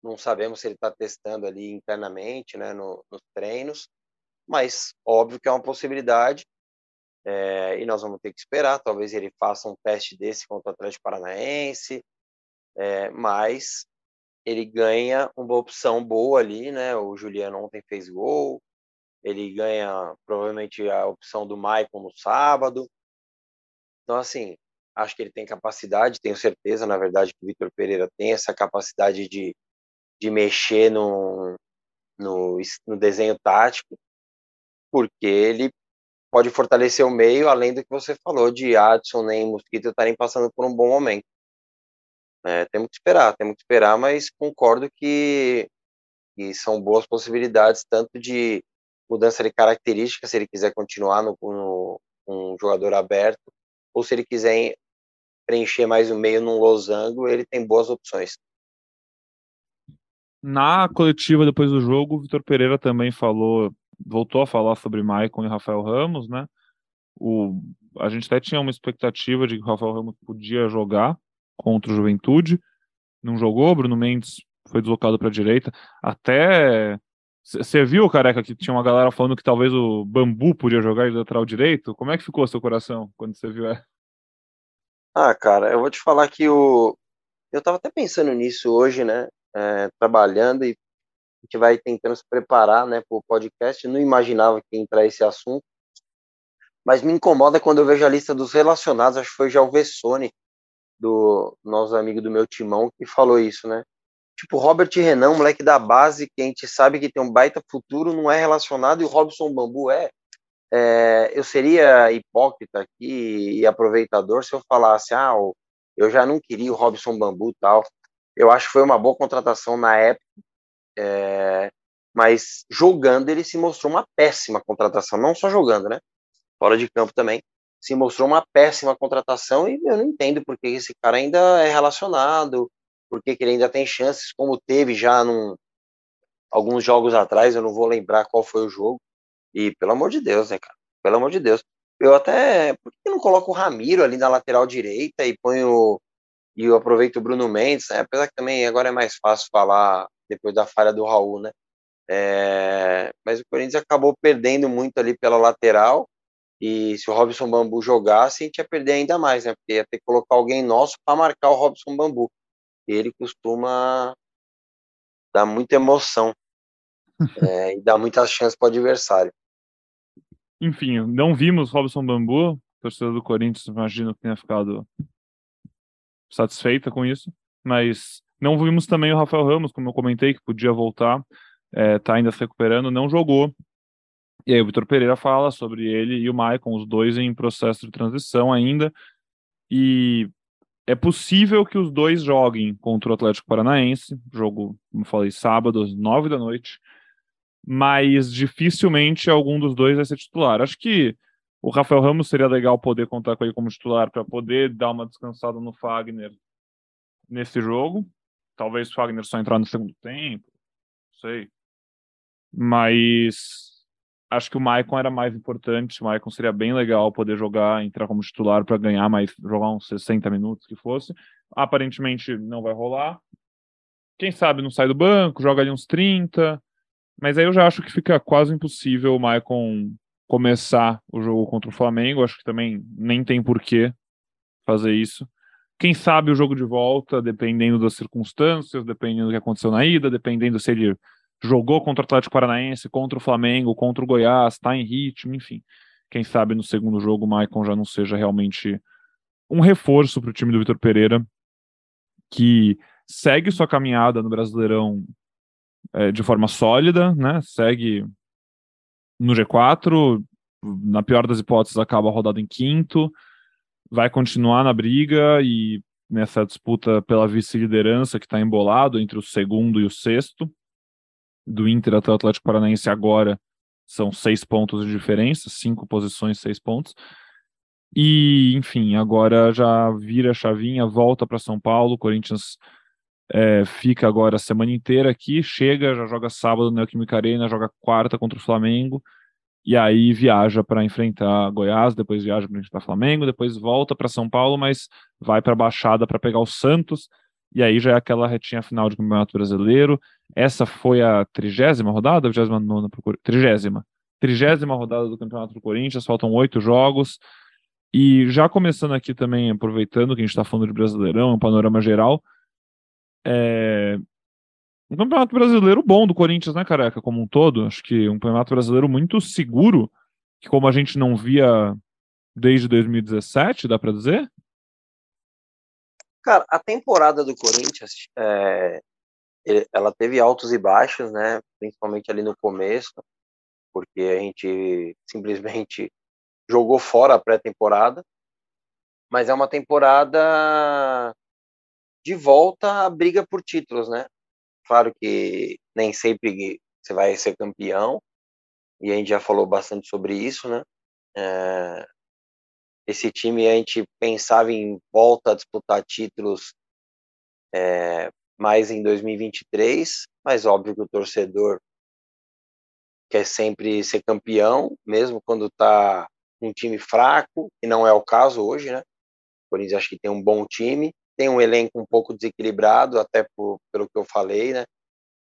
não 0.02 0.16
sabemos 0.16 0.60
se 0.60 0.68
ele 0.68 0.74
está 0.74 0.90
testando 0.90 1.46
ali 1.46 1.70
internamente, 1.70 2.56
né, 2.56 2.72
no, 2.72 3.04
nos 3.10 3.20
treinos. 3.34 3.88
Mas 4.46 4.94
óbvio 5.04 5.40
que 5.40 5.48
é 5.48 5.52
uma 5.52 5.62
possibilidade 5.62 6.46
é, 7.24 7.80
e 7.80 7.86
nós 7.86 8.02
vamos 8.02 8.20
ter 8.20 8.32
que 8.32 8.38
esperar. 8.38 8.78
Talvez 8.78 9.12
ele 9.12 9.32
faça 9.38 9.68
um 9.68 9.76
teste 9.82 10.16
desse 10.16 10.46
contra 10.46 10.70
o 10.70 10.74
Atlético 10.74 11.02
Paranaense, 11.02 12.04
é, 12.76 13.10
mas 13.10 13.86
ele 14.44 14.64
ganha 14.64 15.30
uma 15.36 15.56
opção 15.56 16.04
boa 16.04 16.38
ali, 16.38 16.70
né? 16.70 16.94
O 16.94 17.16
Juliano 17.16 17.58
ontem 17.64 17.82
fez 17.88 18.08
gol, 18.08 18.62
ele 19.24 19.52
ganha 19.52 20.14
provavelmente 20.24 20.88
a 20.88 21.06
opção 21.06 21.44
do 21.44 21.56
Maicon 21.56 22.00
no 22.00 22.12
sábado. 22.16 22.88
Então, 24.04 24.16
assim, 24.18 24.56
acho 24.94 25.16
que 25.16 25.22
ele 25.22 25.32
tem 25.32 25.44
capacidade, 25.44 26.20
tenho 26.20 26.36
certeza, 26.36 26.86
na 26.86 26.96
verdade, 26.96 27.32
que 27.32 27.44
o 27.44 27.46
Vitor 27.48 27.70
Pereira 27.74 28.08
tem 28.16 28.32
essa 28.32 28.54
capacidade 28.54 29.28
de, 29.28 29.52
de 30.20 30.30
mexer 30.30 30.90
no, 30.90 31.56
no, 32.16 32.58
no 32.86 32.96
desenho 32.96 33.36
tático, 33.38 33.98
porque 34.96 35.26
ele 35.26 35.70
pode 36.32 36.48
fortalecer 36.48 37.04
o 37.04 37.10
meio, 37.10 37.50
além 37.50 37.74
do 37.74 37.82
que 37.82 37.90
você 37.90 38.16
falou 38.24 38.50
de 38.50 38.74
Adson 38.74 39.26
nem 39.26 39.46
Mosquito 39.46 39.90
estarem 39.90 40.16
passando 40.16 40.50
por 40.50 40.64
um 40.64 40.74
bom 40.74 40.88
momento. 40.88 41.26
É, 42.46 42.64
temos 42.64 42.88
que 42.88 42.94
esperar, 42.94 43.36
temos 43.36 43.56
que 43.56 43.60
esperar, 43.60 43.98
mas 43.98 44.30
concordo 44.30 44.88
que, 44.96 45.68
que 46.34 46.54
são 46.54 46.80
boas 46.80 47.06
possibilidades, 47.06 47.84
tanto 47.84 48.18
de 48.18 48.64
mudança 49.06 49.42
de 49.42 49.52
características, 49.52 50.30
se 50.30 50.38
ele 50.38 50.48
quiser 50.48 50.72
continuar 50.72 51.22
no, 51.22 51.36
no 51.42 52.00
um 52.26 52.56
jogador 52.58 52.94
aberto, 52.94 53.52
ou 53.92 54.02
se 54.02 54.14
ele 54.14 54.24
quiser 54.24 54.76
preencher 55.46 55.84
mais 55.84 56.10
o 56.10 56.16
meio 56.16 56.40
num 56.40 56.58
losango, 56.58 57.28
ele 57.28 57.44
tem 57.44 57.66
boas 57.66 57.90
opções. 57.90 58.38
Na 60.42 60.88
coletiva 60.88 61.44
depois 61.44 61.70
do 61.70 61.82
jogo, 61.82 62.16
o 62.16 62.20
Vitor 62.22 62.42
Pereira 62.42 62.78
também 62.78 63.12
falou, 63.12 63.70
voltou 64.04 64.42
a 64.42 64.46
falar 64.46 64.76
sobre 64.76 65.02
Maicon 65.02 65.44
e 65.44 65.48
Rafael 65.48 65.82
Ramos, 65.82 66.28
né? 66.28 66.46
O, 67.18 67.60
a 67.98 68.08
gente 68.08 68.26
até 68.26 68.40
tinha 68.40 68.60
uma 68.60 68.70
expectativa 68.70 69.46
de 69.46 69.56
que 69.56 69.62
o 69.62 69.66
Rafael 69.66 69.92
Ramos 69.92 70.14
podia 70.24 70.68
jogar 70.68 71.16
contra 71.56 71.90
o 71.90 71.94
Juventude, 71.94 72.60
não 73.22 73.36
jogou, 73.36 73.74
Bruno 73.74 73.96
Mendes 73.96 74.36
foi 74.68 74.80
deslocado 74.80 75.18
para 75.18 75.28
a 75.28 75.30
direita, 75.30 75.72
até 76.02 76.98
você 77.46 77.84
viu, 77.84 78.10
careca, 78.10 78.42
que 78.42 78.56
tinha 78.56 78.74
uma 78.74 78.82
galera 78.82 79.12
falando 79.12 79.36
que 79.36 79.42
talvez 79.42 79.72
o 79.72 80.04
Bambu 80.04 80.52
podia 80.52 80.82
jogar 80.82 81.08
de 81.08 81.16
lateral 81.16 81.46
direito? 81.46 81.94
Como 81.94 82.10
é 82.10 82.18
que 82.18 82.24
ficou 82.24 82.44
seu 82.48 82.60
coração 82.60 83.08
quando 83.16 83.36
você 83.36 83.48
viu? 83.48 83.66
Ah, 85.14 85.32
cara, 85.32 85.70
eu 85.70 85.78
vou 85.78 85.88
te 85.88 86.00
falar 86.00 86.28
que 86.28 86.48
o. 86.48 86.98
Eu 87.52 87.62
tava 87.62 87.76
até 87.76 87.88
pensando 87.88 88.32
nisso 88.32 88.74
hoje, 88.74 89.04
né? 89.04 89.28
É, 89.54 89.88
trabalhando 89.96 90.64
e 90.64 90.76
a 91.42 91.46
gente 91.46 91.58
vai 91.58 91.78
tentando 91.78 92.16
se 92.16 92.24
preparar, 92.28 92.86
né, 92.86 93.02
para 93.08 93.18
o 93.18 93.22
podcast. 93.26 93.84
Eu 93.84 93.92
não 93.92 94.00
imaginava 94.00 94.60
que 94.60 94.76
ia 94.76 94.82
entrar 94.82 95.06
esse 95.06 95.22
assunto, 95.22 95.64
mas 96.84 97.02
me 97.02 97.12
incomoda 97.12 97.60
quando 97.60 97.78
eu 97.78 97.86
vejo 97.86 98.04
a 98.04 98.08
lista 98.08 98.34
dos 98.34 98.52
relacionados. 98.52 99.16
Acho 99.18 99.30
que 99.30 99.36
foi 99.36 99.50
já 99.50 99.60
o 99.62 99.70
Vessone, 99.70 100.30
do 100.98 101.56
nosso 101.64 101.94
amigo 101.96 102.20
do 102.20 102.30
meu 102.30 102.46
timão, 102.46 102.90
que 102.98 103.06
falou 103.06 103.38
isso, 103.38 103.68
né? 103.68 103.82
Tipo, 104.36 104.58
Robert 104.58 104.90
Renan, 104.94 105.34
moleque 105.34 105.62
da 105.62 105.78
base, 105.78 106.28
que 106.34 106.42
a 106.42 106.44
gente 106.44 106.66
sabe 106.68 107.00
que 107.00 107.10
tem 107.10 107.22
um 107.22 107.32
baita 107.32 107.62
futuro, 107.70 108.12
não 108.12 108.30
é 108.30 108.38
relacionado, 108.38 109.00
e 109.02 109.04
o 109.04 109.08
Robson 109.08 109.52
Bambu 109.52 109.90
é. 109.90 110.10
é 110.72 111.32
eu 111.34 111.44
seria 111.44 112.12
hipócrita 112.12 112.80
aqui 112.80 113.60
e 113.60 113.66
aproveitador 113.66 114.44
se 114.44 114.52
eu 114.54 114.60
falasse, 114.68 115.14
ah, 115.14 115.34
eu 115.96 116.10
já 116.10 116.26
não 116.26 116.38
queria 116.40 116.72
o 116.72 116.76
Robson 116.76 117.18
Bambu 117.18 117.52
tal. 117.60 117.82
Eu 118.36 118.50
acho 118.50 118.66
que 118.66 118.72
foi 118.72 118.82
uma 118.82 118.98
boa 118.98 119.16
contratação 119.16 119.76
na 119.78 119.96
época, 119.96 120.24
é, 120.98 121.70
mas 122.14 122.64
jogando 122.70 123.28
ele 123.28 123.44
se 123.44 123.58
mostrou 123.58 123.92
uma 123.92 124.06
péssima 124.16 124.60
contratação, 124.64 125.18
não 125.18 125.34
só 125.34 125.50
jogando, 125.50 125.88
né? 125.88 125.98
Fora 126.58 126.76
de 126.78 126.90
campo 126.90 127.12
também, 127.14 127.42
se 127.80 127.94
mostrou 127.94 128.26
uma 128.28 128.44
péssima 128.52 128.96
contratação 128.96 129.68
e 129.68 129.78
eu 129.84 129.96
não 129.96 130.04
entendo 130.04 130.42
porque 130.44 130.68
esse 130.68 130.94
cara 131.02 131.18
ainda 131.18 131.38
é 131.62 131.70
relacionado, 131.70 132.70
porque 133.10 133.36
ele 133.38 133.52
ainda 133.52 133.68
tem 133.68 133.86
chances, 133.86 134.32
como 134.32 134.60
teve 134.66 134.94
já 134.94 135.22
num, 135.22 135.54
alguns 136.50 136.82
jogos 136.84 137.14
atrás, 137.14 137.54
eu 137.54 137.62
não 137.62 137.72
vou 137.72 137.86
lembrar 137.86 138.26
qual 138.26 138.42
foi 138.42 138.66
o 138.66 138.70
jogo. 138.70 139.00
E 139.54 139.74
pelo 139.76 139.92
amor 139.92 140.10
de 140.10 140.20
Deus, 140.20 140.50
né, 140.50 140.58
cara? 140.58 140.74
Pelo 141.02 141.16
amor 141.16 141.30
de 141.30 141.40
Deus. 141.40 141.62
Eu 142.00 142.14
até. 142.14 142.74
Por 142.82 142.92
que 142.92 143.10
não 143.10 143.18
coloco 143.18 143.50
o 143.50 143.54
Ramiro 143.54 144.02
ali 144.04 144.16
na 144.16 144.28
lateral 144.28 144.66
direita 144.66 145.24
e 145.26 145.36
ponho. 145.38 146.00
E 146.56 146.64
eu 146.64 146.76
aproveito 146.76 147.16
o 147.16 147.20
Bruno 147.20 147.48
Mendes, 147.48 147.88
né? 147.90 148.00
Apesar 148.00 148.28
que 148.28 148.34
também 148.34 148.66
agora 148.66 148.88
é 148.88 148.92
mais 148.92 149.16
fácil 149.22 149.48
falar 149.52 150.06
depois 150.28 150.54
da 150.54 150.66
falha 150.66 150.92
do 150.92 151.04
Raul, 151.04 151.40
né? 151.40 151.50
É, 152.08 153.12
mas 153.24 153.40
o 153.40 153.44
Corinthians 153.50 153.82
acabou 153.82 154.14
perdendo 154.20 154.68
muito 154.68 154.98
ali 154.98 155.16
pela 155.16 155.36
lateral. 155.36 156.08
E 156.60 156.96
se 156.96 157.10
o 157.10 157.14
Robson 157.14 157.50
Bambu 157.50 157.82
jogasse, 157.82 158.42
a 158.42 158.46
gente 158.46 158.58
ia 158.58 158.68
perder 158.68 158.92
ainda 158.92 159.18
mais, 159.18 159.44
né? 159.44 159.54
Porque 159.54 159.74
ia 159.74 159.86
ter 159.86 159.98
que 159.98 160.04
colocar 160.04 160.36
alguém 160.36 160.62
nosso 160.62 160.96
para 161.04 161.16
marcar 161.16 161.50
o 161.50 161.54
Robson 161.54 161.96
Bambu. 161.96 162.30
Ele 162.88 163.12
costuma 163.18 164.14
dar 165.34 165.44
muita 165.44 165.74
emoção 165.74 166.32
é, 167.50 167.76
e 167.76 167.80
dar 167.82 167.98
muitas 167.98 168.30
chances 168.30 168.56
para 168.56 168.66
o 168.66 168.70
adversário. 168.70 169.32
Enfim, 170.60 171.00
não 171.00 171.34
vimos 171.34 171.70
Robson 171.70 172.04
Bambu, 172.04 172.58
torcedor 172.80 173.12
do 173.12 173.22
Corinthians, 173.22 173.66
imagino 173.66 174.14
que 174.14 174.20
tenha 174.20 174.36
ficado 174.36 174.86
satisfeita 176.30 176.90
com 176.90 177.04
isso, 177.04 177.30
mas 177.62 178.22
não 178.40 178.58
vimos 178.58 178.86
também 178.86 179.12
o 179.12 179.16
Rafael 179.16 179.46
Ramos, 179.46 179.72
como 179.72 179.88
eu 179.88 179.92
comentei, 179.92 180.34
que 180.34 180.42
podia 180.44 180.72
voltar, 180.72 181.22
é, 181.72 181.98
tá 181.98 182.14
ainda 182.14 182.30
se 182.30 182.40
recuperando, 182.40 182.90
não 182.90 183.08
jogou. 183.08 183.54
E 184.46 184.54
aí 184.54 184.60
o 184.60 184.66
Vitor 184.66 184.86
Pereira 184.86 185.16
fala 185.16 185.50
sobre 185.50 185.86
ele 185.86 186.16
e 186.16 186.30
o 186.30 186.34
Maicon, 186.34 186.76
os 186.76 186.86
dois 186.86 187.18
em 187.18 187.34
processo 187.34 187.86
de 187.86 187.92
transição 187.92 188.52
ainda. 188.52 188.92
E 189.70 190.28
é 190.86 190.94
possível 190.94 191.64
que 191.66 191.76
os 191.76 191.90
dois 191.90 192.22
joguem 192.22 192.74
contra 192.76 193.10
o 193.10 193.14
Atlético 193.14 193.48
Paranaense, 193.48 194.16
jogo, 194.32 194.78
como 194.92 195.04
falei, 195.04 195.32
sábado 195.32 195.82
às 195.82 195.92
nove 195.94 196.28
da 196.28 196.38
noite, 196.38 196.78
mas 197.66 198.32
dificilmente 198.32 199.28
algum 199.28 199.58
dos 199.58 199.74
dois 199.74 199.96
vai 199.96 200.04
ser 200.04 200.16
titular. 200.16 200.62
Acho 200.62 200.78
que 200.78 201.16
o 201.60 201.70
Rafael 201.70 202.00
Ramos 202.00 202.28
seria 202.28 202.46
legal 202.46 202.78
poder 202.78 203.08
contar 203.08 203.36
com 203.36 203.42
ele 203.42 203.52
como 203.52 203.68
titular 203.68 204.08
para 204.10 204.24
poder 204.24 204.72
dar 204.72 204.92
uma 204.92 205.06
descansada 205.06 205.58
no 205.58 205.72
Fagner 205.72 206.30
nesse 207.28 207.60
jogo. 207.60 208.06
Talvez 208.56 208.90
o 208.90 208.94
Fagner 208.94 209.24
só 209.24 209.38
entrar 209.38 209.58
no 209.58 209.66
segundo 209.66 209.94
tempo, 210.02 210.44
não 211.12 211.20
sei. 211.20 211.48
Mas 212.52 213.84
acho 214.30 214.50
que 214.50 214.56
o 214.56 214.60
Maicon 214.60 214.98
era 214.98 215.10
mais 215.10 215.34
importante. 215.34 216.00
O 216.00 216.04
Maicon 216.04 216.30
seria 216.30 216.52
bem 216.52 216.72
legal 216.72 217.12
poder 217.12 217.36
jogar, 217.36 217.84
entrar 217.84 218.06
como 218.06 218.20
titular 218.20 218.64
para 218.64 218.78
ganhar 218.78 219.08
mais, 219.08 219.34
jogar 219.38 219.70
uns 219.70 219.86
60 219.88 220.30
minutos 220.30 220.66
que 220.66 220.76
fosse. 220.76 221.14
Aparentemente 221.54 222.36
não 222.36 222.62
vai 222.62 222.72
rolar. 222.72 223.18
Quem 224.18 224.32
sabe 224.32 224.62
não 224.62 224.70
sai 224.70 224.88
do 224.88 224.94
banco, 224.94 225.42
joga 225.42 225.60
ali 225.60 225.70
uns 225.70 225.84
30. 225.84 226.62
Mas 227.20 227.36
aí 227.38 227.44
eu 227.44 227.52
já 227.52 227.66
acho 227.66 227.82
que 227.82 227.92
fica 227.92 228.18
quase 228.18 228.54
impossível 228.54 229.14
o 229.14 229.20
Maicon 229.20 229.94
começar 230.26 231.00
o 231.12 231.20
jogo 231.20 231.46
contra 231.46 231.68
o 231.68 231.72
Flamengo. 231.72 232.24
Acho 232.24 232.38
que 232.38 232.44
também 232.44 232.82
nem 232.96 233.22
tem 233.22 233.42
porquê 233.42 233.92
fazer 234.66 234.92
isso. 234.92 235.28
Quem 235.78 235.92
sabe 235.92 236.30
o 236.30 236.34
jogo 236.34 236.54
de 236.54 236.64
volta, 236.64 237.20
dependendo 237.20 237.78
das 237.78 237.94
circunstâncias, 237.94 238.84
dependendo 238.84 239.26
do 239.26 239.30
que 239.30 239.36
aconteceu 239.36 239.70
na 239.70 239.84
ida, 239.84 240.10
dependendo 240.10 240.58
se 240.58 240.70
ele 240.70 240.96
jogou 241.42 241.82
contra 241.82 242.02
o 242.02 242.04
Atlético 242.04 242.32
Paranaense, 242.32 242.88
contra 242.88 243.18
o 243.18 243.20
Flamengo, 243.20 243.74
contra 243.74 244.02
o 244.02 244.06
Goiás, 244.06 244.54
está 244.54 244.74
em 244.74 244.84
ritmo, 244.84 245.34
enfim. 245.34 245.62
Quem 246.10 246.24
sabe 246.24 246.54
no 246.54 246.62
segundo 246.62 246.98
jogo 247.00 247.26
o 247.26 247.28
Maicon 247.28 247.64
já 247.64 247.76
não 247.76 247.84
seja 247.84 248.16
realmente 248.16 248.80
um 249.50 249.60
reforço 249.60 250.20
para 250.20 250.30
o 250.30 250.32
time 250.32 250.50
do 250.50 250.58
Vitor 250.58 250.78
Pereira, 250.78 251.24
que 252.30 252.78
segue 253.06 253.50
sua 253.50 253.68
caminhada 253.68 254.22
no 254.22 254.28
Brasileirão 254.28 255.04
é, 255.92 256.10
de 256.10 256.22
forma 256.22 256.48
sólida, 256.48 257.14
né? 257.14 257.40
Segue 257.42 258.04
no 259.18 259.34
G4, 259.34 260.22
na 260.62 261.02
pior 261.02 261.26
das 261.26 261.38
hipóteses 261.38 261.78
acaba 261.78 262.08
a 262.08 262.12
rodada 262.12 262.40
em 262.40 262.46
quinto, 262.46 263.10
vai 263.90 264.10
continuar 264.10 264.64
na 264.64 264.72
briga 264.72 265.40
e 265.42 265.82
nessa 266.08 266.44
disputa 266.44 267.02
pela 267.02 267.26
vice-liderança 267.26 268.18
que 268.18 268.26
está 268.26 268.40
embolado 268.40 268.98
entre 268.98 269.18
o 269.18 269.22
segundo 269.22 269.80
e 269.80 269.84
o 269.84 269.90
sexto 269.90 270.50
do 271.46 271.68
Inter 271.68 271.94
até 271.94 272.10
o 272.10 272.14
Atlético 272.14 272.44
Paranaense 272.44 272.90
agora 272.90 273.38
são 273.86 274.10
seis 274.10 274.44
pontos 274.44 274.84
de 274.84 274.92
diferença, 274.92 275.48
cinco 275.48 275.86
posições, 275.86 276.40
seis 276.40 276.58
pontos. 276.58 276.94
E, 277.94 278.54
enfim, 278.56 278.96
agora 278.96 279.52
já 279.52 279.90
vira 279.92 280.32
a 280.32 280.34
chavinha, 280.34 280.84
volta 280.84 281.26
para 281.26 281.38
São 281.38 281.58
Paulo. 281.58 281.94
O 281.94 281.98
Corinthians 281.98 282.58
é, 283.32 283.64
fica 283.64 284.06
agora 284.08 284.36
a 284.36 284.40
semana 284.40 284.72
inteira 284.72 285.10
aqui, 285.10 285.42
chega, 285.42 285.94
já 285.94 286.06
joga 286.06 286.28
sábado 286.28 286.70
na 286.70 286.78
Neoquímica 286.78 287.16
Arena, 287.16 287.48
joga 287.48 287.70
quarta 287.80 288.18
contra 288.18 288.38
o 288.38 288.42
Flamengo, 288.42 289.02
e 289.66 289.76
aí 289.76 290.12
viaja 290.12 290.62
para 290.62 290.84
enfrentar 290.84 291.50
Goiás, 291.50 291.94
depois 291.94 292.22
viaja 292.22 292.48
para 292.48 292.58
enfrentar 292.58 292.80
Flamengo, 292.80 293.26
depois 293.26 293.56
volta 293.56 293.94
para 293.94 294.08
São 294.08 294.30
Paulo, 294.30 294.56
mas 294.56 294.88
vai 295.20 295.42
para 295.42 295.52
a 295.52 295.56
Baixada 295.56 296.06
para 296.06 296.18
pegar 296.18 296.38
o 296.38 296.46
Santos 296.46 297.08
e 297.56 297.62
aí 297.62 297.80
já 297.80 297.92
é 297.92 297.94
aquela 297.94 298.28
retinha 298.28 298.62
final 298.62 298.88
de 298.90 298.96
Campeonato 298.96 299.32
Brasileiro. 299.32 300.00
Essa 300.34 300.66
foi 300.66 301.00
a 301.00 301.24
trigésima 301.32 301.90
rodada, 301.90 302.28
vigésima 302.28 302.60
nona 302.60 302.88
trigésima. 303.22 303.82
Trigésima 304.20 304.74
rodada 304.74 305.08
do 305.08 305.16
Campeonato 305.16 305.54
do 305.54 305.60
Corinthians, 305.60 306.04
faltam 306.04 306.30
oito 306.32 306.60
jogos. 306.60 307.18
E 307.94 308.28
já 308.30 308.46
começando 308.46 308.92
aqui 308.92 309.14
também, 309.14 309.50
aproveitando 309.50 310.14
que 310.14 310.20
a 310.20 310.24
gente 310.24 310.30
está 310.30 310.44
falando 310.44 310.66
de 310.66 310.74
Brasileirão, 310.74 311.32
um 311.32 311.38
panorama 311.38 311.80
geral, 311.80 312.22
é... 313.26 313.98
um 314.90 314.96
Campeonato 314.96 315.34
Brasileiro 315.34 315.82
bom 315.82 316.06
do 316.06 316.14
Corinthians, 316.14 316.54
né, 316.54 316.64
careca, 316.64 317.02
como 317.02 317.20
um 317.20 317.26
todo. 317.26 317.66
Acho 317.66 317.82
que 317.82 318.08
um 318.08 318.14
Campeonato 318.14 318.54
Brasileiro 318.54 318.88
muito 318.88 319.20
seguro, 319.20 319.90
que 320.40 320.48
como 320.48 320.68
a 320.68 320.72
gente 320.72 320.98
não 320.98 321.16
via 321.16 321.76
desde 322.34 322.68
2017, 322.68 323.66
dá 323.66 323.78
para 323.78 323.92
dizer? 323.92 324.30
Cara, 326.22 326.44
a 326.48 326.58
temporada 326.58 327.24
do 327.24 327.34
Corinthians, 327.34 328.08
é, 328.16 328.80
ela 329.72 329.92
teve 329.92 330.20
altos 330.20 330.52
e 330.52 330.58
baixos, 330.58 331.12
né? 331.12 331.40
Principalmente 331.58 332.10
ali 332.10 332.22
no 332.22 332.36
começo, 332.36 332.92
porque 333.72 334.00
a 334.00 334.18
gente 334.18 334.96
simplesmente 335.08 335.90
jogou 336.50 336.78
fora 336.78 337.14
a 337.14 337.18
pré-temporada. 337.18 338.04
Mas 339.10 339.28
é 339.28 339.34
uma 339.34 339.48
temporada 339.48 341.14
de 342.04 342.14
volta 342.14 342.84
à 342.84 342.90
briga 342.90 343.24
por 343.26 343.40
títulos, 343.42 343.88
né? 343.88 344.06
Claro 344.66 344.92
que 345.00 345.58
nem 345.74 345.92
sempre 345.92 346.60
você 346.82 346.92
vai 346.94 347.16
ser 347.16 347.36
campeão, 347.36 348.00
e 348.80 348.92
a 348.92 348.96
gente 348.96 349.08
já 349.08 349.20
falou 349.20 349.46
bastante 349.46 349.88
sobre 349.88 350.14
isso, 350.14 350.48
né? 350.48 350.62
É, 351.16 351.86
esse 352.86 353.10
time 353.10 353.48
a 353.48 353.52
gente 353.52 353.84
pensava 353.98 354.52
em 354.52 354.78
volta 354.92 355.32
a 355.32 355.34
disputar 355.34 355.84
títulos 355.84 356.52
é, 357.54 358.10
mais 358.38 358.70
em 358.70 358.82
2023, 358.82 360.04
mas 360.24 360.44
óbvio 360.46 360.74
que 360.74 360.82
o 360.82 360.88
torcedor 360.88 361.60
quer 363.10 363.24
sempre 363.24 363.82
ser 363.84 364.02
campeão, 364.02 364.76
mesmo 364.84 365.22
quando 365.24 365.46
está 365.46 366.08
um 366.40 366.52
time 366.52 366.78
fraco, 366.78 367.48
que 367.60 367.68
não 367.68 367.86
é 367.86 367.92
o 367.92 368.02
caso 368.02 368.44
hoje, 368.44 368.70
né? 368.70 368.80
O 368.80 369.50
Corinthians 369.50 369.78
acho 369.78 369.88
que 369.90 369.98
tem 369.98 370.10
um 370.10 370.22
bom 370.22 370.44
time, 370.46 370.92
tem 371.16 371.28
um 371.28 371.40
elenco 371.40 371.80
um 371.80 371.86
pouco 371.86 372.14
desequilibrado, 372.14 372.98
até 372.98 373.26
por, 373.36 373.58
pelo 373.72 373.88
que 373.88 373.98
eu 373.98 374.04
falei, 374.04 374.52
né? 374.52 374.64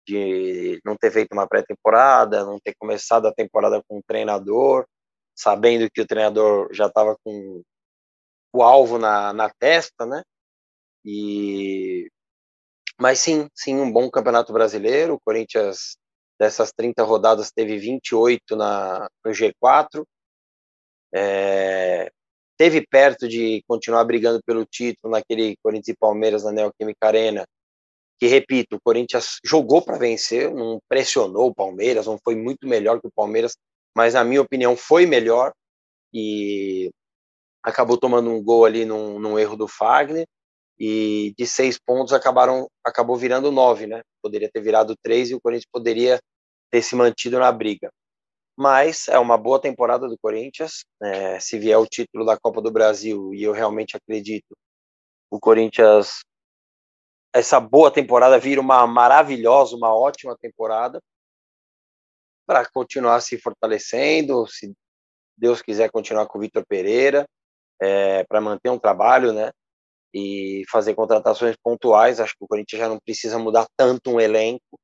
De 0.06 0.80
não 0.84 0.96
ter 0.96 1.10
feito 1.10 1.32
uma 1.32 1.48
pré-temporada, 1.48 2.44
não 2.44 2.58
ter 2.60 2.74
começado 2.78 3.26
a 3.26 3.34
temporada 3.34 3.82
com 3.88 3.98
um 3.98 4.02
treinador, 4.06 4.86
sabendo 5.36 5.90
que 5.90 6.00
o 6.00 6.06
treinador 6.06 6.68
já 6.72 6.86
estava 6.86 7.16
com 7.24 7.62
o 8.52 8.62
alvo 8.62 8.98
na, 8.98 9.32
na 9.32 9.50
testa, 9.58 10.06
né? 10.06 10.22
E 11.04 12.10
mas 13.00 13.18
sim, 13.20 13.48
sim, 13.54 13.76
um 13.76 13.90
bom 13.90 14.10
campeonato 14.10 14.52
brasileiro. 14.52 15.14
O 15.14 15.20
Corinthians 15.20 15.96
dessas 16.38 16.70
30 16.72 17.02
rodadas 17.02 17.50
teve 17.50 17.78
28 17.78 18.54
na, 18.56 19.08
no 19.24 19.32
G4. 19.32 20.04
É, 21.14 22.12
teve 22.60 22.86
perto 22.86 23.26
de 23.26 23.64
continuar 23.66 24.04
brigando 24.04 24.38
pelo 24.44 24.66
título 24.66 25.12
naquele 25.12 25.56
Corinthians 25.62 25.96
e 25.96 25.98
Palmeiras 25.98 26.44
na 26.44 26.52
Neoquímica 26.52 27.06
Arena, 27.06 27.46
que 28.18 28.26
repito, 28.26 28.76
o 28.76 28.80
Corinthians 28.84 29.38
jogou 29.42 29.80
para 29.80 29.96
vencer, 29.96 30.52
não 30.52 30.78
pressionou 30.86 31.48
o 31.48 31.54
Palmeiras, 31.54 32.04
não 32.04 32.18
foi 32.22 32.36
muito 32.36 32.68
melhor 32.68 33.00
que 33.00 33.06
o 33.06 33.12
Palmeiras, 33.16 33.56
mas 33.96 34.12
na 34.12 34.22
minha 34.22 34.42
opinião 34.42 34.76
foi 34.76 35.06
melhor 35.06 35.54
e 36.12 36.90
acabou 37.62 37.96
tomando 37.96 38.28
um 38.28 38.44
gol 38.44 38.66
ali 38.66 38.84
num, 38.84 39.18
num 39.18 39.38
erro 39.38 39.56
do 39.56 39.66
Fagner 39.66 40.26
e 40.78 41.32
de 41.38 41.46
seis 41.46 41.78
pontos 41.78 42.12
acabaram 42.12 42.68
acabou 42.84 43.16
virando 43.16 43.50
nove, 43.50 43.86
né? 43.86 44.02
Poderia 44.22 44.50
ter 44.52 44.60
virado 44.60 44.94
três 45.02 45.30
e 45.30 45.34
o 45.34 45.40
Corinthians 45.40 45.70
poderia 45.72 46.20
ter 46.70 46.82
se 46.82 46.94
mantido 46.94 47.38
na 47.38 47.50
briga. 47.50 47.90
Mas 48.60 49.08
é 49.08 49.18
uma 49.18 49.38
boa 49.38 49.58
temporada 49.58 50.06
do 50.06 50.18
Corinthians. 50.18 50.84
É, 51.02 51.40
se 51.40 51.58
vier 51.58 51.78
o 51.78 51.86
título 51.86 52.26
da 52.26 52.38
Copa 52.38 52.60
do 52.60 52.70
Brasil 52.70 53.32
e 53.32 53.42
eu 53.42 53.52
realmente 53.52 53.96
acredito, 53.96 54.54
o 55.30 55.40
Corinthians 55.40 56.20
essa 57.32 57.58
boa 57.58 57.90
temporada 57.90 58.38
vira 58.38 58.60
uma 58.60 58.86
maravilhosa, 58.86 59.74
uma 59.74 59.94
ótima 59.94 60.36
temporada 60.36 61.00
para 62.46 62.68
continuar 62.70 63.22
se 63.22 63.38
fortalecendo, 63.38 64.46
se 64.46 64.74
Deus 65.38 65.62
quiser 65.62 65.90
continuar 65.90 66.26
com 66.26 66.36
o 66.36 66.40
Vitor 66.42 66.62
Pereira, 66.68 67.26
é, 67.80 68.24
para 68.24 68.42
manter 68.42 68.68
um 68.68 68.78
trabalho, 68.78 69.32
né? 69.32 69.52
E 70.12 70.64
fazer 70.70 70.94
contratações 70.94 71.56
pontuais. 71.62 72.20
Acho 72.20 72.34
que 72.36 72.44
o 72.44 72.48
Corinthians 72.48 72.80
já 72.80 72.90
não 72.90 73.00
precisa 73.00 73.38
mudar 73.38 73.66
tanto 73.74 74.10
um 74.10 74.20
elenco, 74.20 74.78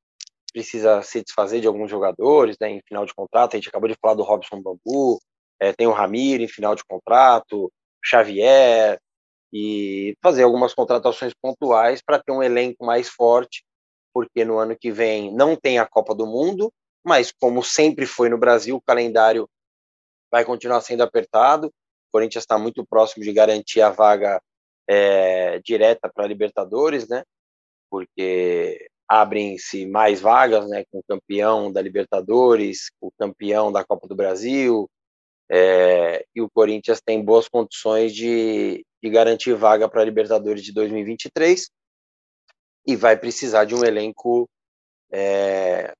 precisa 0.52 1.02
se 1.02 1.22
desfazer 1.22 1.60
de 1.60 1.66
alguns 1.66 1.90
jogadores, 1.90 2.56
né? 2.60 2.70
Em 2.70 2.82
final 2.86 3.04
de 3.04 3.14
contrato, 3.14 3.54
a 3.54 3.56
gente 3.56 3.68
acabou 3.68 3.88
de 3.88 3.96
falar 4.00 4.14
do 4.14 4.22
Robson 4.22 4.60
Bambu, 4.62 5.20
é, 5.60 5.72
tem 5.72 5.86
o 5.86 5.92
Ramiro 5.92 6.42
em 6.42 6.48
final 6.48 6.74
de 6.74 6.84
contrato, 6.84 7.72
Xavier, 8.04 8.98
e 9.52 10.16
fazer 10.22 10.42
algumas 10.42 10.74
contratações 10.74 11.32
pontuais 11.40 12.02
para 12.02 12.18
ter 12.18 12.32
um 12.32 12.42
elenco 12.42 12.84
mais 12.84 13.08
forte, 13.08 13.64
porque 14.12 14.44
no 14.44 14.58
ano 14.58 14.76
que 14.78 14.90
vem 14.90 15.34
não 15.34 15.56
tem 15.56 15.78
a 15.78 15.86
Copa 15.86 16.14
do 16.14 16.26
Mundo, 16.26 16.72
mas 17.04 17.32
como 17.32 17.62
sempre 17.62 18.06
foi 18.06 18.28
no 18.28 18.38
Brasil, 18.38 18.76
o 18.76 18.82
calendário 18.82 19.48
vai 20.30 20.44
continuar 20.44 20.80
sendo 20.80 21.02
apertado. 21.02 21.68
O 21.68 21.72
Corinthians 22.12 22.42
está 22.42 22.58
muito 22.58 22.84
próximo 22.84 23.24
de 23.24 23.32
garantir 23.32 23.80
a 23.80 23.90
vaga 23.90 24.40
é, 24.88 25.60
direta 25.60 26.10
para 26.12 26.26
Libertadores, 26.26 27.08
né? 27.08 27.22
Porque 27.90 28.88
abrem-se 29.08 29.86
mais 29.86 30.20
vagas, 30.20 30.68
né? 30.68 30.84
Com 30.90 30.98
o 30.98 31.04
campeão 31.08 31.70
da 31.72 31.80
Libertadores, 31.80 32.90
o 33.00 33.10
campeão 33.18 33.70
da 33.70 33.84
Copa 33.84 34.08
do 34.08 34.16
Brasil, 34.16 34.88
é, 35.48 36.24
e 36.34 36.42
o 36.42 36.50
Corinthians 36.50 37.00
tem 37.00 37.22
boas 37.22 37.48
condições 37.48 38.14
de, 38.14 38.84
de 39.02 39.10
garantir 39.10 39.54
vaga 39.54 39.88
para 39.88 40.02
a 40.02 40.04
Libertadores 40.04 40.62
de 40.62 40.72
2023 40.72 41.70
e 42.86 42.96
vai 42.96 43.16
precisar 43.16 43.64
de 43.64 43.74
um 43.74 43.84
elenco 43.84 44.48
é, 45.12 45.92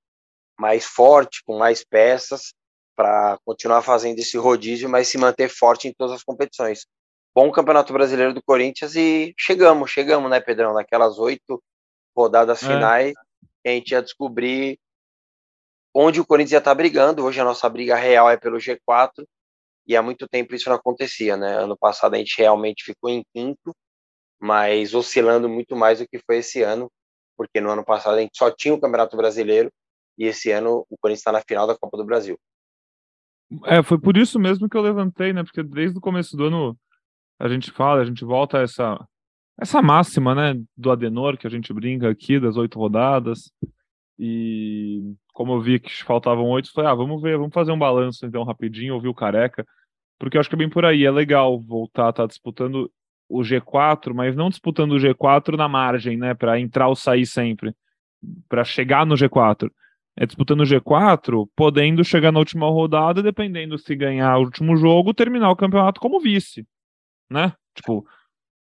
mais 0.59 0.85
forte, 0.85 1.43
com 1.45 1.59
mais 1.59 1.85
peças, 1.85 2.53
para 2.97 3.39
continuar 3.45 3.83
fazendo 3.83 4.19
esse 4.19 4.37
rodízio, 4.37 4.89
mas 4.89 5.09
se 5.09 5.19
manter 5.19 5.49
forte 5.49 5.87
em 5.87 5.93
todas 5.93 6.17
as 6.17 6.23
competições. 6.23 6.87
Bom 7.35 7.53
Campeonato 7.53 7.93
Brasileiro 7.93 8.33
do 8.33 8.43
Corinthians 8.43 8.97
e 8.97 9.35
chegamos, 9.39 9.91
chegamos, 9.91 10.31
né, 10.31 10.41
Pedrão, 10.41 10.73
naquelas 10.73 11.19
oito 11.19 11.63
rodadas 12.17 12.63
é. 12.63 12.67
finais, 12.67 13.15
a 13.65 13.71
gente 13.71 13.91
ia 13.91 14.03
descobrir 14.03 14.79
onde 15.95 16.21
o 16.21 16.27
Corinthians 16.27 16.53
ia 16.53 16.59
estar 16.59 16.71
tá 16.71 16.75
brigando. 16.75 17.25
Hoje 17.25 17.41
a 17.41 17.45
nossa 17.45 17.69
briga 17.69 17.97
real 17.97 18.31
é 18.31 18.37
pelo 18.37 18.59
G4 18.59 19.27
e 19.87 19.97
há 19.97 20.03
muito 20.03 20.27
tempo 20.29 20.55
isso 20.55 20.69
não 20.69 20.77
acontecia, 20.77 21.37
né? 21.37 21.59
Ano 21.59 21.77
passado 21.77 22.15
a 22.15 22.19
gente 22.19 22.37
realmente 22.39 22.85
ficou 22.85 23.11
em 23.11 23.25
quinto, 23.35 23.75
mas 24.41 24.95
oscilando 24.95 25.49
muito 25.49 25.77
mais 25.77 25.99
do 25.99 26.09
que 26.09 26.19
foi 26.19 26.39
esse 26.39 26.63
ano, 26.63 26.91
porque 27.37 27.61
no 27.61 27.71
ano 27.71 27.85
passado 27.85 28.17
a 28.17 28.21
gente 28.21 28.37
só 28.37 28.51
tinha 28.51 28.75
o 28.75 28.81
Campeonato 28.81 29.17
Brasileiro 29.17 29.71
e 30.19 30.27
esse 30.27 30.51
ano 30.51 30.87
o 30.91 30.97
Corinthians 30.99 31.21
está 31.21 31.33
na 31.33 31.43
final 31.47 31.67
da 31.67 31.77
Copa 31.77 31.97
do 31.97 32.05
Brasil. 32.05 32.39
É, 33.65 33.83
foi 33.83 33.99
por 34.01 34.17
isso 34.17 34.41
mesmo 34.41 34.69
que 34.69 34.77
eu 34.77 34.83
levantei, 34.83 35.33
né? 35.33 35.45
Porque 35.45 35.63
desde 35.63 35.99
o 35.99 36.01
começo 36.01 36.37
do 36.37 36.47
ano 36.47 36.77
a 37.39 37.49
gente 37.49 37.71
fala, 37.71 38.01
a 38.01 38.05
gente 38.05 38.25
volta 38.25 38.59
a 38.59 38.63
essa 38.63 38.99
essa 39.59 39.81
máxima, 39.81 40.35
né, 40.35 40.63
do 40.77 40.91
Adenor 40.91 41.37
que 41.37 41.47
a 41.47 41.51
gente 41.51 41.73
brinca 41.73 42.09
aqui 42.09 42.39
das 42.39 42.57
oito 42.57 42.79
rodadas. 42.79 43.51
E 44.19 45.15
como 45.33 45.55
eu 45.55 45.61
vi 45.61 45.79
que 45.79 46.05
faltavam 46.05 46.47
oito, 46.47 46.73
falei, 46.73 46.91
ah, 46.91 46.95
vamos 46.95 47.21
ver, 47.21 47.37
vamos 47.37 47.53
fazer 47.53 47.73
um 47.73 47.79
balanço 47.79 48.25
então 48.25 48.45
rapidinho, 48.45 48.95
ouvir 48.95 49.09
o 49.09 49.15
Careca, 49.15 49.67
porque 50.19 50.37
eu 50.37 50.41
acho 50.41 50.49
que 50.49 50.55
é 50.55 50.59
bem 50.59 50.69
por 50.71 50.85
aí, 50.85 51.05
é 51.05 51.11
legal 51.11 51.61
voltar 51.61 52.07
a 52.07 52.11
estar 52.11 52.23
tá 52.23 52.27
disputando 52.27 52.91
o 53.29 53.41
G4, 53.41 54.15
mas 54.15 54.35
não 54.35 54.49
disputando 54.49 54.93
o 54.93 54.99
G4 54.99 55.57
na 55.57 55.69
margem, 55.69 56.17
né, 56.17 56.33
para 56.33 56.59
entrar 56.59 56.89
ou 56.89 56.97
sair 56.97 57.27
sempre, 57.27 57.75
para 58.49 58.65
chegar 58.65 59.05
no 59.05 59.15
G4. 59.15 59.71
É 60.19 60.25
disputando 60.25 60.61
o 60.61 60.65
G4, 60.65 61.47
podendo 61.55 62.03
chegar 62.03 62.33
na 62.33 62.39
última 62.39 62.67
rodada, 62.71 63.23
dependendo 63.23 63.77
se 63.77 63.95
ganhar 63.95 64.39
o 64.39 64.45
último 64.45 64.75
jogo, 64.77 65.13
terminar 65.13 65.51
o 65.51 65.57
campeonato 65.57 66.01
como 66.01 66.21
vice, 66.21 66.67
né? 67.31 67.53
Tipo, 67.75 68.07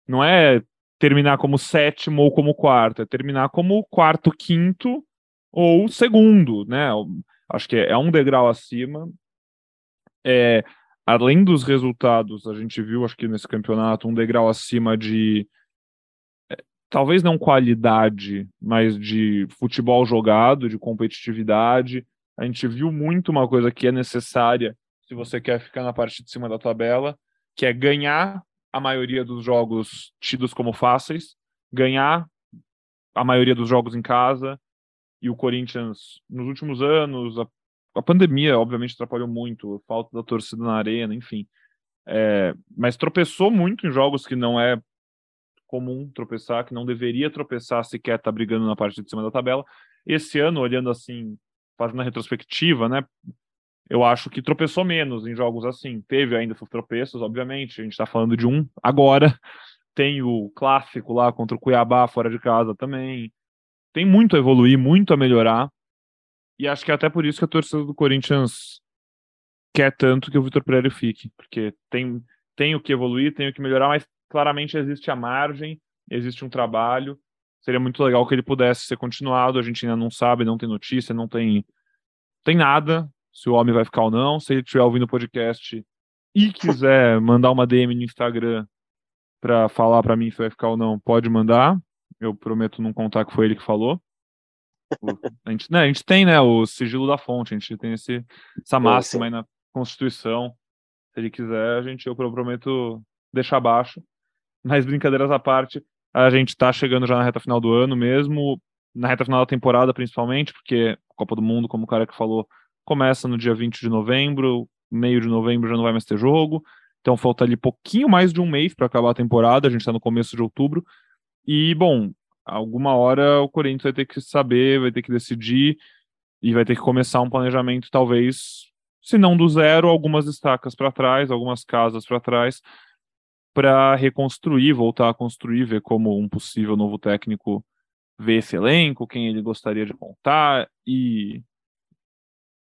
não 0.08 0.24
é 0.24 0.64
terminar 1.02 1.40
como 1.40 1.58
sétimo 1.58 2.22
ou 2.22 2.32
como 2.32 2.54
quarto, 2.54 3.02
é 3.02 3.06
terminar 3.08 3.50
como 3.50 3.84
quarto, 3.86 4.30
quinto 4.30 5.04
ou 5.52 5.90
segundo, 5.90 6.64
né? 6.66 6.90
Acho 7.50 7.68
que 7.68 7.76
é, 7.76 7.98
um 7.98 8.12
degrau 8.12 8.48
acima. 8.48 9.10
É, 10.24 10.64
além 11.04 11.44
dos 11.44 11.64
resultados, 11.64 12.46
a 12.46 12.54
gente 12.54 12.84
viu, 12.84 13.04
acho 13.04 13.18
que 13.18 13.28
nesse 13.28 13.48
campeonato, 13.48 14.08
um 14.08 14.14
degrau 14.14 14.48
acima 14.48 14.96
de 14.96 15.50
é, 16.52 16.58
talvez 16.88 17.24
não 17.24 17.36
qualidade, 17.36 18.48
mas 18.62 18.96
de 18.96 19.48
futebol 19.58 20.06
jogado, 20.06 20.70
de 20.70 20.78
competitividade. 20.78 22.06
A 22.38 22.46
gente 22.46 22.68
viu 22.68 22.92
muito 22.92 23.30
uma 23.30 23.48
coisa 23.48 23.72
que 23.72 23.88
é 23.88 23.92
necessária 23.92 24.78
se 25.08 25.16
você 25.16 25.42
quer 25.42 25.60
ficar 25.60 25.82
na 25.82 25.92
parte 25.92 26.24
de 26.24 26.30
cima 26.30 26.48
da 26.48 26.60
tabela, 26.60 27.18
que 27.56 27.66
é 27.66 27.74
ganhar 27.74 28.44
a 28.72 28.80
maioria 28.80 29.24
dos 29.24 29.44
jogos 29.44 30.14
tidos 30.20 30.54
como 30.54 30.74
fáceis, 30.74 31.36
ganhar 31.72 32.26
a 33.14 33.24
maioria 33.24 33.56
dos 33.56 33.68
jogos 33.68 33.96
em 33.96 34.02
casa, 34.02 34.60
e 35.22 35.30
o 35.30 35.36
Corinthians, 35.36 36.22
nos 36.30 36.48
últimos 36.48 36.82
anos, 36.82 37.38
a, 37.38 37.48
a 37.96 38.02
pandemia, 38.02 38.58
obviamente, 38.58 38.94
atrapalhou 38.94 39.28
muito, 39.28 39.76
a 39.76 39.80
falta 39.88 40.10
da 40.14 40.24
torcida 40.24 40.64
na 40.64 40.74
arena, 40.74 41.14
enfim. 41.14 41.48
É, 42.08 42.56
mas 42.76 42.98
tropeçou 42.98 43.52
muito 43.52 43.86
em 43.86 43.92
jogos 43.92 44.26
que 44.26 44.36
não 44.36 44.60
é 44.60 44.82
comum 45.68 46.10
tropeçar, 46.14 46.66
que 46.66 46.74
não 46.74 46.86
deveria 46.86 47.30
tropeçar 47.30 47.86
sequer 47.86 48.20
tá 48.20 48.32
brigando 48.32 48.66
na 48.66 48.76
parte 48.76 49.02
de 49.02 49.10
cima 49.10 49.22
da 49.22 49.32
tabela. 49.32 49.64
Esse 50.06 50.40
ano, 50.40 50.60
olhando 50.60 50.90
assim, 50.90 51.38
fazendo 51.78 52.02
a 52.02 52.04
retrospectiva, 52.04 52.90
né? 52.90 53.06
Eu 53.92 54.06
acho 54.06 54.30
que 54.30 54.42
tropeçou 54.42 54.86
menos 54.86 55.28
em 55.28 55.36
jogos 55.36 55.66
assim. 55.66 56.02
Teve 56.08 56.38
ainda 56.38 56.56
tropeços, 56.56 57.22
obviamente. 57.22 57.82
A 57.82 57.84
gente 57.84 57.92
está 57.92 58.06
falando 58.06 58.38
de 58.38 58.48
um 58.48 58.66
agora. 58.82 59.38
Tem 59.94 60.22
o 60.22 60.50
clássico 60.56 61.12
lá 61.12 61.34
contra 61.34 61.58
o 61.58 61.60
Cuiabá 61.60 62.08
fora 62.08 62.30
de 62.30 62.40
casa 62.40 62.74
também 62.74 63.30
tem 63.92 64.06
muito 64.06 64.38
a 64.38 64.40
evoluir, 64.40 64.80
muito 64.80 65.14
a 65.14 65.18
melhorar. 65.18 65.70
E 66.58 66.66
acho 66.66 66.86
que 66.86 66.92
é 66.92 66.94
até 66.94 67.10
por 67.10 67.26
isso 67.26 67.40
que 67.40 67.44
a 67.44 67.48
torcida 67.50 67.84
do 67.84 67.94
Corinthians 67.94 68.82
quer 69.76 69.94
tanto 69.94 70.32
que 70.32 70.38
o 70.38 70.44
Vitor 70.44 70.64
Pereira 70.64 70.90
fique, 70.90 71.30
porque 71.36 71.74
tem, 71.90 72.24
tem 72.56 72.74
o 72.74 72.82
que 72.82 72.94
evoluir, 72.94 73.36
tem 73.36 73.50
o 73.50 73.54
que 73.54 73.62
melhorar, 73.62 73.90
mas 73.90 74.08
claramente 74.30 74.78
existe 74.78 75.12
a 75.12 75.16
margem, 75.18 75.78
existe 76.10 76.46
um 76.46 76.50
trabalho. 76.50 77.20
Seria 77.60 77.82
muito 77.82 78.02
legal 78.02 78.26
que 78.26 78.34
ele 78.34 78.42
pudesse 78.42 78.86
ser 78.86 78.96
continuado. 78.96 79.60
A 79.60 79.62
gente 79.62 79.86
ainda 79.86 79.98
não 79.98 80.10
sabe, 80.10 80.46
não 80.46 80.58
tem 80.58 80.70
notícia, 80.70 81.14
não 81.14 81.28
tem, 81.28 81.66
tem 82.46 82.56
nada 82.56 83.12
se 83.32 83.50
o 83.50 83.54
homem 83.54 83.74
vai 83.74 83.86
ficar 83.86 84.04
ou 84.04 84.12
não. 84.12 84.40
Se 84.40 84.54
ele 84.54 84.62
estiver 84.62 84.84
ouvindo 84.84 85.04
o 85.04 85.08
podcast 85.08 85.86
e 86.36 86.54
quiser 86.54 87.20
mandar 87.22 87.52
uma 87.52 87.68
DM 87.68 87.96
no 87.96 88.04
Instagram 88.04 88.66
para 89.40 89.70
falar 89.70 90.04
para 90.04 90.16
mim 90.16 90.30
se 90.30 90.38
vai 90.38 90.50
ficar 90.50 90.70
ou 90.70 90.78
não, 90.78 91.00
pode 91.00 91.30
mandar. 91.30 91.78
Eu 92.20 92.36
prometo 92.36 92.82
não 92.82 92.94
contar 92.94 93.26
que 93.26 93.34
foi 93.34 93.46
ele 93.46 93.56
que 93.56 93.64
falou. 93.64 94.02
a, 95.46 95.52
gente, 95.52 95.72
né, 95.72 95.80
a 95.80 95.88
gente 95.88 96.04
tem 96.04 96.26
né, 96.26 96.40
o 96.40 96.66
sigilo 96.66 97.08
da 97.08 97.18
fonte, 97.18 97.54
a 97.54 97.58
gente 97.58 97.78
tem 97.78 97.94
esse, 97.94 98.24
essa 98.64 98.80
máxima 98.80 99.26
aí 99.26 99.32
na 99.32 99.46
Constituição. 99.74 100.54
Se 101.14 101.20
ele 101.20 101.30
quiser, 101.30 101.80
a 101.80 101.82
gente, 101.82 102.08
eu 102.08 102.16
prometo 102.16 103.02
deixar 103.34 103.58
abaixo. 103.58 104.02
Mas 104.64 104.86
brincadeiras 104.86 105.32
à 105.32 105.40
parte, 105.40 105.84
a 106.14 106.30
gente 106.30 106.50
está 106.50 106.72
chegando 106.72 107.08
já 107.08 107.18
na 107.18 107.24
reta 107.24 107.40
final 107.40 107.60
do 107.60 107.74
ano 107.74 107.96
mesmo, 107.96 108.62
na 108.94 109.08
reta 109.08 109.26
final 109.26 109.40
da 109.40 109.46
temporada 109.46 109.94
principalmente, 109.94 110.54
porque 110.54 110.98
Copa 111.16 111.36
do 111.36 111.42
Mundo, 111.42 111.68
como 111.68 111.86
o 111.86 111.88
cara 111.88 112.06
que 112.06 112.16
falou, 112.16 112.48
começa 112.92 113.26
no 113.26 113.38
dia 113.38 113.56
20 113.56 113.80
de 113.80 113.88
novembro, 113.88 114.68
meio 114.92 115.22
de 115.22 115.28
novembro 115.30 115.70
já 115.70 115.76
não 115.78 115.84
vai 115.84 115.94
mais 115.94 116.04
ter 116.04 116.18
jogo, 116.18 116.62
então 117.00 117.16
falta 117.16 117.46
ali 117.46 117.56
pouquinho 117.56 118.10
mais 118.10 118.34
de 118.34 118.42
um 118.42 118.46
mês 118.46 118.74
para 118.74 118.86
acabar 118.86 119.12
a 119.12 119.14
temporada, 119.14 119.70
a 119.70 119.72
gente 119.72 119.80
está 119.80 119.94
no 119.94 120.00
começo 120.00 120.36
de 120.36 120.42
outubro, 120.42 120.84
e, 121.48 121.74
bom, 121.74 122.12
alguma 122.44 122.94
hora 122.94 123.40
o 123.40 123.48
Corinthians 123.48 123.84
vai 123.84 123.94
ter 123.94 124.06
que 124.06 124.20
saber, 124.20 124.82
vai 124.82 124.92
ter 124.92 125.02
que 125.02 125.10
decidir. 125.10 125.78
e 126.42 126.54
vai 126.54 126.66
ter 126.66 126.76
que 126.76 126.82
começar 126.82 127.22
um 127.22 127.30
planejamento, 127.30 127.88
talvez, 127.90 128.66
se 129.02 129.18
não 129.18 129.38
do 129.38 129.48
zero, 129.48 129.88
algumas 129.88 130.28
estacas 130.28 130.76
para 130.76 130.92
trás, 130.92 131.32
algumas 131.32 131.64
casas 131.64 132.06
para 132.06 132.20
trás, 132.20 132.62
para 133.54 133.96
reconstruir, 133.96 134.74
voltar 134.74 135.10
a 135.10 135.14
construir, 135.14 135.64
ver 135.66 135.82
como 135.82 136.20
um 136.20 136.28
possível 136.28 136.76
novo 136.76 136.98
técnico 137.00 137.64
vê 138.20 138.38
esse 138.38 138.56
elenco, 138.58 139.08
quem 139.08 139.28
ele 139.28 139.42
gostaria 139.42 139.86
de 139.86 139.94
montar 140.00 140.70
e 140.86 141.42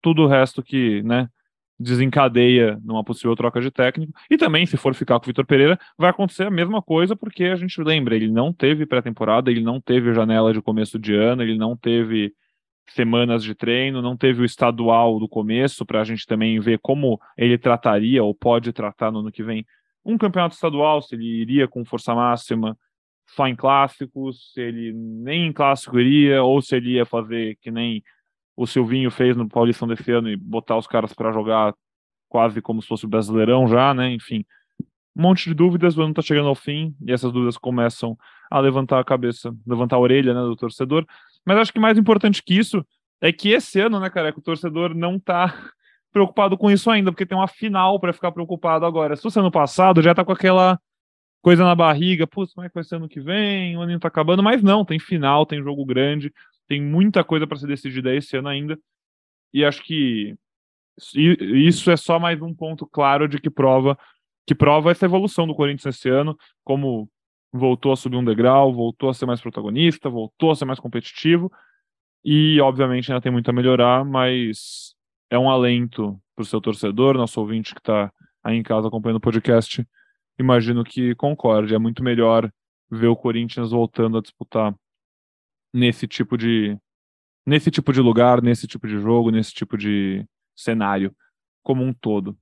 tudo 0.02 0.24
o 0.24 0.28
resto 0.28 0.64
que, 0.64 1.02
né, 1.04 1.30
desencadeia 1.80 2.78
numa 2.84 3.04
possível 3.04 3.36
troca 3.36 3.62
de 3.62 3.72
técnico. 3.72 4.12
E 4.30 4.38
também, 4.38 4.66
se 4.66 4.76
for 4.76 4.93
ficar 4.93 5.18
com 5.20 5.26
o 5.26 5.28
Vitor 5.28 5.45
Pereira, 5.45 5.80
vai 5.97 6.10
acontecer 6.10 6.43
a 6.43 6.52
mesma 6.52 6.82
coisa, 6.82 7.16
porque 7.16 7.45
a 7.45 7.56
gente 7.56 7.82
lembra, 7.82 8.16
ele 8.16 8.30
não 8.30 8.52
teve 8.52 8.86
pré-temporada, 8.86 9.50
ele 9.50 9.62
não 9.62 9.80
teve 9.80 10.14
janela 10.14 10.54
de 10.54 10.62
começo 10.62 11.00
de 11.00 11.16
ano, 11.16 11.41
ele 11.41 11.58
não 11.58 11.78
teve 11.78 12.34
semanas 12.89 13.43
de 13.43 13.56
treino, 13.56 14.02
não 14.02 14.18
teve 14.18 14.41
o 14.41 14.45
estadual 14.45 15.20
do 15.20 15.30
começo, 15.30 15.86
para 15.86 16.02
a 16.02 16.04
gente 16.04 16.26
também 16.26 16.60
ver 16.60 16.80
como 16.80 17.20
ele 17.38 17.58
trataria 17.58 18.24
ou 18.24 18.34
pode 18.34 18.74
tratar 18.74 19.12
no 19.12 19.20
ano 19.20 19.32
que 19.32 19.43
vem 19.43 19.66
um 20.04 20.18
campeonato 20.18 20.56
estadual, 20.56 21.02
se 21.02 21.16
ele 21.16 21.26
iria 21.26 21.68
com 21.68 21.86
força 21.86 22.16
máxima 22.16 22.78
só 23.36 23.47
em 23.47 23.56
clássicos, 23.56 24.52
se 24.54 24.62
ele 24.62 24.91
nem 24.93 25.47
em 25.47 25.54
clássico 25.54 26.00
iria, 26.00 26.41
ou 26.41 26.62
se 26.62 26.76
ele 26.76 26.93
ia 26.93 27.06
fazer 27.06 27.58
que 27.62 27.70
nem 27.70 28.04
o 28.60 28.68
Silvinho 28.68 29.10
fez 29.10 29.38
no 29.38 29.47
Paulistão 29.47 29.88
desse 29.88 30.12
ano 30.12 30.30
e 30.30 30.36
botar 30.36 30.76
os 30.76 30.86
caras 30.86 31.14
para 31.14 31.32
jogar 31.32 31.74
quase 32.28 32.62
como 32.62 32.82
se 32.82 32.89
fosse 32.89 33.05
o 33.05 33.07
Brasileirão 33.07 33.70
já, 33.70 33.93
né? 33.93 34.12
Enfim, 34.12 34.43
um 35.16 35.22
monte 35.22 35.45
de 35.45 35.53
dúvidas, 35.53 35.97
o 35.97 36.01
ano 36.01 36.12
está 36.12 36.22
chegando 36.22 36.49
ao 36.49 36.55
fim 36.55 36.93
e 37.07 37.14
essas 37.14 37.32
dúvidas 37.32 37.57
começam 37.57 38.18
a 38.51 38.60
levantar 38.60 38.99
a 38.99 39.03
cabeça, 39.05 39.55
levantar 39.66 39.95
a 39.95 39.99
orelha, 39.99 40.34
né, 40.34 40.41
do 40.41 40.57
torcedor. 40.57 41.05
Mas 41.45 41.57
acho 41.57 41.72
que 41.72 41.80
mais 41.80 41.97
importante 41.97 42.43
que 42.43 42.53
isso 42.53 42.86
é 43.22 43.32
que 43.32 43.47
esse 43.49 43.80
ano, 43.80 43.97
né, 43.97 44.10
cara, 44.10 44.28
é 44.28 44.32
que 44.34 44.39
o 44.39 44.43
torcedor 44.43 44.93
não 44.93 45.16
está 45.16 45.55
preocupado 46.12 46.57
com 46.57 46.70
isso 46.70 46.91
ainda, 46.91 47.14
porque 47.14 47.26
tem 47.26 47.38
uma 47.38 47.47
final 47.47 47.97
para 47.97 48.12
ficar 48.12 48.34
preocupado 48.34 48.86
agora. 48.86 49.16
Se 49.16 49.22
fosse 49.22 49.39
ano 49.39 49.51
passado, 49.51 50.01
já 50.01 50.14
tá 50.14 50.26
com 50.26 50.34
aquela 50.34 50.78
coisa 51.41 51.64
na 51.64 51.76
barriga, 51.76 52.28
putz, 52.28 52.53
como 52.53 52.66
é 52.66 52.70
que 52.70 52.76
vai 52.76 52.84
ser 52.84 52.97
ano 52.97 53.07
que 53.07 53.22
vem? 53.22 53.78
O 53.78 53.82
ano 53.82 53.97
tá 53.99 54.10
acabando, 54.10 54.43
mas 54.43 54.62
não, 54.62 54.84
tem 54.84 54.99
final, 54.99 55.45
tem 55.45 55.64
jogo 55.64 55.86
grande, 55.86 56.34
tem 56.70 56.82
muita 56.82 57.24
coisa 57.24 57.47
para 57.47 57.57
ser 57.57 57.67
decidida 57.67 58.15
esse 58.15 58.38
ano 58.38 58.47
ainda. 58.47 58.80
E 59.51 59.65
acho 59.65 59.84
que 59.84 60.36
isso 61.13 61.89
é 61.89 61.97
só 61.97 62.20
mais 62.20 62.41
um 62.41 62.53
ponto 62.53 62.86
claro 62.86 63.28
de 63.28 63.39
que 63.39 63.49
prova 63.49 63.97
que 64.45 64.55
prova 64.55 64.91
essa 64.91 65.05
evolução 65.05 65.45
do 65.45 65.53
Corinthians 65.53 65.95
esse 65.95 66.09
ano, 66.09 66.36
como 66.63 67.07
voltou 67.53 67.91
a 67.91 67.95
subir 67.95 68.17
um 68.17 68.26
degrau, 68.26 68.74
voltou 68.74 69.09
a 69.09 69.13
ser 69.13 69.28
mais 69.28 69.39
protagonista, 69.39 70.09
voltou 70.09 70.49
a 70.51 70.55
ser 70.55 70.65
mais 70.65 70.80
competitivo. 70.80 71.51
E 72.24 72.59
obviamente 72.59 73.11
ainda 73.11 73.22
tem 73.22 73.32
muito 73.32 73.49
a 73.49 73.53
melhorar, 73.53 74.03
mas 74.03 74.95
é 75.30 75.38
um 75.38 75.49
alento 75.49 76.20
para 76.36 76.43
o 76.43 76.45
seu 76.45 76.59
torcedor, 76.59 77.15
nosso 77.15 77.39
ouvinte 77.39 77.76
que 77.76 77.80
está 77.80 78.11
aí 78.43 78.57
em 78.57 78.63
casa 78.63 78.88
acompanhando 78.88 79.17
o 79.17 79.22
podcast. 79.22 79.88
Imagino 80.39 80.84
que 80.84 81.13
concorde. 81.15 81.76
É 81.76 81.80
muito 81.80 82.03
melhor 82.03 82.51
ver 82.89 83.07
o 83.07 83.15
Corinthians 83.15 83.72
voltando 83.72 84.17
a 84.17 84.22
disputar 84.22 84.74
nesse 85.74 86.07
tipo 86.07 86.38
de 86.38 86.78
nesse 87.45 87.72
tipo 87.72 87.91
de 87.91 88.01
lugar, 88.01 88.41
nesse 88.41 88.67
tipo 88.67 88.88
de 88.88 88.99
jogo, 88.99 89.32
nesse 89.32 89.53
tipo 89.53 89.78
de 89.78 90.26
cenário 90.55 91.15
como 91.63 91.84
um 91.84 91.93
todo. 91.93 92.38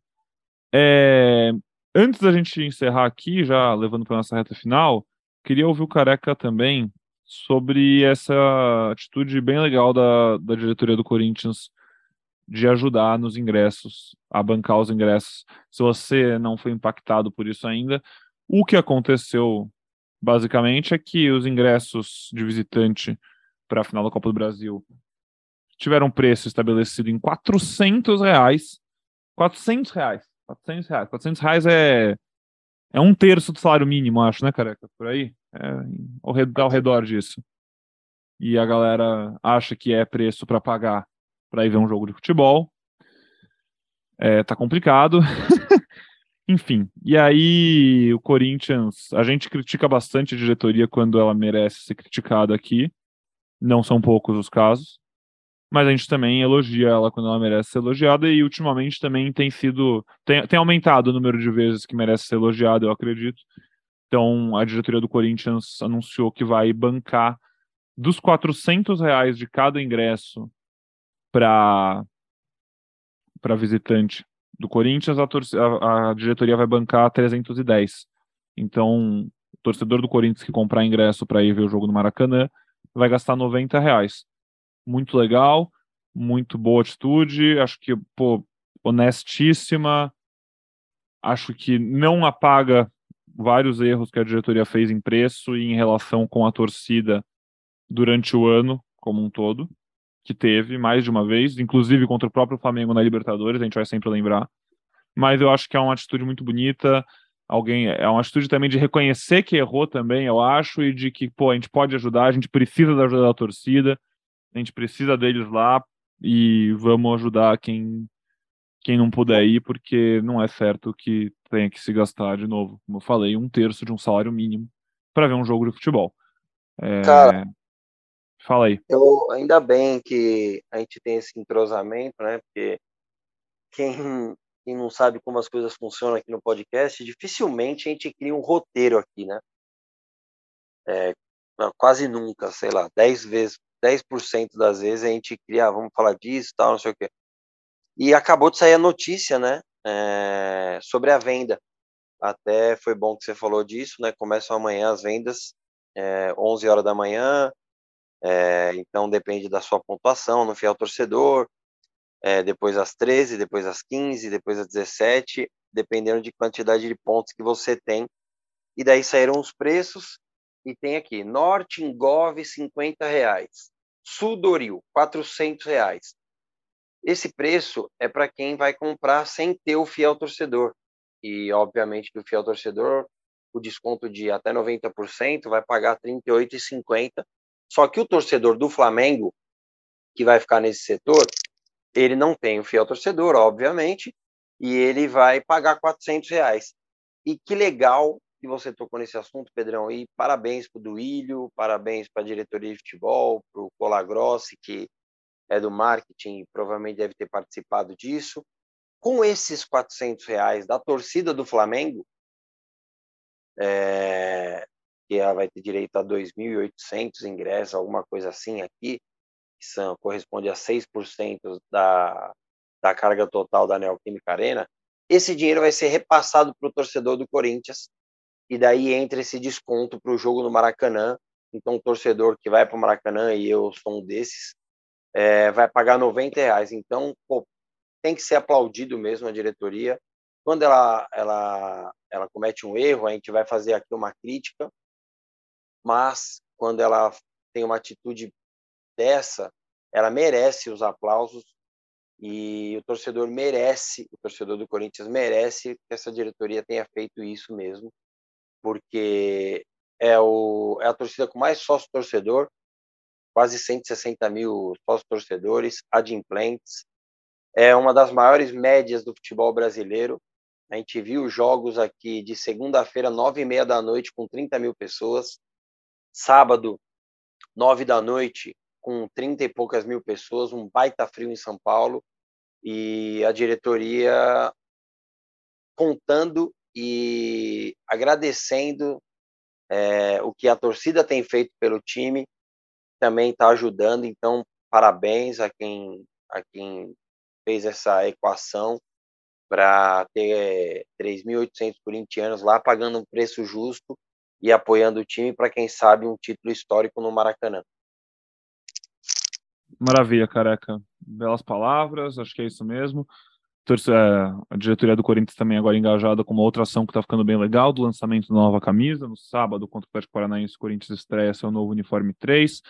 É, 0.74 1.52
antes 1.96 2.20
da 2.20 2.32
gente 2.32 2.62
encerrar 2.62 3.06
aqui, 3.06 3.44
já 3.46 3.74
levando 3.74 4.06
para 4.06 4.18
nossa 4.18 4.36
reta 4.36 4.54
final, 4.54 5.06
queria 5.44 5.68
ouvir 5.68 5.84
o 5.84 5.88
Careca 5.88 6.36
também 6.36 6.92
sobre 7.26 8.04
essa 8.04 8.34
atitude 8.92 9.40
bem 9.42 9.60
legal 9.60 9.94
da, 9.94 10.38
da 10.38 10.56
diretoria 10.56 10.96
do 10.96 11.04
Corinthians 11.04 11.70
de 12.48 12.68
ajudar 12.68 13.20
nos 13.20 13.36
ingressos, 13.36 14.16
a 14.30 14.42
bancar 14.42 14.80
os 14.80 14.90
ingressos. 14.90 15.46
Se 15.70 15.84
você 15.84 16.40
não 16.40 16.56
foi 16.58 16.72
impactado 16.72 17.30
por 17.32 17.48
isso 17.48 17.68
ainda, 17.68 18.02
o 18.48 18.64
que 18.64 18.78
aconteceu 18.78 19.70
basicamente 20.22 20.94
é 20.94 20.98
que 20.98 21.32
os 21.32 21.46
ingressos 21.46 22.30
de 22.34 22.44
visitante 22.44 23.18
para 23.68 23.82
a 23.82 23.84
final 23.84 24.04
da 24.04 24.12
Copa 24.12 24.30
do 24.30 24.34
Brasil 24.34 24.86
tiveram 25.78 26.10
preço 26.10 26.48
estabelecido 26.48 27.10
em 27.10 27.20
400 27.20 28.22
reais. 28.22 28.80
400 29.36 29.92
reais. 29.92 30.24
400 30.48 30.88
reais. 30.88 31.10
400 31.10 31.42
reais 31.42 31.66
é, 31.66 32.16
é 32.94 33.00
um 33.00 33.14
terço 33.14 33.52
do 33.52 33.60
salário 33.60 33.86
mínimo, 33.86 34.22
acho, 34.22 34.44
né, 34.44 34.52
careca? 34.52 34.90
Por 34.98 35.08
aí. 35.08 35.34
É 35.54 36.08
ao 36.24 36.34
redor, 36.34 36.62
ao 36.64 36.70
redor 36.70 37.06
disso. 37.06 37.42
E 38.40 38.58
a 38.58 38.66
galera 38.66 39.38
acha 39.42 39.76
que 39.76 39.94
é 39.94 40.06
preço 40.06 40.46
para 40.46 40.62
pagar 40.62 41.08
para 41.50 41.66
ir 41.66 41.70
ver 41.70 41.78
um 41.78 41.88
jogo 41.88 42.08
de 42.08 42.14
futebol. 42.14 42.72
É, 44.20 44.44
tá 44.44 44.56
complicado. 44.56 45.20
Enfim, 46.50 46.90
e 47.04 47.18
aí 47.18 48.14
o 48.14 48.20
Corinthians, 48.22 49.12
a 49.14 49.22
gente 49.24 49.50
critica 49.50 49.88
bastante 49.88 50.34
a 50.34 50.38
diretoria 50.38 50.88
quando 50.88 51.20
ela 51.20 51.34
merece 51.34 51.82
ser 51.82 51.96
criticada 51.96 52.56
aqui. 52.56 52.90
Não 53.60 53.84
são 53.84 54.00
poucos 54.00 54.38
os 54.38 54.48
casos. 54.50 54.98
Mas 55.70 55.88
a 55.88 55.92
gente 55.92 56.08
também 56.08 56.42
elogia 56.42 56.88
ela 56.90 57.12
quando 57.12 57.28
ela 57.28 57.40
merece 57.40 57.72
ser 57.72 57.80
elogiada 57.80 58.30
e 58.30 58.42
ultimamente 58.42 59.00
também 59.02 59.34
tem 59.34 59.52
sido 59.52 60.06
tem, 60.24 60.48
tem 60.48 60.58
aumentado 60.58 61.10
o 61.10 61.14
número 61.14 61.38
de 61.38 61.52
vezes 61.52 61.86
que 61.86 61.96
merece 61.96 62.26
ser 62.28 62.36
elogiada, 62.36 62.86
eu 62.86 62.92
acredito. 62.92 63.42
Então, 64.08 64.56
a 64.56 64.64
diretoria 64.64 65.02
do 65.02 65.10
Corinthians 65.10 65.82
anunciou 65.82 66.32
que 66.32 66.46
vai 66.46 66.72
bancar 66.72 67.38
dos 67.98 68.20
400 68.20 69.02
reais 69.02 69.38
de 69.38 69.48
cada 69.48 69.82
ingresso 69.82 70.50
para 71.32 72.06
para 73.42 73.56
visitante 73.56 74.26
do 74.60 74.68
Corinthians, 74.68 75.18
a, 75.20 75.24
a, 75.24 76.10
a, 76.10 76.14
diretoria 76.14 76.58
vai 76.58 76.66
bancar 76.66 77.12
310. 77.12 78.08
Então, 78.56 79.22
o 79.22 79.58
torcedor 79.62 80.02
do 80.02 80.10
Corinthians 80.10 80.44
que 80.44 80.52
comprar 80.52 80.86
ingresso 80.86 81.26
para 81.26 81.44
ir 81.44 81.54
ver 81.54 81.62
o 81.62 81.70
jogo 81.70 81.88
no 81.88 81.94
Maracanã 81.94 82.50
vai 82.94 83.08
gastar 83.08 83.36
90 83.36 83.80
reais. 83.80 84.26
Muito 84.86 85.18
legal, 85.18 85.72
muito 86.14 86.58
boa 86.58 86.82
atitude, 86.82 87.60
acho 87.60 87.80
que, 87.80 87.96
pô, 88.16 88.44
honestíssima, 88.84 90.12
acho 91.22 91.54
que 91.54 91.78
não 91.78 92.26
apaga 92.26 92.92
vários 93.36 93.80
erros 93.82 94.10
que 94.10 94.20
a 94.20 94.24
diretoria 94.24 94.66
fez 94.66 94.90
em 94.90 95.00
preço 95.00 95.56
e 95.56 95.72
em 95.72 95.76
relação 95.76 96.28
com 96.28 96.46
a 96.46 96.52
torcida 96.52 97.24
durante 97.90 98.36
o 98.36 98.48
ano 98.48 98.84
como 99.00 99.24
um 99.24 99.30
todo 99.30 99.70
que 100.28 100.34
teve 100.34 100.78
mais 100.78 101.06
de 101.06 101.10
uma 101.10 101.26
vez, 101.26 101.58
inclusive 101.58 102.06
contra 102.06 102.28
o 102.28 102.32
próprio 102.32 102.58
Flamengo 102.58 102.94
na 102.94 103.02
Libertadores, 103.02 103.62
a 103.62 103.64
gente 103.64 103.76
vai 103.76 103.86
sempre 103.86 104.10
lembrar. 104.10 104.50
Mas 105.16 105.40
eu 105.40 105.50
acho 105.50 105.70
que 105.70 105.78
é 105.78 105.80
uma 105.80 105.94
atitude 105.94 106.26
muito 106.26 106.44
bonita. 106.44 107.04
Alguém 107.48 107.88
é 107.88 108.08
uma 108.10 108.20
atitude 108.20 108.50
também 108.50 108.70
de 108.70 108.78
reconhecer 108.78 109.42
que 109.42 109.56
errou 109.56 109.88
também, 109.88 110.26
eu 110.26 110.42
acho, 110.42 110.84
e 110.84 110.94
de 110.94 111.10
que 111.10 111.30
pô, 111.32 111.50
a 111.50 111.54
gente 111.56 111.70
pode 111.70 111.96
ajudar, 111.96 112.26
a 112.26 112.32
gente 112.34 112.50
precisa 112.50 112.94
da 112.94 113.06
ajuda 113.06 113.22
da 113.22 113.34
torcida, 113.34 113.98
a 114.54 114.58
gente 114.58 114.74
precisa 114.74 115.18
deles 115.18 115.50
lá 115.50 115.82
e 116.22 116.74
vamos 116.74 117.22
ajudar 117.22 117.58
quem 117.58 118.06
quem 118.82 118.98
não 118.98 119.10
puder 119.10 119.44
ir, 119.44 119.62
porque 119.62 120.22
não 120.24 120.42
é 120.42 120.48
certo 120.48 120.94
que 120.94 121.32
tenha 121.50 121.70
que 121.70 121.80
se 121.80 121.92
gastar 121.92 122.38
de 122.38 122.48
novo, 122.48 122.82
como 122.86 122.98
eu 122.98 123.02
falei, 123.02 123.36
um 123.36 123.50
terço 123.50 123.86
de 123.86 123.92
um 123.92 123.98
salário 123.98 124.32
mínimo 124.32 124.68
para 125.14 125.28
ver 125.28 125.34
um 125.34 125.44
jogo 125.44 125.66
de 125.66 125.74
futebol. 125.74 126.14
É... 126.82 127.02
Cara, 127.02 127.46
Fala 128.46 128.68
aí. 128.68 128.80
Eu, 128.90 129.32
ainda 129.32 129.60
bem 129.60 130.02
que 130.02 130.64
a 130.72 130.80
gente 130.80 131.00
tem 131.02 131.18
esse 131.18 131.38
entrosamento, 131.40 132.16
né? 132.22 132.40
Porque 132.40 132.80
quem, 133.72 134.36
quem 134.64 134.78
não 134.78 134.90
sabe 134.90 135.20
como 135.24 135.40
as 135.40 135.48
coisas 135.50 135.74
funcionam 135.76 136.16
aqui 136.16 136.32
no 136.32 136.42
podcast, 136.42 137.04
dificilmente 137.04 137.90
a 137.90 137.92
gente 137.92 138.14
cria 138.14 138.36
um 138.36 138.42
roteiro 138.42 138.98
aqui, 138.98 139.26
né? 139.26 139.40
É, 140.88 141.14
quase 141.78 142.08
nunca, 142.08 142.52
sei 142.52 142.70
lá, 142.70 142.90
10 142.96 143.26
vezes, 143.26 143.58
10% 143.84 144.58
das 144.58 144.82
vezes 144.82 145.04
a 145.04 145.10
gente 145.10 145.38
cria, 145.48 145.68
ah, 145.68 145.72
vamos 145.72 145.92
falar 145.96 146.16
disso, 146.16 146.54
tal, 146.56 146.72
não 146.72 146.80
sei 146.80 146.92
o 146.92 146.96
quê. 146.96 147.10
E 147.98 148.14
acabou 148.14 148.52
de 148.52 148.58
sair 148.58 148.74
a 148.76 148.78
notícia, 148.78 149.40
né? 149.40 149.62
É, 149.86 150.80
sobre 150.82 151.12
a 151.12 151.18
venda. 151.18 151.60
Até 152.22 152.76
foi 152.78 152.96
bom 152.96 153.18
que 153.18 153.26
você 153.26 153.36
falou 153.36 153.64
disso, 153.64 153.96
né? 154.02 154.14
Começam 154.18 154.56
amanhã 154.58 154.92
as 154.92 155.02
vendas, 155.02 155.54
é, 155.96 156.34
11 156.38 156.68
horas 156.68 156.84
da 156.84 156.96
manhã, 156.96 157.52
é, 158.24 158.74
então 158.76 159.10
depende 159.10 159.50
da 159.50 159.62
sua 159.62 159.80
pontuação 159.80 160.46
no 160.46 160.56
fiel 160.56 160.76
torcedor, 160.76 161.48
é, 162.22 162.42
depois 162.42 162.78
às 162.78 162.96
13, 162.96 163.38
depois 163.38 163.66
às 163.66 163.82
15, 163.82 164.30
depois 164.30 164.60
às 164.60 164.68
17, 164.68 165.50
dependendo 165.72 166.22
de 166.22 166.32
quantidade 166.32 166.88
de 166.88 166.96
pontos 166.96 167.34
que 167.34 167.44
você 167.44 167.80
tem. 167.80 168.08
E 168.76 168.84
daí 168.84 169.04
saíram 169.04 169.40
os 169.40 169.52
preços, 169.52 170.20
e 170.66 170.76
tem 170.76 170.98
aqui, 170.98 171.24
Norte 171.24 171.84
Engove, 171.84 172.44
50 172.44 173.06
reais, 173.08 173.72
Sudoril, 174.04 174.84
400 174.94 175.66
reais. 175.66 176.16
Esse 177.04 177.32
preço 177.34 177.90
é 178.00 178.08
para 178.10 178.28
quem 178.28 178.58
vai 178.58 178.74
comprar 178.74 179.26
sem 179.26 179.58
ter 179.64 179.78
o 179.78 179.86
fiel 179.86 180.16
torcedor. 180.16 180.74
E, 181.24 181.52
obviamente, 181.54 182.12
que 182.12 182.20
o 182.20 182.24
fiel 182.28 182.44
torcedor, 182.44 183.08
o 183.54 183.60
desconto 183.60 184.10
de 184.10 184.30
até 184.30 184.52
90%, 184.52 185.50
vai 185.50 185.64
pagar 185.64 185.98
R$ 186.04 186.12
38,50 186.26 187.24
só 187.70 187.88
que 187.88 188.00
o 188.00 188.08
torcedor 188.08 188.58
do 188.58 188.70
Flamengo, 188.70 189.34
que 190.16 190.24
vai 190.24 190.40
ficar 190.40 190.60
nesse 190.60 190.84
setor, 190.84 191.26
ele 191.94 192.16
não 192.16 192.36
tem 192.36 192.60
o 192.60 192.64
fiel 192.64 192.86
torcedor, 192.86 193.36
obviamente, 193.36 194.14
e 194.60 194.74
ele 194.74 195.08
vai 195.08 195.42
pagar 195.42 195.80
400 195.80 196.30
reais. 196.30 196.74
E 197.26 197.38
que 197.38 197.56
legal 197.56 198.20
que 198.40 198.48
você 198.48 198.72
tocou 198.72 199.00
nesse 199.00 199.18
assunto, 199.18 199.52
Pedrão, 199.54 199.92
e 199.92 200.08
parabéns 200.16 200.68
para 200.68 200.80
o 200.80 200.84
Duílio, 200.84 201.52
parabéns 201.56 202.08
para 202.08 202.24
a 202.24 202.26
diretoria 202.26 202.72
de 202.72 202.78
futebol, 202.78 203.44
para 203.52 203.62
o 203.62 203.72
Colagrossi, 203.78 204.56
que 204.62 204.88
é 205.50 205.60
do 205.60 205.72
marketing 205.72 206.40
e 206.42 206.46
provavelmente 206.54 206.98
deve 206.98 207.14
ter 207.16 207.28
participado 207.30 207.96
disso. 207.96 208.46
Com 209.00 209.24
esses 209.24 209.64
400 209.64 210.26
reais 210.26 210.68
da 210.68 210.80
torcida 210.80 211.34
do 211.34 211.46
Flamengo, 211.46 212.06
é, 213.60 214.68
que 215.08 215.16
ela 215.18 215.34
vai 215.34 215.48
ter 215.50 215.62
direito 215.62 215.96
a 215.96 216.04
2.800 216.04 217.24
ingressos, 217.24 217.76
alguma 217.76 218.04
coisa 218.04 218.30
assim 218.30 218.62
aqui, 218.62 219.00
que 219.60 219.66
são, 219.66 219.96
corresponde 220.00 220.50
a 220.50 220.54
6% 220.54 221.60
da, 221.72 222.34
da 222.82 222.96
carga 222.96 223.28
total 223.28 223.66
da 223.68 223.80
Neoquímica 223.80 224.32
Arena, 224.32 224.68
esse 225.10 225.36
dinheiro 225.36 225.62
vai 225.62 225.72
ser 225.72 225.88
repassado 225.88 226.54
para 226.60 226.70
o 226.70 226.74
torcedor 226.74 227.16
do 227.16 227.28
Corinthians, 227.28 227.90
e 228.50 228.58
daí 228.58 228.94
entra 228.94 229.22
esse 229.22 229.40
desconto 229.40 230.00
para 230.00 230.12
o 230.12 230.18
jogo 230.18 230.44
no 230.44 230.52
Maracanã. 230.52 231.18
Então, 231.54 231.76
o 231.76 231.82
torcedor 231.82 232.38
que 232.42 232.50
vai 232.50 232.66
para 232.66 232.76
o 232.76 232.80
Maracanã, 232.80 233.34
e 233.34 233.50
eu 233.50 233.72
sou 233.74 234.00
um 234.00 234.06
desses, 234.06 234.54
é, 235.14 235.52
vai 235.52 235.70
pagar 235.70 235.98
90 235.98 236.40
reais. 236.40 236.72
Então, 236.72 237.14
pô, 237.28 237.46
tem 238.02 238.16
que 238.16 238.22
ser 238.22 238.36
aplaudido 238.36 238.98
mesmo 238.98 239.28
a 239.28 239.32
diretoria. 239.32 240.00
Quando 240.46 240.64
ela, 240.64 241.08
ela, 241.12 241.94
ela 242.12 242.30
comete 242.30 242.66
um 242.66 242.78
erro, 242.78 243.08
a 243.08 243.12
gente 243.12 243.32
vai 243.32 243.46
fazer 243.46 243.74
aqui 243.74 243.94
uma 243.94 244.14
crítica, 244.22 244.70
mas 245.88 246.42
quando 246.58 246.82
ela 246.82 247.16
tem 247.54 247.64
uma 247.64 247.78
atitude 247.78 248.30
dessa, 248.98 249.50
ela 249.94 250.10
merece 250.10 250.70
os 250.70 250.82
aplausos 250.82 251.46
e 252.20 252.76
o 252.78 252.84
torcedor 252.84 253.26
merece, 253.30 254.06
o 254.12 254.18
torcedor 254.18 254.58
do 254.58 254.68
Corinthians 254.68 255.08
merece 255.08 255.76
que 255.76 255.94
essa 255.94 256.12
diretoria 256.12 256.62
tenha 256.62 256.86
feito 256.94 257.24
isso 257.24 257.56
mesmo, 257.56 257.90
porque 258.62 259.66
é, 259.98 260.20
o, 260.20 260.78
é 260.82 260.88
a 260.88 260.94
torcida 260.94 261.26
com 261.26 261.40
mais 261.40 261.60
sócio-torcedor, 261.60 262.50
quase 263.34 263.58
160 263.58 264.30
mil 264.30 264.74
sócio-torcedores, 264.84 265.84
adimplentes, 265.90 266.84
é 267.56 267.74
uma 267.74 267.94
das 267.94 268.12
maiores 268.12 268.52
médias 268.52 269.06
do 269.06 269.14
futebol 269.14 269.54
brasileiro. 269.54 270.20
A 270.70 270.76
gente 270.76 271.00
viu 271.02 271.30
jogos 271.30 271.80
aqui 271.80 272.22
de 272.22 272.36
segunda-feira, 272.36 273.10
nove 273.10 273.42
e 273.42 273.46
meia 273.46 273.66
da 273.66 273.82
noite, 273.82 274.12
com 274.14 274.28
30 274.28 274.60
mil 274.60 274.76
pessoas, 274.76 275.40
sábado, 276.18 276.80
nove 277.56 277.86
da 277.86 278.02
noite, 278.02 278.56
com 278.82 279.08
30 279.14 279.44
e 279.44 279.50
poucas 279.50 279.86
mil 279.86 280.02
pessoas, 280.02 280.52
um 280.52 280.68
baita 280.68 281.08
frio 281.08 281.32
em 281.32 281.36
São 281.36 281.60
Paulo, 281.64 282.04
e 282.64 283.24
a 283.24 283.32
diretoria 283.32 284.52
contando 285.76 286.52
e 286.76 287.76
agradecendo 287.88 289.00
é, 289.70 290.22
o 290.24 290.34
que 290.34 290.48
a 290.48 290.56
torcida 290.56 291.04
tem 291.04 291.24
feito 291.24 291.52
pelo 291.60 291.80
time, 291.80 292.26
também 293.00 293.30
está 293.30 293.50
ajudando. 293.50 294.06
Então, 294.06 294.44
parabéns 294.72 295.40
a 295.40 295.52
quem, 295.52 296.04
a 296.32 296.42
quem 296.52 296.96
fez 297.46 297.64
essa 297.64 298.08
equação 298.08 298.80
para 299.48 300.08
ter 300.14 300.84
3.800 301.00 301.76
corintianos 301.86 302.42
lá 302.42 302.60
pagando 302.60 303.00
um 303.00 303.06
preço 303.06 303.46
justo 303.46 303.96
e 304.42 304.52
apoiando 304.52 305.00
o 305.00 305.06
time 305.06 305.34
para 305.34 305.50
quem 305.50 305.68
sabe 305.68 306.06
um 306.06 306.16
título 306.16 306.52
histórico 306.52 307.02
no 307.02 307.12
Maracanã. 307.12 307.64
Maravilha, 309.80 310.28
careca. 310.28 310.82
Belas 311.00 311.42
palavras, 311.42 312.18
acho 312.18 312.34
que 312.34 312.42
é 312.42 312.46
isso 312.46 312.64
mesmo. 312.66 313.08
É, 313.70 314.34
a 314.50 314.58
diretoria 314.58 314.96
do 314.96 315.04
Corinthians 315.04 315.36
também 315.36 315.58
agora 315.58 315.78
engajada 315.78 316.24
com 316.24 316.34
uma 316.34 316.42
outra 316.42 316.64
ação 316.64 316.86
que 316.86 316.92
está 316.92 317.02
ficando 317.02 317.24
bem 317.24 317.38
legal, 317.38 317.74
do 317.74 317.82
lançamento 317.82 318.30
da 318.30 318.36
nova 318.36 318.62
camisa. 318.62 319.08
No 319.08 319.18
sábado, 319.18 319.68
contra 319.68 319.88
o 319.88 319.90
Atlético 319.90 320.14
Paranaense, 320.14 320.56
o 320.56 320.60
Corinthians 320.60 321.00
estreia 321.00 321.34
seu 321.34 321.52
novo 321.52 321.72
uniforme 321.72 322.14
3. 322.14 322.62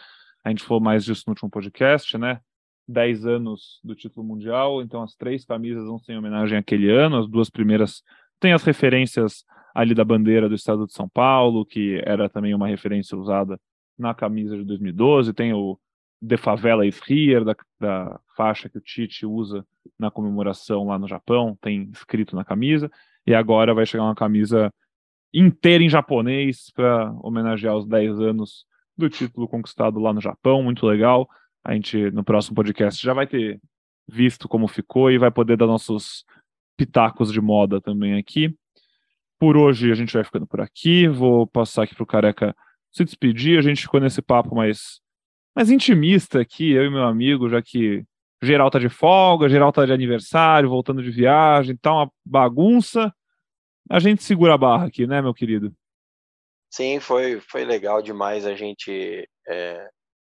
A 0.43 0.49
gente 0.49 0.63
falou 0.63 0.81
mais 0.81 1.05
disso 1.05 1.23
no 1.27 1.31
último 1.31 1.51
podcast, 1.51 2.17
né? 2.17 2.41
10 2.87 3.25
anos 3.25 3.79
do 3.83 3.93
título 3.93 4.25
mundial, 4.25 4.81
então 4.81 5.03
as 5.03 5.13
três 5.13 5.43
camisas 5.45 5.85
vão 5.85 5.99
ser 5.99 6.13
em 6.13 6.17
homenagem 6.17 6.57
àquele 6.57 6.89
ano. 6.89 7.17
As 7.17 7.27
duas 7.27 7.49
primeiras 7.49 8.01
têm 8.39 8.53
as 8.53 8.63
referências 8.63 9.43
ali 9.77 9.93
da 9.93 10.03
bandeira 10.03 10.49
do 10.49 10.55
estado 10.55 10.87
de 10.87 10.93
São 10.93 11.07
Paulo, 11.07 11.63
que 11.63 12.01
era 12.03 12.27
também 12.27 12.51
uma 12.55 12.67
referência 12.67 13.15
usada 13.15 13.59
na 13.95 14.11
camisa 14.11 14.57
de 14.57 14.63
2012. 14.63 15.31
Tem 15.33 15.53
o 15.53 15.79
de 16.19 16.35
Favela 16.35 16.83
is 16.83 16.99
da, 17.45 17.55
da 17.79 18.19
faixa 18.35 18.67
que 18.67 18.79
o 18.79 18.81
Tite 18.81 19.23
usa 19.23 19.63
na 19.99 20.09
comemoração 20.09 20.87
lá 20.87 20.97
no 20.97 21.07
Japão, 21.07 21.55
tem 21.61 21.91
escrito 21.93 22.35
na 22.35 22.43
camisa, 22.43 22.89
e 23.23 23.35
agora 23.35 23.71
vai 23.71 23.85
chegar 23.85 24.03
uma 24.05 24.15
camisa 24.15 24.73
inteira 25.31 25.83
em 25.83 25.89
japonês 25.89 26.71
para 26.73 27.11
homenagear 27.21 27.77
os 27.77 27.85
10 27.85 28.19
anos 28.19 28.65
do 28.97 29.07
título 29.07 29.47
conquistado 29.47 29.99
lá 29.99 30.11
no 30.11 30.19
Japão, 30.19 30.63
muito 30.63 30.87
legal. 30.87 31.29
A 31.63 31.75
gente 31.75 32.09
no 32.09 32.23
próximo 32.23 32.55
podcast 32.55 32.99
já 32.99 33.13
vai 33.13 33.27
ter 33.27 33.61
visto 34.07 34.47
como 34.47 34.67
ficou 34.67 35.11
e 35.11 35.19
vai 35.19 35.29
poder 35.29 35.55
dar 35.55 35.67
nossos 35.67 36.25
pitacos 36.75 37.31
de 37.31 37.39
moda 37.39 37.79
também 37.79 38.15
aqui. 38.15 38.57
Por 39.39 39.55
hoje 39.55 39.91
a 39.91 39.95
gente 39.95 40.13
vai 40.13 40.23
ficando 40.23 40.47
por 40.47 40.61
aqui. 40.61 41.07
Vou 41.07 41.45
passar 41.47 41.83
aqui 41.83 41.95
para 41.95 42.03
o 42.03 42.07
Careca 42.07 42.55
se 42.91 43.03
despedir. 43.03 43.59
A 43.59 43.61
gente 43.61 43.81
ficou 43.81 43.99
nesse 43.99 44.21
papo 44.21 44.55
mais 44.55 44.99
mais 45.55 45.71
intimista 45.71 46.39
aqui, 46.39 46.71
eu 46.71 46.85
e 46.85 46.89
meu 46.91 47.03
amigo, 47.03 47.49
já 47.49 47.59
que 47.63 48.05
geral 48.43 48.69
tá 48.69 48.77
de 48.77 48.89
folga, 48.89 49.49
geral 49.49 49.71
tá 49.71 49.83
de 49.87 49.91
aniversário, 49.91 50.69
voltando 50.69 51.01
de 51.01 51.09
viagem, 51.09 51.75
tá 51.75 51.91
uma 51.91 52.11
bagunça. 52.23 53.11
A 53.89 53.99
gente 53.99 54.23
segura 54.23 54.53
a 54.53 54.57
barra 54.57 54.85
aqui, 54.85 55.07
né, 55.07 55.19
meu 55.19 55.33
querido? 55.33 55.73
Sim, 56.69 56.99
foi, 56.99 57.39
foi 57.39 57.65
legal 57.65 58.03
demais 58.03 58.45
a 58.45 58.53
gente 58.53 59.27
é, 59.47 59.89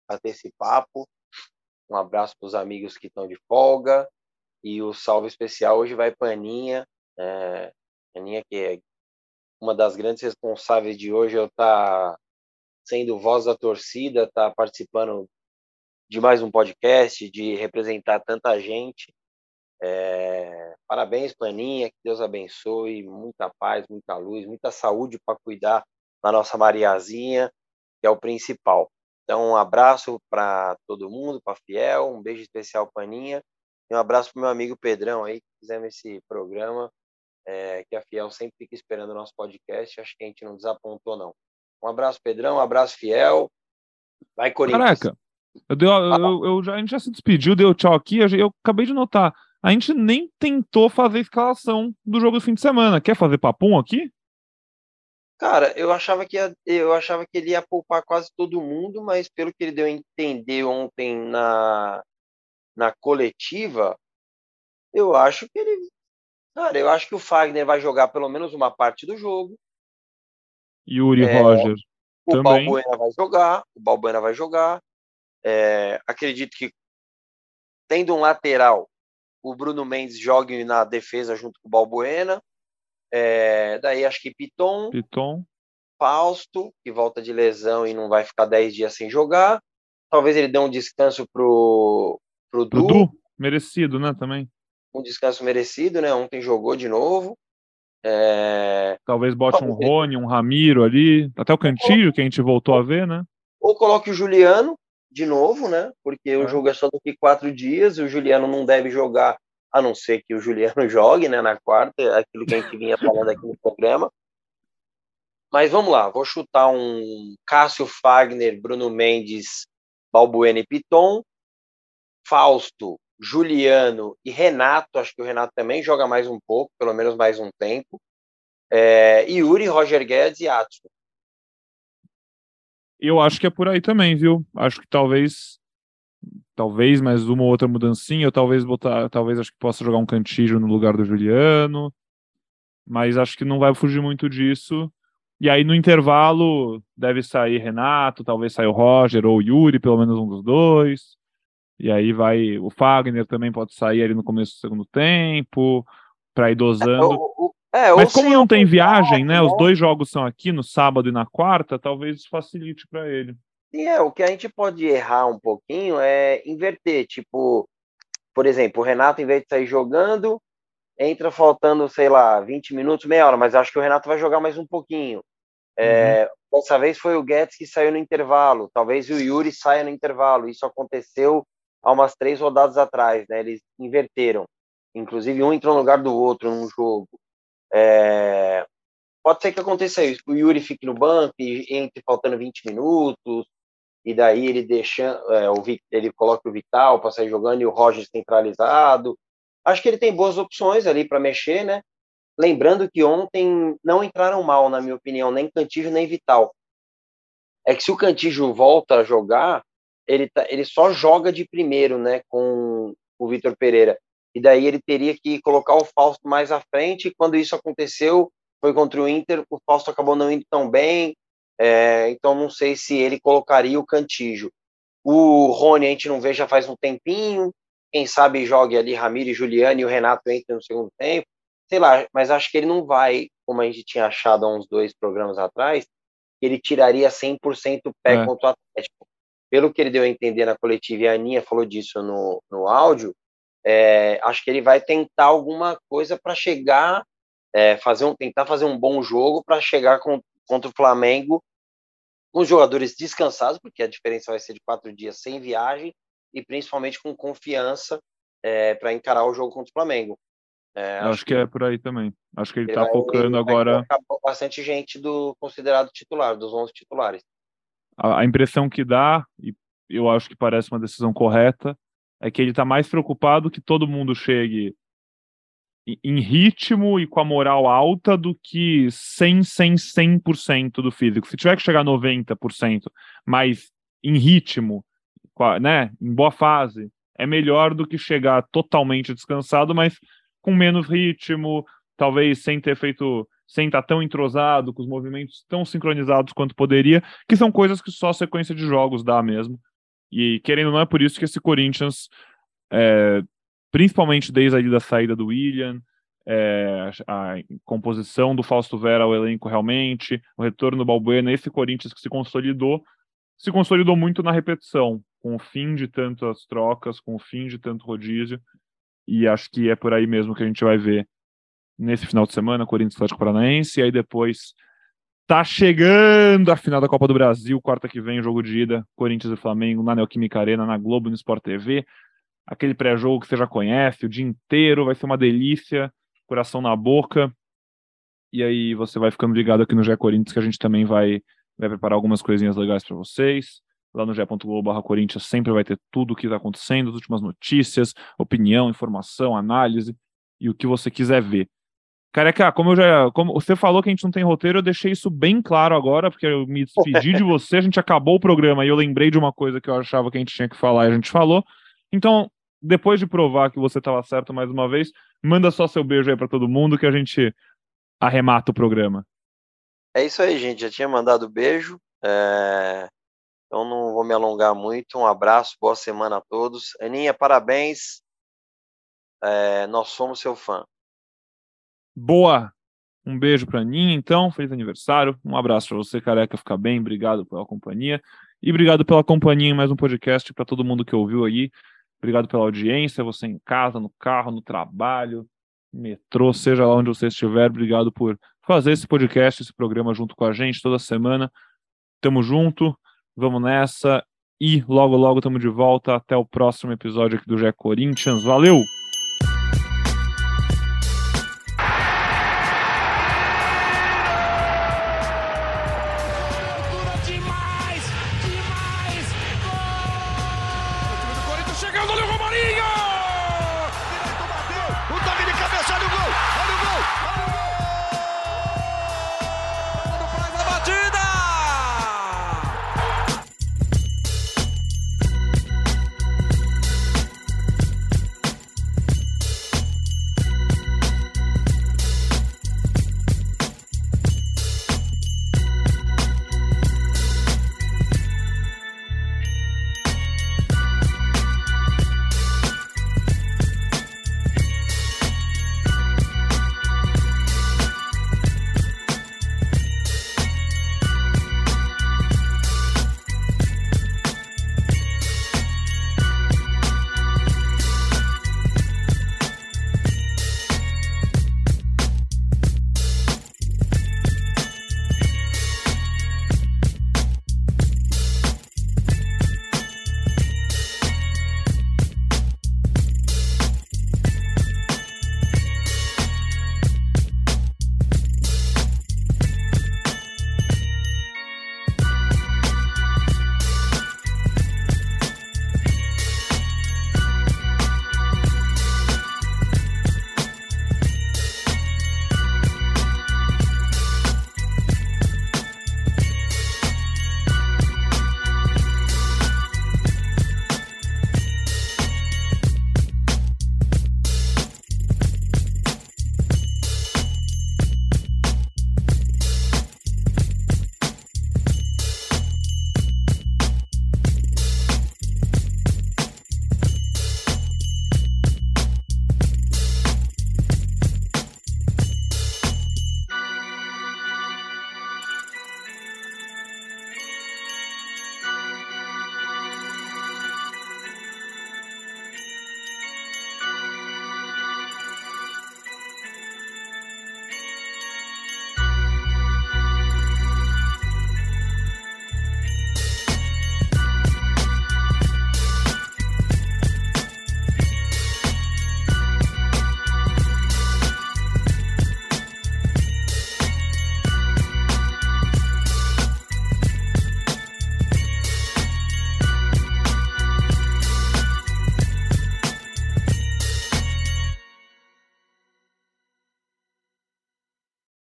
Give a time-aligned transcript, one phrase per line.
[0.08, 1.08] bater esse papo.
[1.90, 4.08] Um abraço para os amigos que estão de folga.
[4.62, 6.86] E o salve especial hoje vai para Aninha.
[7.18, 7.72] É,
[8.16, 8.78] Aninha, que é
[9.60, 12.16] uma das grandes responsáveis de hoje, eu tá
[12.84, 15.28] sendo voz da torcida, está participando
[16.08, 19.12] de mais um podcast, de representar tanta gente.
[19.82, 25.84] É, parabéns, Planinha, que Deus abençoe, muita paz, muita luz, muita saúde para cuidar
[26.22, 27.50] da nossa Mariazinha,
[28.00, 28.90] que é o principal.
[29.24, 33.42] Então, um abraço para todo mundo, para Fiel, um beijo especial, Paninha,
[33.90, 36.90] e um abraço para meu amigo Pedrão aí, que fizemos esse programa,
[37.46, 40.56] é, que a Fiel sempre fica esperando o nosso podcast, acho que a gente não
[40.56, 41.34] desapontou, não.
[41.82, 42.56] Um abraço, Pedrão.
[42.56, 43.50] Um abraço, Fiel.
[44.34, 44.98] Vai, Corinthians.
[44.98, 45.18] Caraca,
[45.68, 48.18] eu, deu, eu, eu, já, a gente já se despediu, deu tchau aqui.
[48.18, 49.34] Eu, eu acabei de notar.
[49.62, 53.00] A gente nem tentou fazer a escalação do jogo do fim de semana.
[53.00, 54.10] Quer fazer papum aqui?
[55.38, 59.28] Cara, eu achava que ia, eu achava que ele ia poupar quase todo mundo, mas
[59.28, 62.02] pelo que ele deu a entender ontem na,
[62.74, 63.98] na coletiva,
[64.94, 65.88] eu acho que ele.
[66.56, 69.58] Cara, eu acho que o Fagner vai jogar pelo menos uma parte do jogo.
[70.88, 71.74] Yuri é, Roger.
[72.24, 72.64] O também.
[72.64, 74.80] Balbuena vai jogar, o Balbuena vai jogar.
[75.44, 76.72] É, acredito que
[77.86, 78.88] tendo um lateral,
[79.42, 82.42] o Bruno Mendes jogue na defesa junto com o Balbuena.
[83.12, 85.44] É, daí acho que Piton, Piton,
[85.98, 89.62] Fausto, que volta de lesão e não vai ficar 10 dias sem jogar.
[90.10, 92.18] Talvez ele dê um descanso pro,
[92.50, 92.86] pro, pro Du.
[92.86, 93.18] Du.
[93.38, 94.50] Merecido, né, também.
[94.96, 96.12] Um descanso merecido, né?
[96.12, 97.36] Ontem jogou de novo.
[98.04, 98.98] É...
[99.04, 102.82] Talvez bote um Rony, um Ramiro ali, até o Cantillo, que a gente voltou a
[102.82, 103.24] ver, né?
[103.60, 104.78] Ou coloque o Juliano
[105.10, 105.90] de novo, né?
[106.04, 106.36] Porque é.
[106.36, 109.36] o jogo é só daqui quatro dias, o Juliano não deve jogar,
[109.72, 111.42] a não ser que o Juliano jogue, né?
[111.42, 114.10] Na quarta, é aquilo que a gente vinha falando aqui no programa.
[115.52, 119.66] Mas vamos lá, vou chutar um Cássio Fagner, Bruno Mendes,
[120.12, 121.22] Balbuena e Piton,
[122.28, 127.16] Fausto, Juliano e Renato, acho que o Renato também joga mais um pouco, pelo menos
[127.16, 128.00] mais um tempo.
[128.70, 130.88] É, Yuri, Roger Guedes e Atson.
[132.98, 134.44] Eu acho que é por aí também, viu?
[134.56, 135.58] Acho que talvez
[136.54, 140.06] talvez mais uma ou outra mudancinha, ou talvez botar, talvez acho que possa jogar um
[140.06, 141.92] cantillo no lugar do Juliano,
[142.86, 144.90] mas acho que não vai fugir muito disso.
[145.38, 149.98] E aí no intervalo deve sair Renato, talvez saia o Roger ou o Yuri, pelo
[149.98, 151.16] menos um dos dois.
[151.78, 155.84] E aí vai o Fagner também pode sair ali no começo do segundo tempo
[156.34, 157.18] para ir dosando.
[157.72, 159.42] É, Mas como não tem viagem, né?
[159.42, 163.36] Os dois jogos são aqui no sábado e na quarta, talvez isso facilite para ele.
[163.70, 167.68] Sim, é, o que a gente pode errar um pouquinho é inverter, tipo,
[168.34, 170.40] por exemplo, o Renato, em vez de sair jogando,
[170.98, 174.40] entra faltando, sei lá, 20 minutos, meia hora, mas acho que o Renato vai jogar
[174.40, 175.22] mais um pouquinho.
[175.76, 176.58] É, uhum.
[176.58, 180.48] Dessa vez foi o Guedes que saiu no intervalo, talvez o Yuri saia no intervalo.
[180.48, 181.46] Isso aconteceu
[181.86, 183.38] há umas três rodadas atrás, né?
[183.38, 184.44] Eles inverteram.
[184.92, 187.08] Inclusive, um entrou no lugar do outro num jogo.
[187.72, 188.66] É,
[189.22, 190.20] pode ser que aconteça isso.
[190.26, 193.46] O Yuri fique no banco e entre faltando 20 minutos,
[194.04, 195.62] e daí ele deixa, é, o,
[195.92, 199.16] ele coloca o Vital para sair jogando e o Roger centralizado.
[199.64, 201.82] Acho que ele tem boas opções ali para mexer, né?
[202.38, 206.52] Lembrando que ontem não entraram mal, na minha opinião, nem Cantijo nem Vital.
[207.64, 209.62] É que se o Cantijo volta a jogar,
[210.06, 213.98] ele, tá, ele só joga de primeiro, né, com o Vitor Pereira
[214.36, 217.08] e daí ele teria que colocar o Fausto mais à frente.
[217.08, 218.30] E quando isso aconteceu,
[218.60, 221.16] foi contra o Inter, o Fausto acabou não indo tão bem,
[221.58, 224.52] é, então não sei se ele colocaria o Cantígio.
[225.02, 227.50] O Rony a gente não vê já faz um tempinho,
[227.90, 231.26] quem sabe jogue ali Ramiro e Juliano e o Renato entre no segundo tempo,
[231.66, 234.66] sei lá, mas acho que ele não vai, como a gente tinha achado há uns
[234.68, 235.86] dois programas atrás,
[236.42, 238.26] ele tiraria 100% o pé é.
[238.26, 239.06] contra o Atlético.
[239.56, 242.68] Pelo que ele deu a entender na coletiva, e a Aninha falou disso no, no
[242.68, 243.16] áudio,
[243.64, 247.02] é, acho que ele vai tentar alguma coisa para chegar,
[247.54, 251.42] é, fazer um, tentar fazer um bom jogo para chegar com, contra o Flamengo
[252.32, 255.94] com os jogadores descansados, porque a diferença vai ser de quatro dias sem viagem
[256.34, 257.98] e principalmente com confiança
[258.42, 260.18] é, para encarar o jogo contra o Flamengo.
[260.74, 262.12] É, acho, acho que, é por aí também.
[262.36, 263.86] Acho que ele está focando agora.
[264.22, 267.22] Bastante gente do considerado titular, dos 11 titulares.
[267.96, 269.54] A, impressão que dá, e
[269.88, 271.76] eu acho que parece uma decisão correta,
[272.20, 274.74] é que ele está mais preocupado que todo mundo chegue
[276.02, 281.28] em ritmo e com a moral alta do que 100, 100, 100% do físico.
[281.28, 282.82] Se tiver que chegar a 90%,
[283.24, 283.70] mas
[284.02, 284.84] em ritmo,
[285.60, 289.98] né, em boa fase, é melhor do que chegar totalmente descansado, mas
[290.42, 291.64] com menos ritmo,
[291.96, 297.02] talvez sem ter feito, sem estar tão entrosado, com os movimentos tão sincronizados quanto poderia,
[297.28, 299.58] que são coisas que só a sequência de jogos dá mesmo.
[300.10, 302.08] E querendo ou não, é por isso que esse Corinthians,
[302.70, 303.22] é,
[303.70, 305.80] principalmente desde ali da saída do William,
[306.26, 311.94] é, a composição do Fausto Vera ao elenco realmente, o retorno do Balbuena, esse Corinthians
[311.94, 312.82] que se consolidou,
[313.38, 317.58] se consolidou muito na repetição, com o fim de tantas trocas, com o fim de
[317.58, 318.40] tanto rodízio,
[319.06, 321.08] e acho que é por aí mesmo que a gente vai ver
[321.78, 324.54] nesse final de semana, Corinthians Atlético Paranaense, e aí depois
[325.26, 329.32] Tá chegando a final da Copa do Brasil, quarta que vem, jogo de ida, Corinthians
[329.32, 331.84] e Flamengo, na Neoquímica Arena, na Globo, no Sport TV.
[332.46, 335.92] Aquele pré-jogo que você já conhece, o dia inteiro, vai ser uma delícia,
[336.28, 337.34] coração na boca.
[338.32, 341.20] E aí você vai ficando ligado aqui no GE Corinthians, que a gente também vai,
[341.58, 343.60] vai preparar algumas coisinhas legais para vocês.
[343.92, 347.94] Lá no ge.globo Corinthians sempre vai ter tudo o que está acontecendo, as últimas notícias,
[348.16, 349.92] opinião, informação, análise
[350.40, 351.48] e o que você quiser ver.
[352.16, 353.10] Careca, como eu já.
[353.10, 356.10] Como você falou que a gente não tem roteiro, eu deixei isso bem claro agora,
[356.10, 359.18] porque eu me despedi de você, a gente acabou o programa e eu lembrei de
[359.18, 361.44] uma coisa que eu achava que a gente tinha que falar e a gente falou.
[361.92, 362.30] Então,
[362.62, 364.90] depois de provar que você estava certo mais uma vez,
[365.22, 367.34] manda só seu beijo aí para todo mundo que a gente
[368.00, 369.06] arremata o programa.
[369.94, 370.62] É isso aí, gente.
[370.62, 371.78] Já tinha mandado beijo.
[372.02, 372.88] É...
[373.46, 374.98] Então não vou me alongar muito.
[374.98, 376.70] Um abraço, boa semana a todos.
[376.80, 378.00] Aninha, parabéns.
[379.22, 379.66] É...
[379.66, 380.64] Nós somos seu fã.
[381.96, 382.52] Boa!
[383.06, 384.30] Um beijo para Aninha, então.
[384.30, 385.18] Feliz aniversário.
[385.24, 386.36] Um abraço para você, careca.
[386.36, 386.78] Fica bem.
[386.78, 388.02] Obrigado pela companhia.
[388.42, 391.50] E obrigado pela companhia em mais um podcast para todo mundo que ouviu aí.
[391.98, 393.02] Obrigado pela audiência.
[393.02, 395.26] Você em casa, no carro, no trabalho,
[395.72, 397.48] metrô, seja lá onde você estiver.
[397.48, 401.32] Obrigado por fazer esse podcast, esse programa junto com a gente toda semana.
[402.00, 402.76] Tamo junto.
[403.16, 404.04] Vamos nessa.
[404.38, 405.94] E logo, logo estamos de volta.
[405.94, 408.22] Até o próximo episódio aqui do GE Corinthians.
[408.22, 408.75] Valeu!